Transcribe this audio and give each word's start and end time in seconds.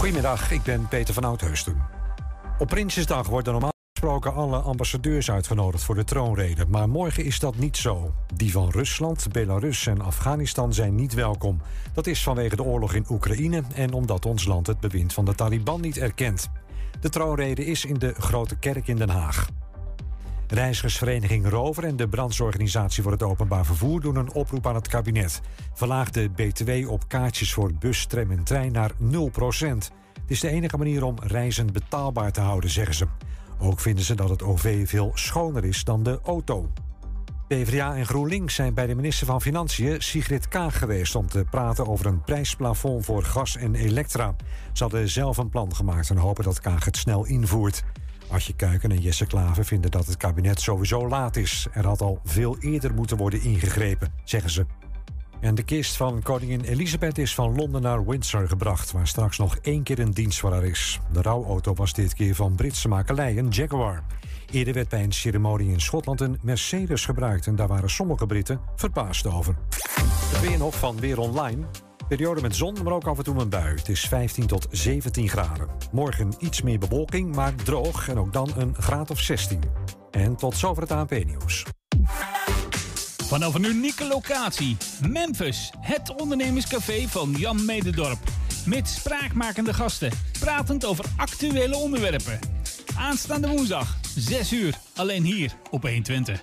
Goedemiddag, 0.00 0.50
ik 0.50 0.62
ben 0.62 0.88
Peter 0.88 1.14
van 1.14 1.24
Oudheusden. 1.24 1.86
Op 2.58 2.68
Prinsjesdag 2.68 3.26
worden 3.26 3.52
normaal 3.52 3.72
gesproken 3.92 4.34
alle 4.34 4.58
ambassadeurs 4.58 5.30
uitgenodigd 5.30 5.84
voor 5.84 5.94
de 5.94 6.04
troonrede. 6.04 6.66
Maar 6.66 6.88
morgen 6.88 7.24
is 7.24 7.38
dat 7.38 7.56
niet 7.56 7.76
zo. 7.76 8.14
Die 8.34 8.52
van 8.52 8.70
Rusland, 8.70 9.26
Belarus 9.32 9.86
en 9.86 10.00
Afghanistan 10.00 10.74
zijn 10.74 10.94
niet 10.94 11.14
welkom. 11.14 11.60
Dat 11.94 12.06
is 12.06 12.22
vanwege 12.22 12.56
de 12.56 12.62
oorlog 12.62 12.94
in 12.94 13.06
Oekraïne 13.10 13.62
en 13.74 13.92
omdat 13.92 14.26
ons 14.26 14.44
land 14.44 14.66
het 14.66 14.80
bewind 14.80 15.12
van 15.12 15.24
de 15.24 15.34
Taliban 15.34 15.80
niet 15.80 15.96
erkent. 15.96 16.50
De 17.00 17.08
troonrede 17.08 17.66
is 17.66 17.84
in 17.84 17.98
de 17.98 18.14
Grote 18.18 18.56
Kerk 18.56 18.88
in 18.88 18.96
Den 18.96 19.10
Haag. 19.10 19.48
Reizigersvereniging 20.50 21.48
Rover 21.48 21.84
en 21.84 21.96
de 21.96 22.08
Brandsorganisatie 22.08 23.02
voor 23.02 23.12
het 23.12 23.22
Openbaar 23.22 23.64
Vervoer 23.64 24.00
doen 24.00 24.16
een 24.16 24.32
oproep 24.32 24.66
aan 24.66 24.74
het 24.74 24.88
kabinet. 24.88 25.40
Verlaag 25.74 26.10
de 26.10 26.30
BTW 26.30 26.90
op 26.90 27.08
kaartjes 27.08 27.52
voor 27.52 27.72
bus, 27.74 28.06
tram 28.06 28.30
en 28.30 28.44
trein 28.44 28.72
naar 28.72 28.92
0% 28.92 28.96
Het 29.00 29.90
is 30.26 30.40
de 30.40 30.48
enige 30.48 30.76
manier 30.76 31.04
om 31.04 31.16
reizen 31.22 31.72
betaalbaar 31.72 32.32
te 32.32 32.40
houden, 32.40 32.70
zeggen 32.70 32.94
ze. 32.94 33.06
Ook 33.58 33.80
vinden 33.80 34.04
ze 34.04 34.14
dat 34.14 34.28
het 34.28 34.42
OV 34.42 34.88
veel 34.88 35.10
schoner 35.14 35.64
is 35.64 35.84
dan 35.84 36.02
de 36.02 36.20
auto. 36.24 36.70
PvdA 37.48 37.96
en 37.96 38.06
GroenLinks 38.06 38.54
zijn 38.54 38.74
bij 38.74 38.86
de 38.86 38.94
minister 38.94 39.26
van 39.26 39.40
Financiën 39.40 40.02
Sigrid 40.02 40.48
Kaag 40.48 40.78
geweest 40.78 41.14
om 41.14 41.26
te 41.26 41.44
praten 41.50 41.86
over 41.86 42.06
een 42.06 42.22
prijsplafond 42.22 43.04
voor 43.04 43.22
gas 43.22 43.56
en 43.56 43.74
elektra. 43.74 44.34
Ze 44.72 44.82
hadden 44.82 45.08
zelf 45.08 45.36
een 45.36 45.48
plan 45.48 45.74
gemaakt 45.74 46.10
en 46.10 46.16
hopen 46.16 46.44
dat 46.44 46.60
Kaag 46.60 46.84
het 46.84 46.96
snel 46.96 47.26
invoert. 47.26 47.84
Adje 48.30 48.54
Kuiken 48.56 48.90
en 48.90 49.00
Jesse 49.00 49.26
Klaver 49.26 49.64
vinden 49.64 49.90
dat 49.90 50.06
het 50.06 50.16
kabinet 50.16 50.60
sowieso 50.60 51.08
laat 51.08 51.36
is. 51.36 51.66
Er 51.72 51.86
had 51.86 52.00
al 52.00 52.20
veel 52.24 52.58
eerder 52.58 52.94
moeten 52.94 53.16
worden 53.16 53.42
ingegrepen, 53.42 54.12
zeggen 54.24 54.50
ze. 54.50 54.66
En 55.40 55.54
de 55.54 55.62
kist 55.62 55.96
van 55.96 56.22
koningin 56.22 56.60
Elisabeth 56.60 57.18
is 57.18 57.34
van 57.34 57.54
Londen 57.54 57.82
naar 57.82 58.06
Windsor 58.06 58.48
gebracht, 58.48 58.92
waar 58.92 59.06
straks 59.06 59.38
nog 59.38 59.56
één 59.56 59.82
keer 59.82 59.98
een 59.98 60.10
dienst 60.10 60.40
voor 60.40 60.52
haar 60.52 60.64
is. 60.64 61.00
De 61.12 61.22
rouwauto 61.22 61.74
was 61.74 61.92
dit 61.92 62.14
keer 62.14 62.34
van 62.34 62.54
Britse 62.54 62.88
makelij, 62.88 63.38
een 63.38 63.48
Jaguar. 63.48 64.04
Eerder 64.50 64.74
werd 64.74 64.88
bij 64.88 65.02
een 65.02 65.12
ceremonie 65.12 65.72
in 65.72 65.80
Schotland 65.80 66.20
een 66.20 66.38
Mercedes 66.42 67.04
gebruikt 67.04 67.46
en 67.46 67.56
daar 67.56 67.68
waren 67.68 67.90
sommige 67.90 68.26
Britten 68.26 68.60
verbaasd 68.76 69.26
over. 69.26 69.56
Het 70.30 70.40
weer 70.40 70.58
nog 70.58 70.78
van 70.78 71.00
Weer 71.00 71.18
Online. 71.18 71.64
Periode 72.10 72.40
met 72.40 72.56
zon, 72.56 72.76
maar 72.84 72.92
ook 72.92 73.06
af 73.06 73.18
en 73.18 73.24
toe 73.24 73.40
een 73.40 73.48
bui. 73.48 73.74
Het 73.74 73.88
is 73.88 74.00
15 74.00 74.46
tot 74.46 74.66
17 74.70 75.28
graden. 75.28 75.68
Morgen 75.92 76.32
iets 76.38 76.62
meer 76.62 76.78
bewolking, 76.78 77.34
maar 77.34 77.54
droog 77.54 78.08
en 78.08 78.18
ook 78.18 78.32
dan 78.32 78.50
een 78.56 78.74
graad 78.74 79.10
of 79.10 79.20
16. 79.20 79.60
En 80.10 80.36
tot 80.36 80.56
zover 80.56 80.82
het 80.82 80.92
ANP-nieuws. 80.92 81.64
Vanaf 83.24 83.54
een 83.54 83.64
unieke 83.64 84.06
locatie, 84.06 84.76
Memphis, 85.08 85.72
het 85.80 86.14
ondernemerscafé 86.20 87.08
van 87.08 87.30
Jan 87.30 87.64
Mededorp. 87.64 88.18
Met 88.66 88.88
spraakmakende 88.88 89.74
gasten, 89.74 90.12
pratend 90.40 90.84
over 90.84 91.04
actuele 91.16 91.76
onderwerpen. 91.76 92.38
Aanstaande 92.96 93.48
woensdag, 93.48 93.96
6 94.16 94.52
uur, 94.52 94.74
alleen 94.94 95.22
hier 95.22 95.52
op 95.70 95.82
120. 95.82 96.42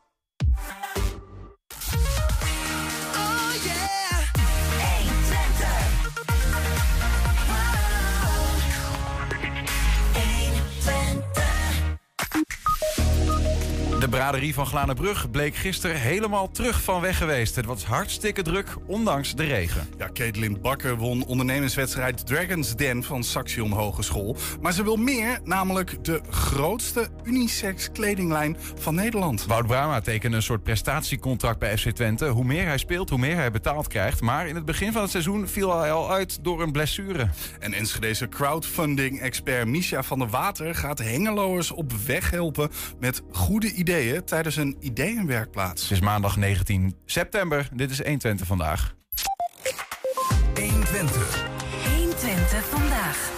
braderie 14.11 14.53
van 14.53 14.65
Glanenbrug 14.65 15.31
bleek 15.31 15.55
gisteren 15.55 15.99
helemaal 15.99 16.51
terug 16.51 16.83
van 16.83 17.01
weg 17.01 17.17
geweest. 17.17 17.55
Het 17.55 17.65
was 17.65 17.83
hartstikke 17.83 18.41
druk, 18.41 18.75
ondanks 18.85 19.35
de 19.35 19.43
regen. 19.43 19.87
Ja, 19.97 20.09
Caitlin 20.13 20.61
Bakker 20.61 20.97
won 20.97 21.25
ondernemerswedstrijd 21.25 22.25
Dragon's 22.25 22.75
Den 22.75 23.03
van 23.03 23.23
Saxion 23.23 23.71
Hogeschool. 23.71 24.37
Maar 24.61 24.73
ze 24.73 24.83
wil 24.83 24.95
meer, 24.95 25.39
namelijk 25.43 26.03
de 26.03 26.21
grootste 26.29 27.07
unisex 27.23 27.91
kledinglijn 27.91 28.57
van 28.75 28.95
Nederland. 28.95 29.45
Wout 29.45 29.67
Brama 29.67 30.01
tekende 30.01 30.35
een 30.35 30.43
soort 30.43 30.63
prestatiecontract 30.63 31.59
bij 31.59 31.77
FC 31.77 31.89
Twente. 31.89 32.25
Hoe 32.25 32.45
meer 32.45 32.65
hij 32.65 32.77
speelt, 32.77 33.09
hoe 33.09 33.19
meer 33.19 33.35
hij 33.35 33.51
betaald 33.51 33.87
krijgt. 33.87 34.21
Maar 34.21 34.47
in 34.47 34.55
het 34.55 34.65
begin 34.65 34.91
van 34.91 35.01
het 35.01 35.11
seizoen 35.11 35.47
viel 35.47 35.79
hij 35.79 35.91
al 35.91 36.11
uit 36.11 36.43
door 36.43 36.61
een 36.61 36.71
blessure. 36.71 37.29
En 37.59 37.73
Enschedeze 37.73 38.29
crowdfunding-expert 38.29 39.67
Misha 39.67 40.03
van 40.03 40.19
der 40.19 40.29
Water 40.29 40.75
gaat 40.75 40.99
hengeloers 40.99 41.71
op 41.71 41.91
weg 41.91 42.29
helpen 42.31 42.69
met 42.99 43.21
goede 43.31 43.71
ideeën 43.71 43.99
tijdens 44.25 44.55
een 44.55 44.77
ideeënwerkplaats. 44.79 45.81
Het 45.81 45.91
is 45.91 45.99
maandag 45.99 46.37
19 46.37 46.95
september. 47.05 47.69
Dit 47.73 47.91
is 47.91 47.97
120 47.97 48.47
vandaag. 48.47 48.95
120. 50.55 51.45
120 51.97 52.65
vandaag. 52.65 53.31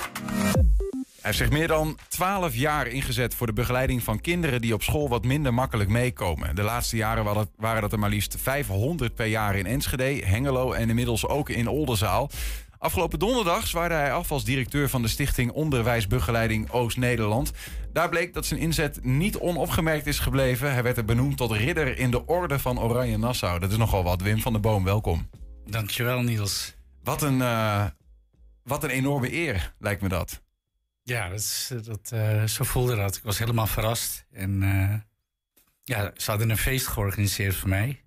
Hij 1.24 1.32
heeft 1.32 1.38
zich 1.38 1.58
meer 1.58 1.68
dan 1.68 1.98
12 2.08 2.56
jaar 2.56 2.88
ingezet 2.88 3.36
voor 3.36 3.48
de 3.48 3.54
begeleiding 3.54 4.04
van 4.04 4.22
kinderen 4.22 4.62
die 4.62 4.74
op 4.74 4.84
school 4.84 5.10
wat 5.10 5.24
minder 5.24 5.54
makkelijk 5.54 5.90
meekomen. 5.90 6.56
De 6.56 6.62
laatste 6.62 6.96
jaren 6.96 7.48
waren 7.58 7.82
dat 7.82 7.92
er 7.92 8.00
maar 8.00 8.10
liefst 8.10 8.36
500 8.40 9.16
per 9.16 9.26
jaar 9.26 9.56
in 9.56 9.66
Enschede, 9.66 10.26
Hengelo 10.26 10.72
en 10.72 10.90
inmiddels 10.90 11.28
ook 11.28 11.50
in 11.50 11.68
Oldenzaal. 11.68 12.30
Afgelopen 12.84 13.20
donderdag 13.20 13.68
zwaarde 13.68 13.96
hij 13.96 14.14
af 14.14 14.32
als 14.32 14.44
directeur 14.44 14.90
van 14.90 15.02
de 15.02 15.08
Stichting 15.08 15.52
Onderwijsbegeleiding 15.52 16.70
Oost-Nederland. 16.72 17.52
Daar 17.94 18.10
bleek 18.10 18.34
dat 18.34 18.46
zijn 18.46 18.60
inzet 18.60 19.04
niet 19.04 19.38
onopgemerkt 19.38 20.08
is 20.08 20.20
gebleven. 20.20 20.72
Hij 20.74 20.84
werd 20.84 20.98
er 20.98 21.06
benoemd 21.06 21.38
tot 21.38 21.52
ridder 21.52 21.98
in 21.98 22.12
de 22.12 22.26
Orde 22.26 22.60
van 22.60 22.80
Oranje 22.80 23.18
Nassau. 23.18 23.60
Dat 23.60 23.72
is 23.72 23.78
nogal 23.78 24.04
wat. 24.04 24.22
Wim 24.22 24.40
van 24.40 24.52
der 24.52 24.62
Boom, 24.62 24.84
welkom. 24.84 25.30
Dankjewel, 25.66 26.22
Niels. 26.22 26.76
Wat 27.04 27.22
een, 27.22 27.38
uh, 27.38 27.86
wat 28.64 28.84
een 28.84 28.90
enorme 28.90 29.34
eer, 29.34 29.74
lijkt 29.80 30.02
me 30.02 30.10
dat. 30.10 30.42
Ja, 31.04 31.30
dat, 31.30 31.72
dat, 31.84 32.12
uh, 32.14 32.44
zo 32.44 32.64
voelde 32.64 32.96
dat. 32.96 33.16
Ik 33.16 33.24
was 33.24 33.40
helemaal 33.40 33.68
verrast. 33.68 34.26
En 34.32 34.62
uh, 34.62 34.94
ja, 35.84 36.12
ze 36.16 36.30
hadden 36.30 36.50
een 36.50 36.58
feest 36.58 36.88
georganiseerd 36.88 37.56
voor 37.56 37.70
mij. 37.70 38.04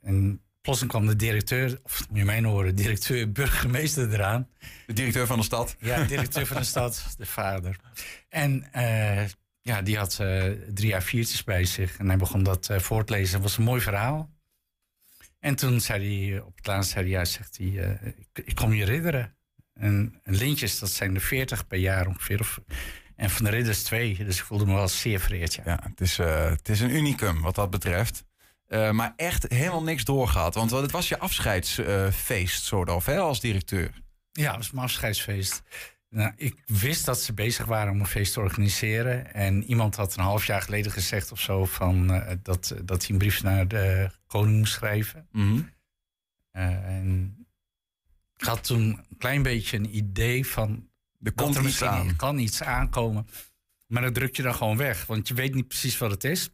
En 0.00 0.42
plotseling 0.68 0.96
kwam 0.96 1.06
de 1.06 1.16
directeur, 1.24 1.78
of 1.82 2.08
moet 2.08 2.18
je 2.18 2.24
mij 2.24 2.42
horen, 2.42 2.74
directeur, 2.74 3.32
burgemeester 3.32 4.12
eraan. 4.12 4.48
De 4.86 4.92
directeur 4.92 5.26
van 5.26 5.38
de 5.38 5.44
stad? 5.44 5.76
Ja, 5.78 6.04
directeur 6.04 6.46
van 6.46 6.56
de 6.56 6.64
stad, 6.74 7.14
de 7.18 7.26
vader. 7.26 7.76
En 8.28 8.64
uh, 8.76 9.24
ja, 9.60 9.82
die 9.82 9.96
had 9.96 10.18
uh, 10.20 10.44
drie 10.74 10.94
A4'tjes 10.94 11.44
bij 11.44 11.64
zich 11.64 11.98
en 11.98 12.08
hij 12.08 12.16
begon 12.16 12.42
dat 12.42 12.68
uh, 12.70 12.78
voor 12.78 13.04
te 13.04 13.12
lezen. 13.12 13.32
Dat 13.32 13.42
was 13.42 13.56
een 13.56 13.64
mooi 13.64 13.80
verhaal. 13.80 14.30
En 15.38 15.54
toen 15.54 15.80
zei 15.80 16.28
hij, 16.30 16.40
op 16.40 16.56
het 16.56 16.66
laatste 16.66 16.92
zei 16.92 17.04
hij, 17.04 17.18
ja, 17.18 17.24
zegt 17.24 17.56
hij, 17.56 17.98
ik, 18.14 18.46
ik, 18.46 18.54
kom 18.54 18.72
je 18.72 18.84
ridderen. 18.84 19.36
En, 19.74 20.20
en 20.22 20.34
lintjes, 20.34 20.78
dat 20.78 20.90
zijn 20.90 21.14
er 21.14 21.20
veertig 21.20 21.66
per 21.66 21.78
jaar 21.78 22.06
ongeveer. 22.06 22.40
Of, 22.40 22.60
en 23.16 23.30
van 23.30 23.44
de 23.44 23.50
ridders 23.50 23.82
twee, 23.82 24.24
dus 24.24 24.38
ik 24.38 24.44
voelde 24.44 24.66
me 24.66 24.74
wel 24.74 24.88
zeer 24.88 25.20
vereerd. 25.20 25.54
Ja, 25.54 25.62
ja 25.64 25.80
het, 25.82 26.00
is, 26.00 26.16
het 26.16 26.68
is 26.68 26.80
een 26.80 26.94
unicum 26.94 27.40
wat 27.40 27.54
dat 27.54 27.70
betreft. 27.70 28.26
Uh, 28.68 28.90
maar 28.90 29.12
echt 29.16 29.46
helemaal 29.48 29.82
niks 29.82 30.04
doorgehad. 30.04 30.54
Want 30.54 30.70
het 30.70 30.90
was 30.90 31.08
je 31.08 31.18
afscheidsfeest, 31.18 32.60
uh, 32.60 32.66
soort 32.66 32.90
of, 32.90 33.06
hè, 33.06 33.18
als 33.18 33.40
directeur. 33.40 33.92
Ja, 34.32 34.48
het 34.48 34.56
was 34.56 34.70
mijn 34.70 34.84
afscheidsfeest. 34.84 35.62
Nou, 36.10 36.32
ik 36.36 36.62
wist 36.66 37.04
dat 37.04 37.20
ze 37.20 37.32
bezig 37.32 37.66
waren 37.66 37.92
om 37.92 38.00
een 38.00 38.06
feest 38.06 38.32
te 38.32 38.40
organiseren. 38.40 39.34
En 39.34 39.64
iemand 39.64 39.96
had 39.96 40.16
een 40.16 40.22
half 40.22 40.46
jaar 40.46 40.62
geleden 40.62 40.92
gezegd 40.92 41.32
of 41.32 41.40
zo... 41.40 41.64
Van, 41.64 42.14
uh, 42.14 42.30
dat, 42.42 42.74
dat 42.84 43.02
hij 43.02 43.10
een 43.10 43.18
brief 43.18 43.42
naar 43.42 43.68
de 43.68 44.10
koning 44.26 44.58
moest 44.58 44.72
schrijven. 44.72 45.28
Mm 45.32 45.48
-hmm. 45.48 45.72
en 46.52 47.36
ik 48.36 48.44
had 48.44 48.64
toen 48.64 48.80
een 48.80 49.18
klein 49.18 49.42
beetje 49.42 49.76
een 49.76 49.96
idee 49.96 50.46
van... 50.46 50.88
Er 51.22 51.32
komt 51.32 51.56
er 51.56 51.66
iets 51.66 51.82
aan. 51.82 52.08
Er 52.08 52.16
kan 52.16 52.38
iets 52.38 52.62
aankomen. 52.62 53.26
Maar 53.86 54.02
dat 54.02 54.14
druk 54.14 54.36
je 54.36 54.42
dan 54.42 54.54
gewoon 54.54 54.76
weg. 54.76 55.06
Want 55.06 55.28
je 55.28 55.34
weet 55.34 55.54
niet 55.54 55.68
precies 55.68 55.98
wat 55.98 56.10
het 56.10 56.24
is. 56.24 56.50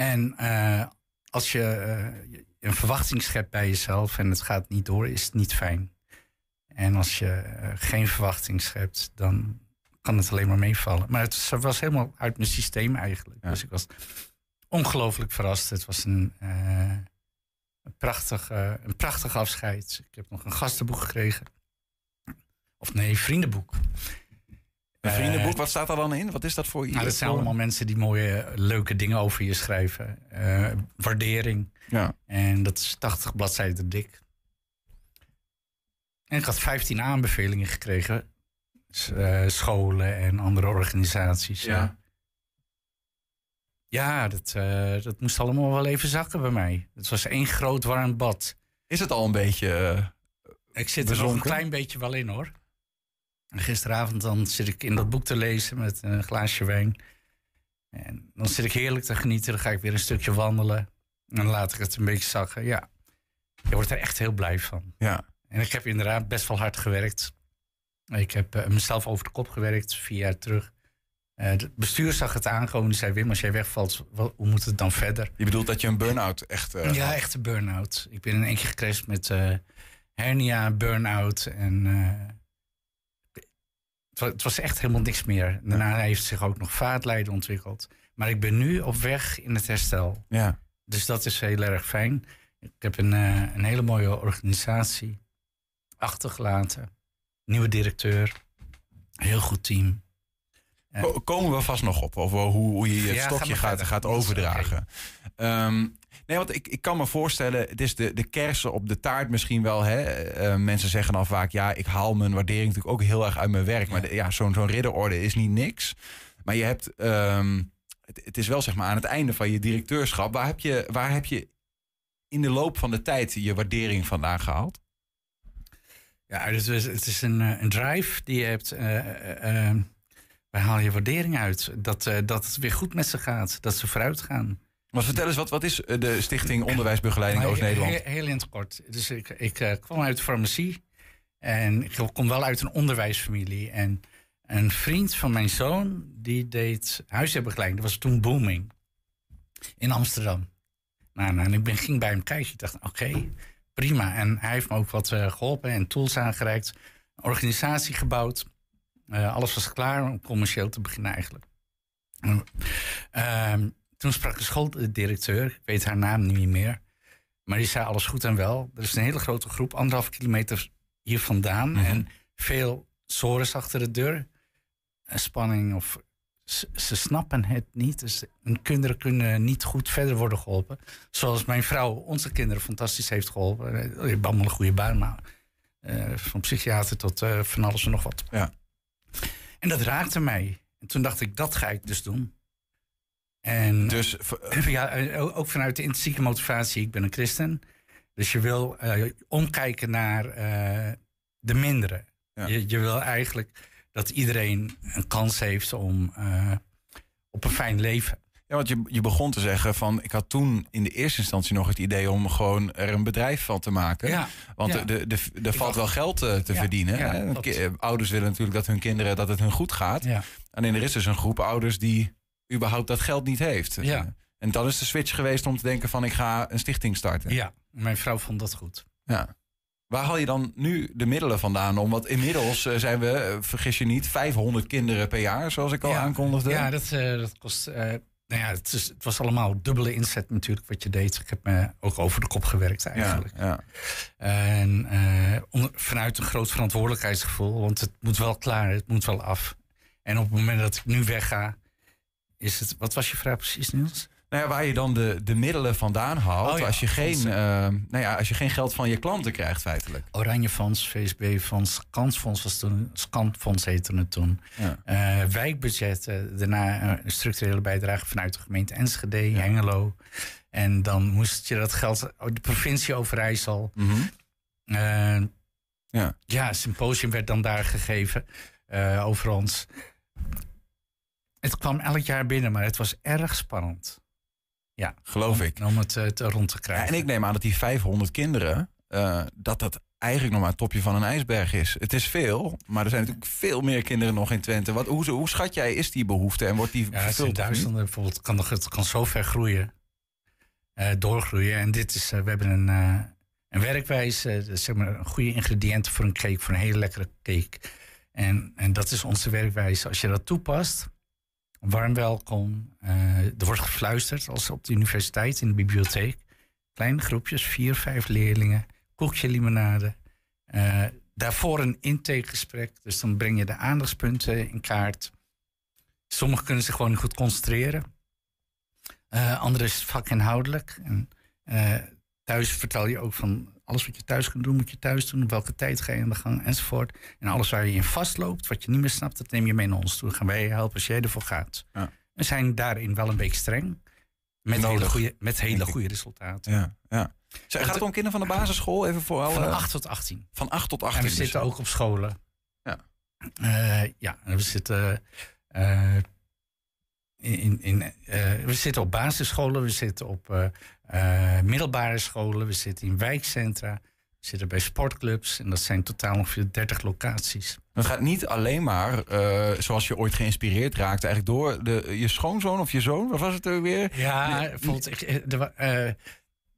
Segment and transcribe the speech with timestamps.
[0.00, 0.86] En uh,
[1.30, 5.34] als je uh, een verwachting schept bij jezelf en het gaat niet door, is het
[5.34, 5.92] niet fijn.
[6.66, 9.60] En als je uh, geen verwachting schept, dan
[10.00, 11.06] kan het alleen maar meevallen.
[11.08, 13.38] Maar het was helemaal uit mijn systeem eigenlijk.
[13.42, 13.50] Ja.
[13.50, 13.86] Dus ik was
[14.68, 15.70] ongelooflijk verrast.
[15.70, 20.02] Het was een, een, prachtig, een prachtig afscheid.
[20.08, 21.46] Ik heb nog een gastenboek gekregen.
[22.78, 23.74] Of nee, vriendenboek.
[25.00, 26.30] Een vriendenboek, Eh, wat staat er dan in?
[26.30, 26.92] Wat is dat voor je?
[26.92, 30.30] Nou, dat zijn allemaal mensen die mooie, leuke dingen over je schrijven.
[30.30, 31.68] Eh, waardering.
[31.88, 32.14] Ja.
[32.26, 34.22] En dat is 80 bladzijden dik.
[36.24, 38.30] En ik had 15 aanbevelingen gekregen.
[38.88, 41.62] S- eh, scholen en andere organisaties.
[41.62, 41.98] Ja.
[43.88, 44.52] Ja, dat,
[45.04, 46.88] dat moest allemaal wel even zakken bij mij.
[46.94, 48.56] Het was één groot warm bad.
[48.86, 50.12] Is het al een beetje...
[50.72, 52.50] Ik zit er nog een klein beetje wel in hoor.
[53.50, 57.00] En gisteravond dan zit ik in dat boek te lezen met een glaasje wijn.
[57.90, 59.52] En dan zit ik heerlijk te genieten.
[59.52, 60.78] Dan ga ik weer een stukje wandelen.
[61.28, 62.64] En dan laat ik het een beetje zakken.
[62.64, 62.88] Ja,
[63.68, 64.94] je wordt er echt heel blij van.
[64.98, 65.28] ja.
[65.48, 67.32] En ik heb inderdaad best wel hard gewerkt.
[68.04, 70.72] Ik heb eh, mezelf over de kop gewerkt, vier jaar terug.
[71.34, 72.88] Eh, het bestuur zag het aankomen.
[72.88, 75.30] Die zei, Wim, als jij wegvalt, wat- hoe moet het dan verder?
[75.36, 76.74] Je bedoelt dat je een burn-out echt...
[76.74, 77.14] eh, Ja, had?
[77.14, 78.06] echte burn-out.
[78.10, 79.30] Ik ben in één keer gecrashed met
[80.14, 81.46] hernia, burn-out.
[81.46, 81.86] En
[84.20, 85.60] het, wa- het was echt helemaal niks meer.
[85.62, 87.88] Daarna heeft zich ook nog vaatlijden ontwikkeld.
[88.14, 90.24] Maar ik ben nu op weg in het herstel.
[90.28, 90.58] Ja.
[90.84, 92.24] Dus dat is heel erg fijn.
[92.60, 95.18] Ik heb een, eh, een hele mooie organisatie
[95.96, 96.88] achtergelaten.
[97.44, 98.32] Nieuwe directeur.
[99.14, 100.02] Heel goed team.
[101.24, 104.10] Komen we vast nog op over hoe, hoe je het Ja, stokje gaat, gaat is
[105.40, 105.78] Ehm,
[106.26, 109.28] nee, want ik, ik kan me voorstellen, het is de, de kersen op de taart
[109.30, 109.82] misschien wel.
[109.82, 110.02] Hè?
[110.02, 113.50] Eh, mensen zeggen dan vaak, ja, ik haal mijn waardering natuurlijk ook heel erg uit
[113.50, 113.88] mijn werk.
[113.88, 115.94] Maar de- ja, zo'n zo'n ridderorde is niet niks.
[116.44, 117.62] Maar je hebt, ehm,
[118.04, 120.32] het, het is wel zeg maar aan het einde van je directeurschap.
[120.32, 121.48] Waar heb je, waar heb je
[122.28, 124.78] in de loop van de tijd je waardering vandaan gehaald?
[126.26, 128.70] Ja, het is, het is een, eh, een drive die je hebt.
[128.72, 129.76] eh, eh,
[130.50, 131.72] waar haal je waardering uit?
[131.76, 133.62] Dat, dat het weer goed met ze gaat.
[133.62, 134.58] Dat ze vooruit gaan.
[134.90, 137.92] Maar vertel eens, wat, wat is eh, de Stichting Onderwijsbegeleiding Oost-Nederland?
[137.92, 138.80] Heel, heel in het kort.
[138.88, 140.84] Dus ik, ik eh, kwam uit de farmacie.
[141.38, 143.70] En ik kom wel uit een onderwijsfamilie.
[143.70, 144.00] En
[144.46, 147.80] een vriend van mijn zoon, die deed huisherbegeleiding.
[147.80, 148.72] Dat was toen booming.
[149.76, 150.48] In Amsterdam.
[151.12, 152.52] Nou, nou, en ik ben, ging bij hem kijken.
[152.52, 153.28] Ik dacht, oké,
[153.74, 154.14] prima.
[154.14, 156.72] En hij heeft me ook wat eh, geholpen en tools aangereikt.
[157.16, 158.46] Een organisatie gebouwd.
[159.10, 161.44] Alles was klaar om commercieel te beginnen eigenlijk.
[163.10, 163.68] Ehm,
[164.00, 166.80] toen sprak de schooldirecteur, ik weet haar naam niet meer.
[167.44, 168.70] Maar die zei alles goed en wel.
[168.74, 170.70] Er is een hele grote groep, anderhalf kilometer
[171.02, 171.72] hier vandaan.
[171.72, 171.84] Mhm.
[171.84, 174.26] En veel sores achter de deur.
[175.04, 175.98] En spanning of
[176.74, 177.98] ze, snappen het niet.
[177.98, 180.78] Dus hun kinderen kunnen niet goed verder worden geholpen.
[181.10, 183.74] Zoals mijn vrouw onze kinderen fantastisch heeft geholpen.
[183.74, 185.18] Eh, Je hebt allemaal een goede baan, maar
[185.80, 188.24] eh, van psychiater tot eh, van alles en nog wat.
[188.30, 188.52] Ja.
[189.58, 190.60] En dat raakte mij.
[190.78, 192.34] En toen dacht ik, dat ga ik dus doen.
[193.40, 197.60] En Dus v- ja, eh, ook vanuit de intrinsieke motivatie, ik ben een christen.
[198.14, 200.92] Dus je wil eh, omkijken naar eh,
[201.38, 202.04] de minderen.
[202.34, 202.46] Ja.
[202.46, 206.52] Je, je wil eigenlijk dat iedereen een kans heeft om eh,
[207.30, 208.18] op een fijn leven.
[208.46, 210.02] Ja, want je, je begon te zeggen van...
[210.02, 212.10] ik had toen in de eerste instantie nog het idee...
[212.10, 214.08] om gewoon er een bedrijf van te maken.
[214.08, 214.84] Ja, Want ja.
[214.84, 216.98] de, de, er valt wel geld eh, te Ja, verdienen.
[216.98, 217.32] hè?
[217.40, 219.16] eh, Ouders willen natuurlijk dat hun kinderen...
[219.16, 220.04] dat het hun goed gaat.
[220.50, 222.12] Alleen er is dus een groep ouders die
[222.52, 223.78] überhaupt dat geld niet heeft.
[223.80, 224.14] Ja.
[224.38, 226.04] En dat is de switch geweest om te denken van...
[226.04, 227.34] ik ga een stichting starten.
[227.34, 228.84] ja, mijn vrouw vond dat goed.
[229.04, 229.28] Ja.
[229.86, 231.90] Waar haal je dan nu de middelen vandaan om?
[231.90, 235.84] Want inmiddels eh, zijn we, eh, vergis je niet, 500 kinderen per jaar, zoals ik
[235.84, 236.50] al ja, aankondigde.
[236.50, 237.66] Ja, dat, eh, dat kost.
[237.66, 237.74] eh,
[238.26, 241.18] nou ja, het, is, het was allemaal dubbele inzet natuurlijk wat je deed.
[241.18, 243.32] Ik heb me ook over de kop gewerkt eigenlijk.
[243.36, 243.60] ja.
[244.16, 249.22] En eh, onder- vanuit een groot verantwoordelijkheidsgevoel, want het moet wel klaar, het moet wel
[249.22, 249.56] af.
[250.02, 251.56] En op het moment dat ik nu wegga,
[252.40, 252.74] is het.
[252.78, 254.08] Wat was je vraag precies, Niels?
[254.28, 257.16] Nou ja, waar je dan de, de middelen vandaan haalt Oh ja, als, je geen,
[257.16, 257.32] eh,
[257.68, 260.04] nou ja, als je geen geld van je klanten krijgt feitelijk.
[260.10, 264.40] Oranje Fonds, VSB Fonds, Kansfonds was toen, Skantfonds heette het toen.
[264.56, 264.76] Ja.
[264.84, 269.96] Eh, wijkbudgetten, daarna eh, een structurele bijdrage vanuit de gemeente Enschede, Hengelo.
[270.50, 273.72] En dan moest je dat geld, oh, de provincie Overijssel.
[274.64, 275.20] Eh,
[275.90, 276.16] Ja.
[276.26, 278.24] ja, symposium werd dan daar gegeven
[279.00, 279.66] over ons.
[281.40, 284.00] Het kwam elk jaar binnen, maar het was erg spannend.
[284.74, 285.58] Ja, Geloof om, ik.
[285.64, 286.88] Om het eh, te rond te Ja, krijgen.
[286.88, 290.58] en ik neem aan dat die 500 kinderen, eh, dat dat eigenlijk nog maar het
[290.58, 291.76] topje van een ijsberg is.
[291.78, 294.72] Het is veel, maar er zijn natuurlijk veel meer kinderen nog in Twente.
[294.72, 297.34] Wat, hoe, hoe schat jij, is die behoefte en wordt die Ja, vervuld?
[297.34, 299.72] Duitsland bijvoorbeeld kan nog, het kan zo ver groeien,
[300.72, 301.58] eh, doorgroeien.
[301.58, 302.68] En dit is, we hebben een,
[303.48, 307.58] een werkwijze, zeg maar een goede ingrediënten voor een cake, voor een hele lekkere cake.
[308.12, 309.88] En, en dat is onze werkwijze.
[309.88, 310.88] Als je dat toepast,
[311.60, 312.76] warm welkom.
[312.78, 316.18] Eh, er wordt gefluisterd als op de universiteit in de bibliotheek.
[316.72, 319.96] Kleine groepjes, vier, vijf leerlingen, koekje limonade.
[320.44, 322.82] Eh, daarvoor een intakegesprek.
[322.82, 325.12] Dus dan breng je de aandachtspunten in kaart.
[326.06, 327.84] Sommigen kunnen zich gewoon goed concentreren.
[329.10, 330.80] Uh, andere is vakinhoudelijk.
[330.84, 331.08] En,
[332.24, 335.22] thuis vertel je ook van alles wat je thuis kunt doen, moet je thuis doen.
[335.22, 336.98] Op welke tijd ga je aan de gang enzovoort.
[337.18, 339.66] En alles waar je in vastloopt, wat je niet meer snapt, dat neem je mee
[339.66, 340.08] naar ons toe.
[340.08, 341.64] Dan gaan wij je helpen als jij ervoor gaat.
[341.72, 341.90] Ja.
[342.12, 343.78] We zijn daarin wel een beetje streng.
[344.42, 346.52] Met hele goede, met hele goede resultaten.
[346.52, 347.14] Ja, ja.
[347.46, 348.86] Zeg, gaat het om kinderen van de basisschool?
[348.86, 349.34] Even voor alle...
[349.34, 350.28] Van 8 tot 18.
[350.32, 351.00] Van 8 tot 18.
[351.00, 352.18] En we zitten ook op scholen.
[352.62, 352.78] Ja.
[353.42, 355.02] Uh, ja, en we zitten.
[355.56, 355.96] Uh,
[357.20, 357.92] in, in, uh,
[358.44, 360.52] we zitten op basisscholen, we zitten op
[361.44, 363.80] middelbare scholen, we zitten in wijkcentra,
[364.20, 367.58] we zitten bij sportclubs en dat zijn totaal ongeveer 30 locaties.
[367.72, 369.02] Het gaat niet alleen maar,
[369.58, 373.34] zoals je ooit geïnspireerd raakte, eigenlijk door de, je schoonzoon of je zoon, wat was
[373.34, 373.90] het er weer?
[373.94, 374.98] Ja, bijvoorbeeld,
[375.30, 375.96] de,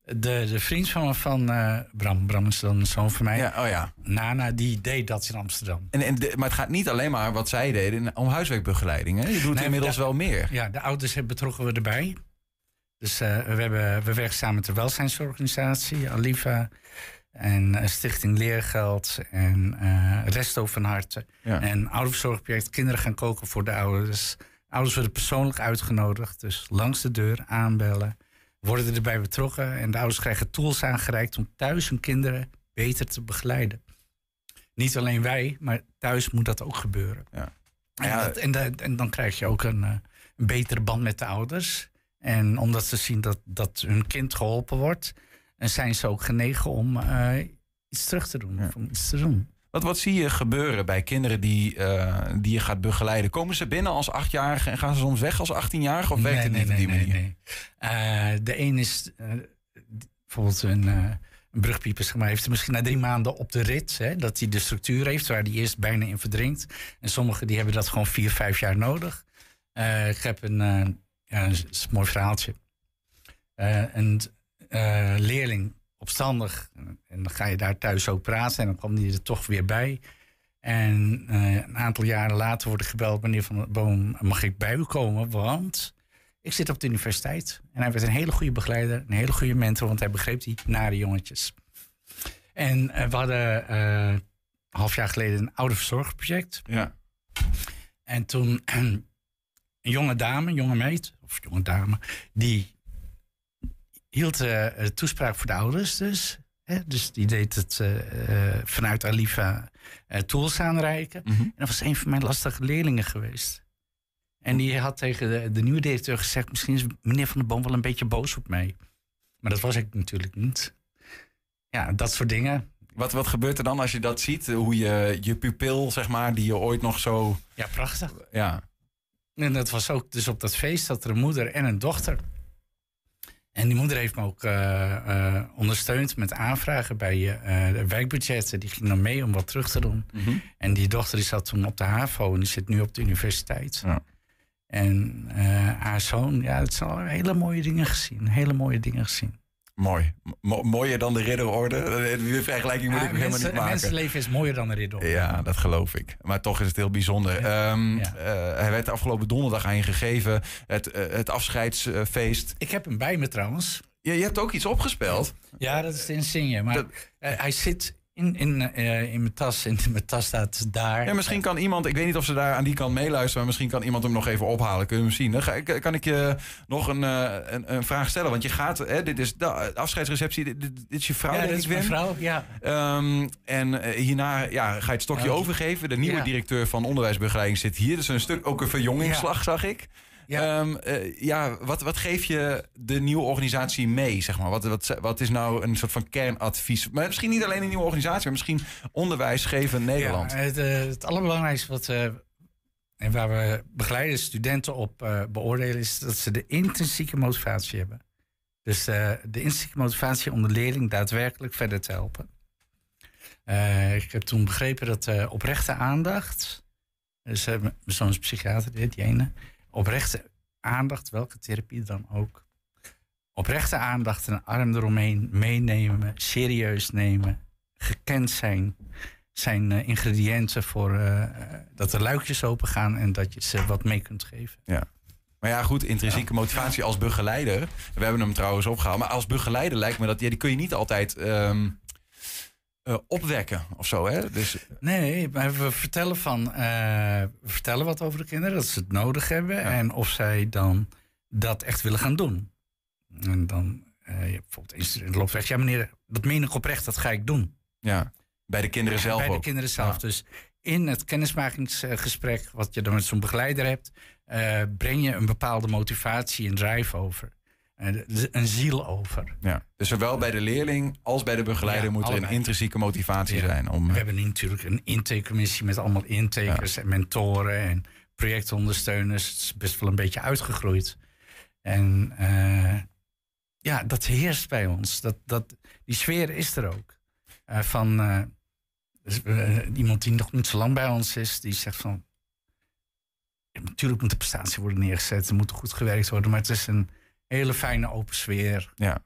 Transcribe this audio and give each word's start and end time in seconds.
de, 0.04 0.47
de 0.50 0.61
vriend 0.61 0.90
van, 0.90 1.14
van 1.14 1.50
uh, 1.50 1.78
Bram, 1.92 2.26
Bram 2.26 2.47
is 2.47 2.61
dan 2.61 2.87
zoon 2.87 3.11
van 3.11 3.25
mij. 3.25 3.37
Ja, 3.37 3.52
oh 3.62 3.68
ja. 3.68 3.92
Nana, 4.02 4.50
die 4.50 4.80
deed 4.80 5.06
dat 5.06 5.28
in 5.28 5.38
Amsterdam. 5.38 5.88
En, 5.90 6.02
en 6.02 6.16
maar 6.35 6.49
het 6.49 6.59
gaat 6.59 6.68
niet 6.68 6.88
alleen 6.88 7.11
maar 7.11 7.32
wat 7.32 7.49
zij 7.49 7.73
deden 7.73 8.16
om 8.16 8.28
huiswerkbegeleiding. 8.28 9.23
Hè? 9.23 9.28
Je 9.28 9.40
doet 9.40 9.61
inmiddels 9.61 9.97
wel 9.97 10.12
meer. 10.12 10.49
Ja, 10.50 10.68
de 10.68 10.80
ouders 10.80 11.26
betrokken 11.26 11.64
we 11.64 11.73
erbij. 11.73 12.16
Dus 12.99 13.21
uh, 13.21 13.37
we, 13.37 13.62
hebben, 13.62 14.02
we 14.02 14.14
werken 14.14 14.37
samen 14.37 14.54
met 14.54 14.64
de 14.64 14.73
welzijnsorganisatie, 14.73 16.11
Aliva. 16.11 16.68
En 17.32 17.75
uh, 17.75 17.87
Stichting 17.87 18.38
Leergeld 18.38 19.18
en 19.30 19.76
Resto 20.26 20.66
van 20.66 20.85
Harte. 20.85 21.26
Ja. 21.42 21.61
En 21.61 21.88
ouderverzorgproject 21.88 22.71
Kinderen 22.71 23.00
gaan 23.00 23.14
koken 23.14 23.47
voor 23.47 23.64
de 23.64 23.75
ouders. 23.75 24.37
Ouders 24.68 24.94
worden 24.94 25.12
persoonlijk 25.12 25.61
uitgenodigd. 25.61 26.40
Dus 26.40 26.66
langs 26.68 27.00
de 27.00 27.11
deur 27.11 27.44
aanbellen 27.47 28.16
worden 28.66 28.95
erbij 28.95 29.21
betrokken 29.21 29.78
en 29.78 29.90
de 29.90 29.99
ouders 29.99 30.21
krijgen 30.21 30.50
tools 30.50 30.83
aangereikt 30.83 31.38
om 31.38 31.50
thuis 31.57 31.88
hun 31.88 32.00
kinderen 32.00 32.50
beter 32.75 33.07
te 33.07 33.21
begeleiden. 33.21 33.83
Niet 34.75 34.97
alleen 34.97 35.23
wij, 35.23 35.57
maar 35.61 35.81
thuis 35.99 36.31
moet 36.31 36.45
dat 36.45 36.62
ook 36.62 36.76
gebeuren. 36.76 37.25
Ja. 37.33 37.52
En, 37.95 38.19
dat, 38.19 38.37
en, 38.37 38.76
en, 38.76 38.97
dan 38.97 39.11
krijg 39.11 39.38
je 39.38 39.47
ook 39.47 39.62
een, 39.62 39.85
eh, 39.85 39.97
een, 40.37 40.47
betere 40.47 40.81
band 40.81 41.02
met 41.02 41.19
de 41.19 41.26
ouders. 41.26 41.90
En 42.19 42.59
omdat 42.59 42.85
ze 42.85 42.97
zien 42.97 43.21
dat, 43.21 43.40
dat 43.45 43.81
hun 43.81 44.07
kind 44.07 44.35
geholpen 44.35 44.76
wordt, 44.76 45.12
en 45.57 45.71
zijn 45.71 45.95
ze 45.95 46.07
ook 46.07 46.23
genegen 46.23 46.71
om 46.71 46.97
uh, 46.97 47.38
iets 47.88 48.04
terug 48.04 48.28
te 48.28 48.38
doen, 48.38 48.64
of 48.64 48.76
om 48.76 48.85
iets 48.85 49.09
te 49.09 49.16
doen. 49.16 49.49
Wat, 49.73 49.83
wat 49.83 49.99
zie 49.99 50.14
je 50.14 50.31
gebeuren 50.31 50.87
bij 50.87 51.02
kinderen 51.02 51.41
die, 51.41 51.76
uh, 51.76 52.26
die 52.37 52.52
je 52.52 52.61
gaat 52.61 52.81
begeleiden? 52.81 53.31
Komen 53.31 53.55
ze 53.55 53.67
binnen 53.67 53.93
als 53.93 54.11
achtjarige 54.11 54.71
en 54.71 54.79
gaan 54.79 54.95
ze 54.95 55.00
soms 55.00 55.21
weg 55.21 55.41
als 55.41 55.52
achttienjarige? 55.52 56.12
Of 56.12 56.21
nee, 56.21 56.33
werkt 56.33 56.43
het 56.43 56.52
nee, 56.52 56.61
niet 56.61 56.69
nee, 56.69 56.87
op 56.87 56.93
die 56.93 56.99
manier? 56.99 57.35
nee. 57.79 58.35
Uh, 58.35 58.38
de 58.43 58.59
een 58.59 58.79
is 58.79 59.11
uh, 59.17 59.33
bijvoorbeeld 60.26 60.62
een, 60.62 60.87
een 60.87 61.61
brugpieper, 61.61 62.05
zeg 62.05 62.14
maar, 62.14 62.29
heeft 62.29 62.49
misschien 62.49 62.73
na 62.73 62.83
drie 62.83 62.97
maanden 62.97 63.37
op 63.37 63.52
de 63.52 63.62
rit. 63.62 63.99
Hè, 63.99 64.17
dat 64.17 64.38
hij 64.38 64.49
de 64.49 64.59
structuur 64.59 65.07
heeft 65.07 65.26
waar 65.26 65.43
hij 65.43 65.52
eerst 65.52 65.79
bijna 65.79 66.07
in 66.07 66.19
verdrinkt. 66.19 66.67
En 67.00 67.09
sommigen 67.09 67.47
die 67.47 67.57
hebben 67.57 67.75
dat 67.75 67.88
gewoon 67.88 68.07
vier, 68.07 68.31
vijf 68.31 68.61
jaar 68.61 68.76
nodig. 68.76 69.25
ik 70.09 70.23
heb 70.23 70.43
een, 70.43 70.57
ja, 71.25 71.45
een, 71.45 71.50
een 71.50 71.88
mooi 71.91 72.07
verhaaltje. 72.07 72.55
een 73.93 74.21
leerling 75.17 75.75
opstandig. 76.02 76.71
En 77.09 77.23
dan 77.23 77.30
ga 77.30 77.44
je 77.44 77.56
daar 77.56 77.78
thuis 77.78 78.09
ook 78.09 78.23
praten 78.23 78.59
en 78.59 78.66
dan 78.66 78.76
kwam 78.76 78.97
hij 78.97 79.12
er 79.12 79.23
toch 79.23 79.47
weer 79.47 79.64
bij. 79.64 80.00
En 80.61 81.26
uh, 81.30 81.54
een 81.54 81.78
aantal 81.78 82.04
jaren 82.04 82.37
later 82.37 82.68
wordt 82.68 82.87
gebeld, 82.87 83.23
meneer 83.23 83.42
Van 83.42 83.56
der 83.56 83.71
Boom, 83.71 84.16
mag 84.21 84.42
ik 84.42 84.59
bij 84.59 84.75
u 84.75 84.85
komen? 84.85 85.30
Want 85.30 85.94
ik 86.40 86.52
zit 86.52 86.68
op 86.68 86.80
de 86.80 86.87
universiteit. 86.87 87.61
En 87.73 87.82
hij 87.82 87.92
werd 87.92 88.04
een 88.04 88.12
hele 88.12 88.32
goede 88.32 88.52
begeleider, 88.52 89.04
een 89.06 89.14
hele 89.14 89.32
goede 89.32 89.54
mentor, 89.54 89.87
want 89.87 89.99
hij 89.99 90.11
begreep 90.11 90.40
die 90.40 90.59
nare 90.66 90.97
jongetjes. 90.97 91.54
En 92.52 92.78
uh, 92.78 93.06
we 93.06 93.16
hadden 93.16 93.64
uh, 93.71 94.09
een 94.09 94.23
half 94.71 94.94
jaar 94.94 95.09
geleden 95.09 95.38
een 95.38 95.54
ouderverzorgproject. 95.54 96.62
Ja. 96.64 96.94
En 98.04 98.25
toen 98.25 98.62
een 98.64 99.06
jonge 99.80 100.16
dame, 100.16 100.49
een 100.49 100.54
jonge 100.54 100.75
meid, 100.75 101.14
of 101.21 101.38
jonge 101.42 101.62
dame, 101.62 101.99
die 102.32 102.75
hield 104.14 104.40
uh, 104.42 104.66
toespraak 104.66 105.35
voor 105.35 105.47
de 105.47 105.52
ouders 105.52 105.97
dus. 105.97 106.38
Hè? 106.62 106.78
Dus 106.87 107.12
die 107.12 107.26
deed 107.26 107.54
het 107.54 107.78
uh, 107.83 107.90
vanuit 108.64 109.04
Alifa 109.04 109.69
tools 110.26 110.61
aanreiken. 110.61 111.23
Mhm. 111.25 111.42
En 111.42 111.54
dat 111.57 111.69
was 111.69 111.81
een 111.81 111.97
van 111.97 112.11
mijn 112.11 112.23
lastige 112.23 112.64
leerlingen 112.64 113.04
geweest. 113.04 113.64
En 114.42 114.57
die 114.57 114.78
had 114.78 114.97
tegen 114.97 115.31
de, 115.31 115.50
de 115.50 115.62
nieuwe 115.62 115.81
directeur 115.81 116.19
gezegd... 116.19 116.50
misschien 116.50 116.75
is 116.75 116.85
meneer 117.02 117.26
Van 117.26 117.40
der 117.40 117.47
Boom 117.47 117.62
wel 117.62 117.73
een 117.73 117.81
beetje 117.81 118.04
boos 118.04 118.37
op 118.37 118.49
mij. 118.49 118.76
Maar 119.38 119.50
dat 119.50 119.61
was 119.61 119.76
ik 119.76 119.95
natuurlijk 119.95 120.35
niet. 120.35 120.75
Ja, 121.69 121.92
dat 121.92 122.12
soort 122.12 122.28
dingen. 122.28 122.71
Wat, 122.95 123.12
wat 123.12 123.26
gebeurt 123.26 123.59
er 123.59 123.64
dan 123.64 123.81
als 123.81 123.92
je 123.92 124.00
dat 124.00 124.21
ziet? 124.21 124.47
Hoe 124.47 124.76
je 124.76 125.19
je 125.21 125.37
pupil, 125.37 125.90
zeg 125.90 126.09
maar, 126.09 126.35
die 126.35 126.45
je 126.45 126.57
ooit 126.57 126.83
nog 126.83 126.99
zo... 126.99 127.38
Ja, 127.54 127.66
prachtig. 127.75 128.12
Ja. 128.31 128.62
En 129.35 129.52
dat 129.52 129.71
was 129.71 129.90
ook 129.90 130.11
dus 130.11 130.28
op 130.28 130.40
dat 130.40 130.57
feest 130.57 130.87
dat 130.87 131.04
er 131.04 131.11
een 131.11 131.19
moeder 131.19 131.52
en 131.52 131.64
een 131.64 131.78
dochter... 131.78 132.19
En 133.52 133.68
die 133.68 133.76
moeder 133.76 133.97
heeft 133.97 134.16
me 134.16 134.23
ook 134.23 134.44
uh, 134.44 134.52
uh, 135.06 135.42
ondersteund 135.56 136.16
met 136.16 136.32
aanvragen 136.32 136.97
bij 136.97 137.18
uh, 137.18 137.73
de 137.73 137.87
wijkbudgetten. 137.87 138.61
Die 138.61 138.68
ging 138.68 138.88
dan 138.88 139.02
mee 139.02 139.25
om 139.25 139.32
wat 139.32 139.47
terug 139.47 139.71
te 139.71 139.80
doen. 139.80 140.04
Mm 140.12 140.23
-hmm. 140.25 140.42
En 140.59 140.75
die 140.75 140.88
dochter 140.88 141.16
die 141.16 141.26
zat 141.26 141.44
toen 141.44 141.66
op 141.66 141.76
de 141.76 141.85
HAVO 141.85 142.35
en 142.35 142.40
die 142.40 142.49
zit 142.49 142.68
nu 142.68 142.80
op 142.80 142.94
de 142.94 143.00
universiteit. 143.00 143.82
Ja. 143.85 144.02
En 144.66 145.25
haar 145.78 146.00
zoon, 146.00 146.42
ja, 146.42 146.59
het 146.59 146.75
zijn 146.75 146.90
al 146.90 146.99
hele 146.99 147.35
mooie 147.35 147.62
dingen 147.62 147.87
gezien. 147.87 148.28
Hele 148.28 148.52
mooie 148.52 148.80
dingen 148.80 149.04
gezien. 149.04 149.40
Mooi. 149.75 150.12
Mo 150.41 150.62
mooier 150.62 150.99
dan 150.99 151.14
de 151.14 151.23
ridderorde. 151.23 152.17
Die 152.19 152.41
vergelijking 152.43 152.91
moet 152.93 153.00
ja, 153.00 153.07
ik 153.09 153.17
helemaal 153.17 153.38
niet 153.38 153.52
maken. 153.52 153.64
Mensenleven 153.69 154.19
is 154.19 154.29
mooier 154.29 154.55
dan 154.55 154.71
een 154.71 154.76
ridderorde. 154.76 155.09
Ja, 155.09 155.43
dat 155.43 155.57
geloof 155.57 155.95
ik. 155.95 156.17
Maar 156.21 156.41
toch 156.41 156.61
is 156.61 156.67
het 156.67 156.76
heel 156.76 156.91
bijzonder. 156.91 157.41
Ja. 157.41 157.71
Um, 157.73 157.99
Ja. 157.99 158.14
uh, 158.17 158.59
hij 158.61 158.71
werd 158.71 158.88
afgelopen 158.88 159.29
donderdag 159.29 159.64
aan 159.67 159.76
je 159.76 159.83
gegeven. 159.83 160.43
Het, 160.67 160.97
uh, 160.97 161.07
het 161.11 161.31
afscheidsfeest. 161.31 162.55
Ik 162.59 162.71
heb 162.71 162.85
hem 162.85 162.99
bij 162.99 163.17
me 163.17 163.29
trouwens. 163.29 163.81
Ja, 164.00 164.12
je 164.12 164.23
hebt 164.23 164.38
ook 164.38 164.52
iets 164.52 164.67
opgespeeld. 164.67 165.33
Ja, 165.59 165.83
dat 165.83 165.95
is 165.95 166.07
de 166.07 166.12
Insigne. 166.12 166.62
Maar 166.62 166.75
Dat- 166.75 166.87
uh, 166.87 167.31
hij 167.37 167.50
zit 167.50 167.95
in, 168.14 168.37
in, 168.37 168.73
eh, 168.75 169.12
in 169.14 169.21
mijn 169.21 169.35
tas. 169.35 169.64
En 169.66 169.78
mijn 169.90 170.04
tas 170.04 170.26
staat 170.26 170.73
daar. 170.73 171.04
Ja, 171.07 171.14
misschien 171.14 171.40
kan 171.40 171.57
iemand, 171.57 171.87
ik 171.87 171.95
weet 171.97 172.07
niet 172.07 172.16
of 172.16 172.25
ze 172.25 172.35
daar 172.35 172.54
aan 172.54 172.64
die 172.64 172.75
kant 172.75 172.95
meeluisteren, 172.95 173.37
maar 173.37 173.47
misschien 173.47 173.69
kan 173.69 173.83
iemand 173.83 174.02
hem 174.02 174.12
nog 174.12 174.26
even 174.26 174.47
ophalen. 174.47 174.87
Kunnen 174.87 175.07
we 175.07 175.12
hem 175.12 175.21
zien? 175.23 175.33
Dan 175.33 175.42
ga, 175.42 175.52
ik- 175.52 175.78
kan 175.81 175.95
ik 175.95 176.04
je 176.04 176.37
nog 176.66 176.88
een, 176.88 177.04
eh, 177.04 177.35
een, 177.47 177.75
een 177.75 177.85
vraag 177.85 178.09
stellen? 178.09 178.31
Want 178.31 178.42
je 178.42 178.49
gaat, 178.49 178.78
hè, 178.78 179.02
dit 179.02 179.19
is 179.19 179.35
de 179.35 179.75
afscheidsreceptie, 179.75 180.45
dit, 180.45 180.61
dit- 180.61 180.76
dit 180.88 181.00
is 181.00 181.07
je 181.07 181.14
vrouw, 181.14 181.35
ja, 181.35 181.42
ik, 181.42 181.50
is 181.50 181.66
mijn 181.66 181.85
vrouw. 181.85 182.16
Ja. 182.19 182.45
Ehm, 182.61 183.28
en 183.45 183.83
eh, 183.83 183.95
hierna 184.00 184.42
ja, 184.42 184.73
ga 184.73 184.87
je 184.87 184.92
het 184.92 185.02
stokje 185.02 185.25
Ja. 185.26 185.31
overgeven. 185.33 185.88
De 185.88 185.97
nieuwe 185.97 186.16
Ja. 186.16 186.25
directeur 186.25 186.66
van 186.66 186.85
onderwijsbegeleiding 186.85 187.59
zit 187.59 187.76
hier. 187.76 187.97
Dus 187.97 188.09
een 188.09 188.21
stuk 188.21 188.47
ook 188.47 188.61
een 188.61 188.69
verjongingsslag, 188.69 189.37
Ja. 189.37 189.42
zag 189.42 189.64
ik. 189.64 189.88
Ja. 190.26 190.61
Ehm, 190.61 190.76
eh, 190.76 191.21
ja, 191.21 191.57
wat, 191.61 191.83
wat 191.83 191.97
geef 191.97 192.25
je 192.25 192.69
de 192.75 193.00
nieuwe 193.00 193.23
organisatie 193.23 193.88
mee, 193.88 194.21
zeg 194.21 194.38
maar? 194.38 194.50
Wat, 194.50 194.64
wat, 194.64 194.97
wat 195.00 195.21
is 195.21 195.31
nou 195.31 195.62
een 195.62 195.76
soort 195.76 195.93
van 195.93 196.09
kernadvies? 196.09 196.91
Maar 196.91 197.07
misschien 197.07 197.31
niet 197.31 197.45
alleen 197.45 197.62
een 197.62 197.69
nieuwe 197.69 197.85
organisatie, 197.85 198.23
maar 198.23 198.33
misschien 198.33 198.61
onderwijs 198.93 199.45
geven 199.45 199.85
Nederland. 199.85 200.31
Ja, 200.31 200.37
het, 200.37 200.59
eh, 200.59 200.79
het 200.79 201.05
allerbelangrijkste 201.05 201.69
wat, 201.69 201.88
eh, 201.88 202.05
en 202.97 203.12
waar 203.12 203.29
we 203.29 203.62
begeleiden 203.67 204.19
studenten 204.19 204.75
op 204.75 205.26
beoordelen... 205.31 205.79
is 205.79 205.99
dat 205.99 206.17
ze 206.17 206.31
de 206.31 206.45
intrinsieke 206.47 207.17
motivatie 207.17 207.79
hebben. 207.79 208.02
Dus 208.62 208.85
de 208.85 209.19
intrinsieke 209.23 209.79
motivatie 209.79 210.33
om 210.33 210.43
de 210.43 210.49
leerling 210.49 210.91
daadwerkelijk 210.91 211.55
verder 211.55 211.81
te 211.81 211.93
helpen. 211.93 212.29
Ik 213.95 214.12
heb 214.12 214.23
toen 214.23 214.45
begrepen 214.45 214.87
dat 214.87 215.29
oprechte 215.29 215.73
aandacht... 215.73 216.62
Dus 217.23 217.47
uh, 217.47 217.61
mijn 217.61 217.75
zoon 217.87 218.09
is 218.09 218.19
psychiater, 218.19 218.73
die 218.73 218.88
die 218.88 219.05
ene. 219.05 219.33
Oprechte 219.75 220.31
aandacht, 220.61 221.11
welke 221.11 221.38
therapie 221.38 221.83
dan 221.83 222.07
ook. 222.11 222.47
Oprechte 223.35 223.76
aandacht 223.76 224.29
en 224.29 224.33
een 224.33 224.45
arm 224.45 224.75
eromheen 224.75 225.29
meenemen, 225.33 226.12
serieus 226.14 226.91
nemen, 226.91 227.41
gekend 227.75 228.31
zijn 228.31 228.76
zijn 229.33 229.73
eh, 229.73 229.88
ingrediënten 229.88 230.62
voor 230.62 230.95
eh, 230.95 231.25
dat 231.75 231.91
de 231.91 232.00
luikjes 232.00 232.45
open 232.45 232.69
gaan 232.69 232.97
en 232.97 233.12
dat 233.12 233.35
je 233.35 233.41
ze 233.41 233.67
wat 233.67 233.85
mee 233.85 234.00
kunt 234.00 234.25
geven. 234.25 234.61
Maar 235.38 235.50
ja, 235.50 235.62
goed, 235.62 235.85
intrinsieke 235.85 236.33
motivatie 236.33 236.85
als 236.85 236.99
begeleider. 236.99 237.61
We 237.95 238.02
hebben 238.02 238.21
hem 238.21 238.33
trouwens 238.33 238.67
opgehaald. 238.67 238.99
Maar 238.99 239.09
als 239.09 239.26
begeleider 239.26 239.79
lijkt 239.79 239.99
me 239.99 240.07
dat... 240.07 240.21
Ja, 240.21 240.29
die 240.29 240.38
kun 240.38 240.50
je 240.50 240.57
niet 240.57 240.75
altijd... 240.75 241.17
ehm, 241.17 241.69
eh, 242.82 242.96
opwekken 243.06 243.66
of 243.76 243.86
zo. 243.86 244.06
Hè? 244.06 244.30
Dus, 244.30 244.56
Nee, 244.80 245.28
maar 245.28 245.52
we 245.52 245.70
vertellen, 245.70 246.16
van, 246.16 246.52
eh, 246.52 247.22
we 247.40 247.48
vertellen 247.48 247.84
wat 247.84 248.00
over 248.00 248.18
de 248.18 248.24
kinderen, 248.24 248.54
dat 248.56 248.66
ze 248.66 248.78
het 248.78 248.92
nodig 248.92 249.28
hebben 249.28 249.62
en 249.62 249.92
of 249.92 250.08
zij 250.08 250.48
dan 250.48 250.88
dat 251.28 251.62
echt 251.62 251.82
willen 251.82 251.98
gaan 251.98 252.16
doen. 252.16 252.50
En 253.20 253.46
dan, 253.46 253.84
eh, 253.98 254.26
je 254.26 254.32
hebt 254.32 254.44
bijvoorbeeld 254.44 254.78
een 254.78 254.84
student 254.84 255.14
loopt 255.14 255.32
weg. 255.32 255.48
Ja, 255.48 255.56
meneer, 255.56 255.90
dat 256.06 256.24
meen 256.24 256.42
ik 256.42 256.54
oprecht, 256.54 256.84
dat 256.84 256.96
ga 256.96 257.10
ik 257.10 257.26
doen. 257.26 257.54
ja, 257.78 258.12
bij 258.46 258.60
de 258.60 258.68
kinderen 258.68 258.98
zelf 258.98 259.26
Bij 259.26 259.28
de 259.36 259.40
kinderen 259.40 259.68
zelf. 259.68 259.92
Ja. 259.92 259.98
Dus 259.98 260.24
in 260.60 260.86
het 260.86 261.04
kennismakingsgesprek, 261.04 262.50
wat 262.52 262.74
je 262.74 262.82
dan 262.82 262.94
met 262.94 263.04
zo'n 263.04 263.20
begeleider 263.20 263.66
hebt, 263.66 263.92
breng 264.78 265.04
je 265.04 265.14
een 265.14 265.26
bepaalde 265.26 265.68
motivatie 265.68 266.48
en 266.48 266.54
drive 266.54 266.96
over. 266.96 267.32
Eh, 267.75 267.95
een 268.31 268.47
ziel 268.47 268.87
over. 268.87 269.37
Ja. 269.41 269.64
Dus 269.76 269.88
zowel 269.88 270.19
bij 270.19 270.31
de 270.31 270.41
leerling 270.41 270.99
als 271.02 271.23
bij 271.23 271.37
de 271.37 271.43
begeleider 271.43 271.85
Ja, 271.85 271.91
moet 271.91 272.09
er 272.09 272.17
een 272.17 272.31
intrinsieke 272.31 272.79
motivatie 272.79 273.37
Ja. 273.37 273.47
zijn. 273.47 273.69
Om, 273.71 273.88
We 273.88 273.93
hebben 273.93 274.14
nu 274.14 274.25
natuurlijk 274.25 274.62
een 274.62 274.81
intakecommissie 274.85 275.64
met 275.64 275.79
allemaal 275.79 276.05
intakers 276.05 276.76
en 276.76 276.88
mentoren 276.88 277.59
en 277.61 277.85
projectondersteuners. 278.14 279.29
Het 279.31 279.41
is 279.41 279.55
best 279.55 279.81
wel 279.81 279.88
een 279.88 279.95
beetje 279.95 280.21
uitgegroeid. 280.21 280.97
En 281.61 282.12
eh, 282.17 282.81
ja, 283.59 283.83
dat 283.85 284.05
heerst 284.07 284.49
bij 284.49 284.67
ons. 284.67 285.00
Dat, 285.00 285.17
dat, 285.25 285.57
die 285.85 285.95
sfeer 285.95 286.31
is 286.31 286.57
er 286.57 286.67
ook. 286.67 286.97
Eh, 287.45 287.61
van 287.61 288.00
eh, 288.00 288.23
dus, 289.02 289.23
eh, 289.23 289.59
iemand 289.75 290.02
die 290.02 290.12
nog 290.12 290.33
niet 290.33 290.47
zo 290.47 290.59
lang 290.59 290.75
bij 290.75 290.88
ons 290.88 291.17
is, 291.17 291.41
die 291.41 291.52
zegt 291.52 291.76
van. 291.76 292.05
natuurlijk 293.52 294.00
moet 294.00 294.11
de 294.11 294.17
prestatie 294.17 294.62
worden 294.62 294.81
neergezet, 294.81 295.29
er 295.29 295.35
moet 295.35 295.50
goed 295.50 295.73
gewerkt 295.73 296.09
worden, 296.09 296.31
maar 296.31 296.41
het 296.41 296.49
is 296.49 296.67
een 296.67 296.88
hele 297.32 297.54
fijne 297.54 297.90
open 297.90 298.14
sfeer. 298.14 298.72
ja, 298.76 299.04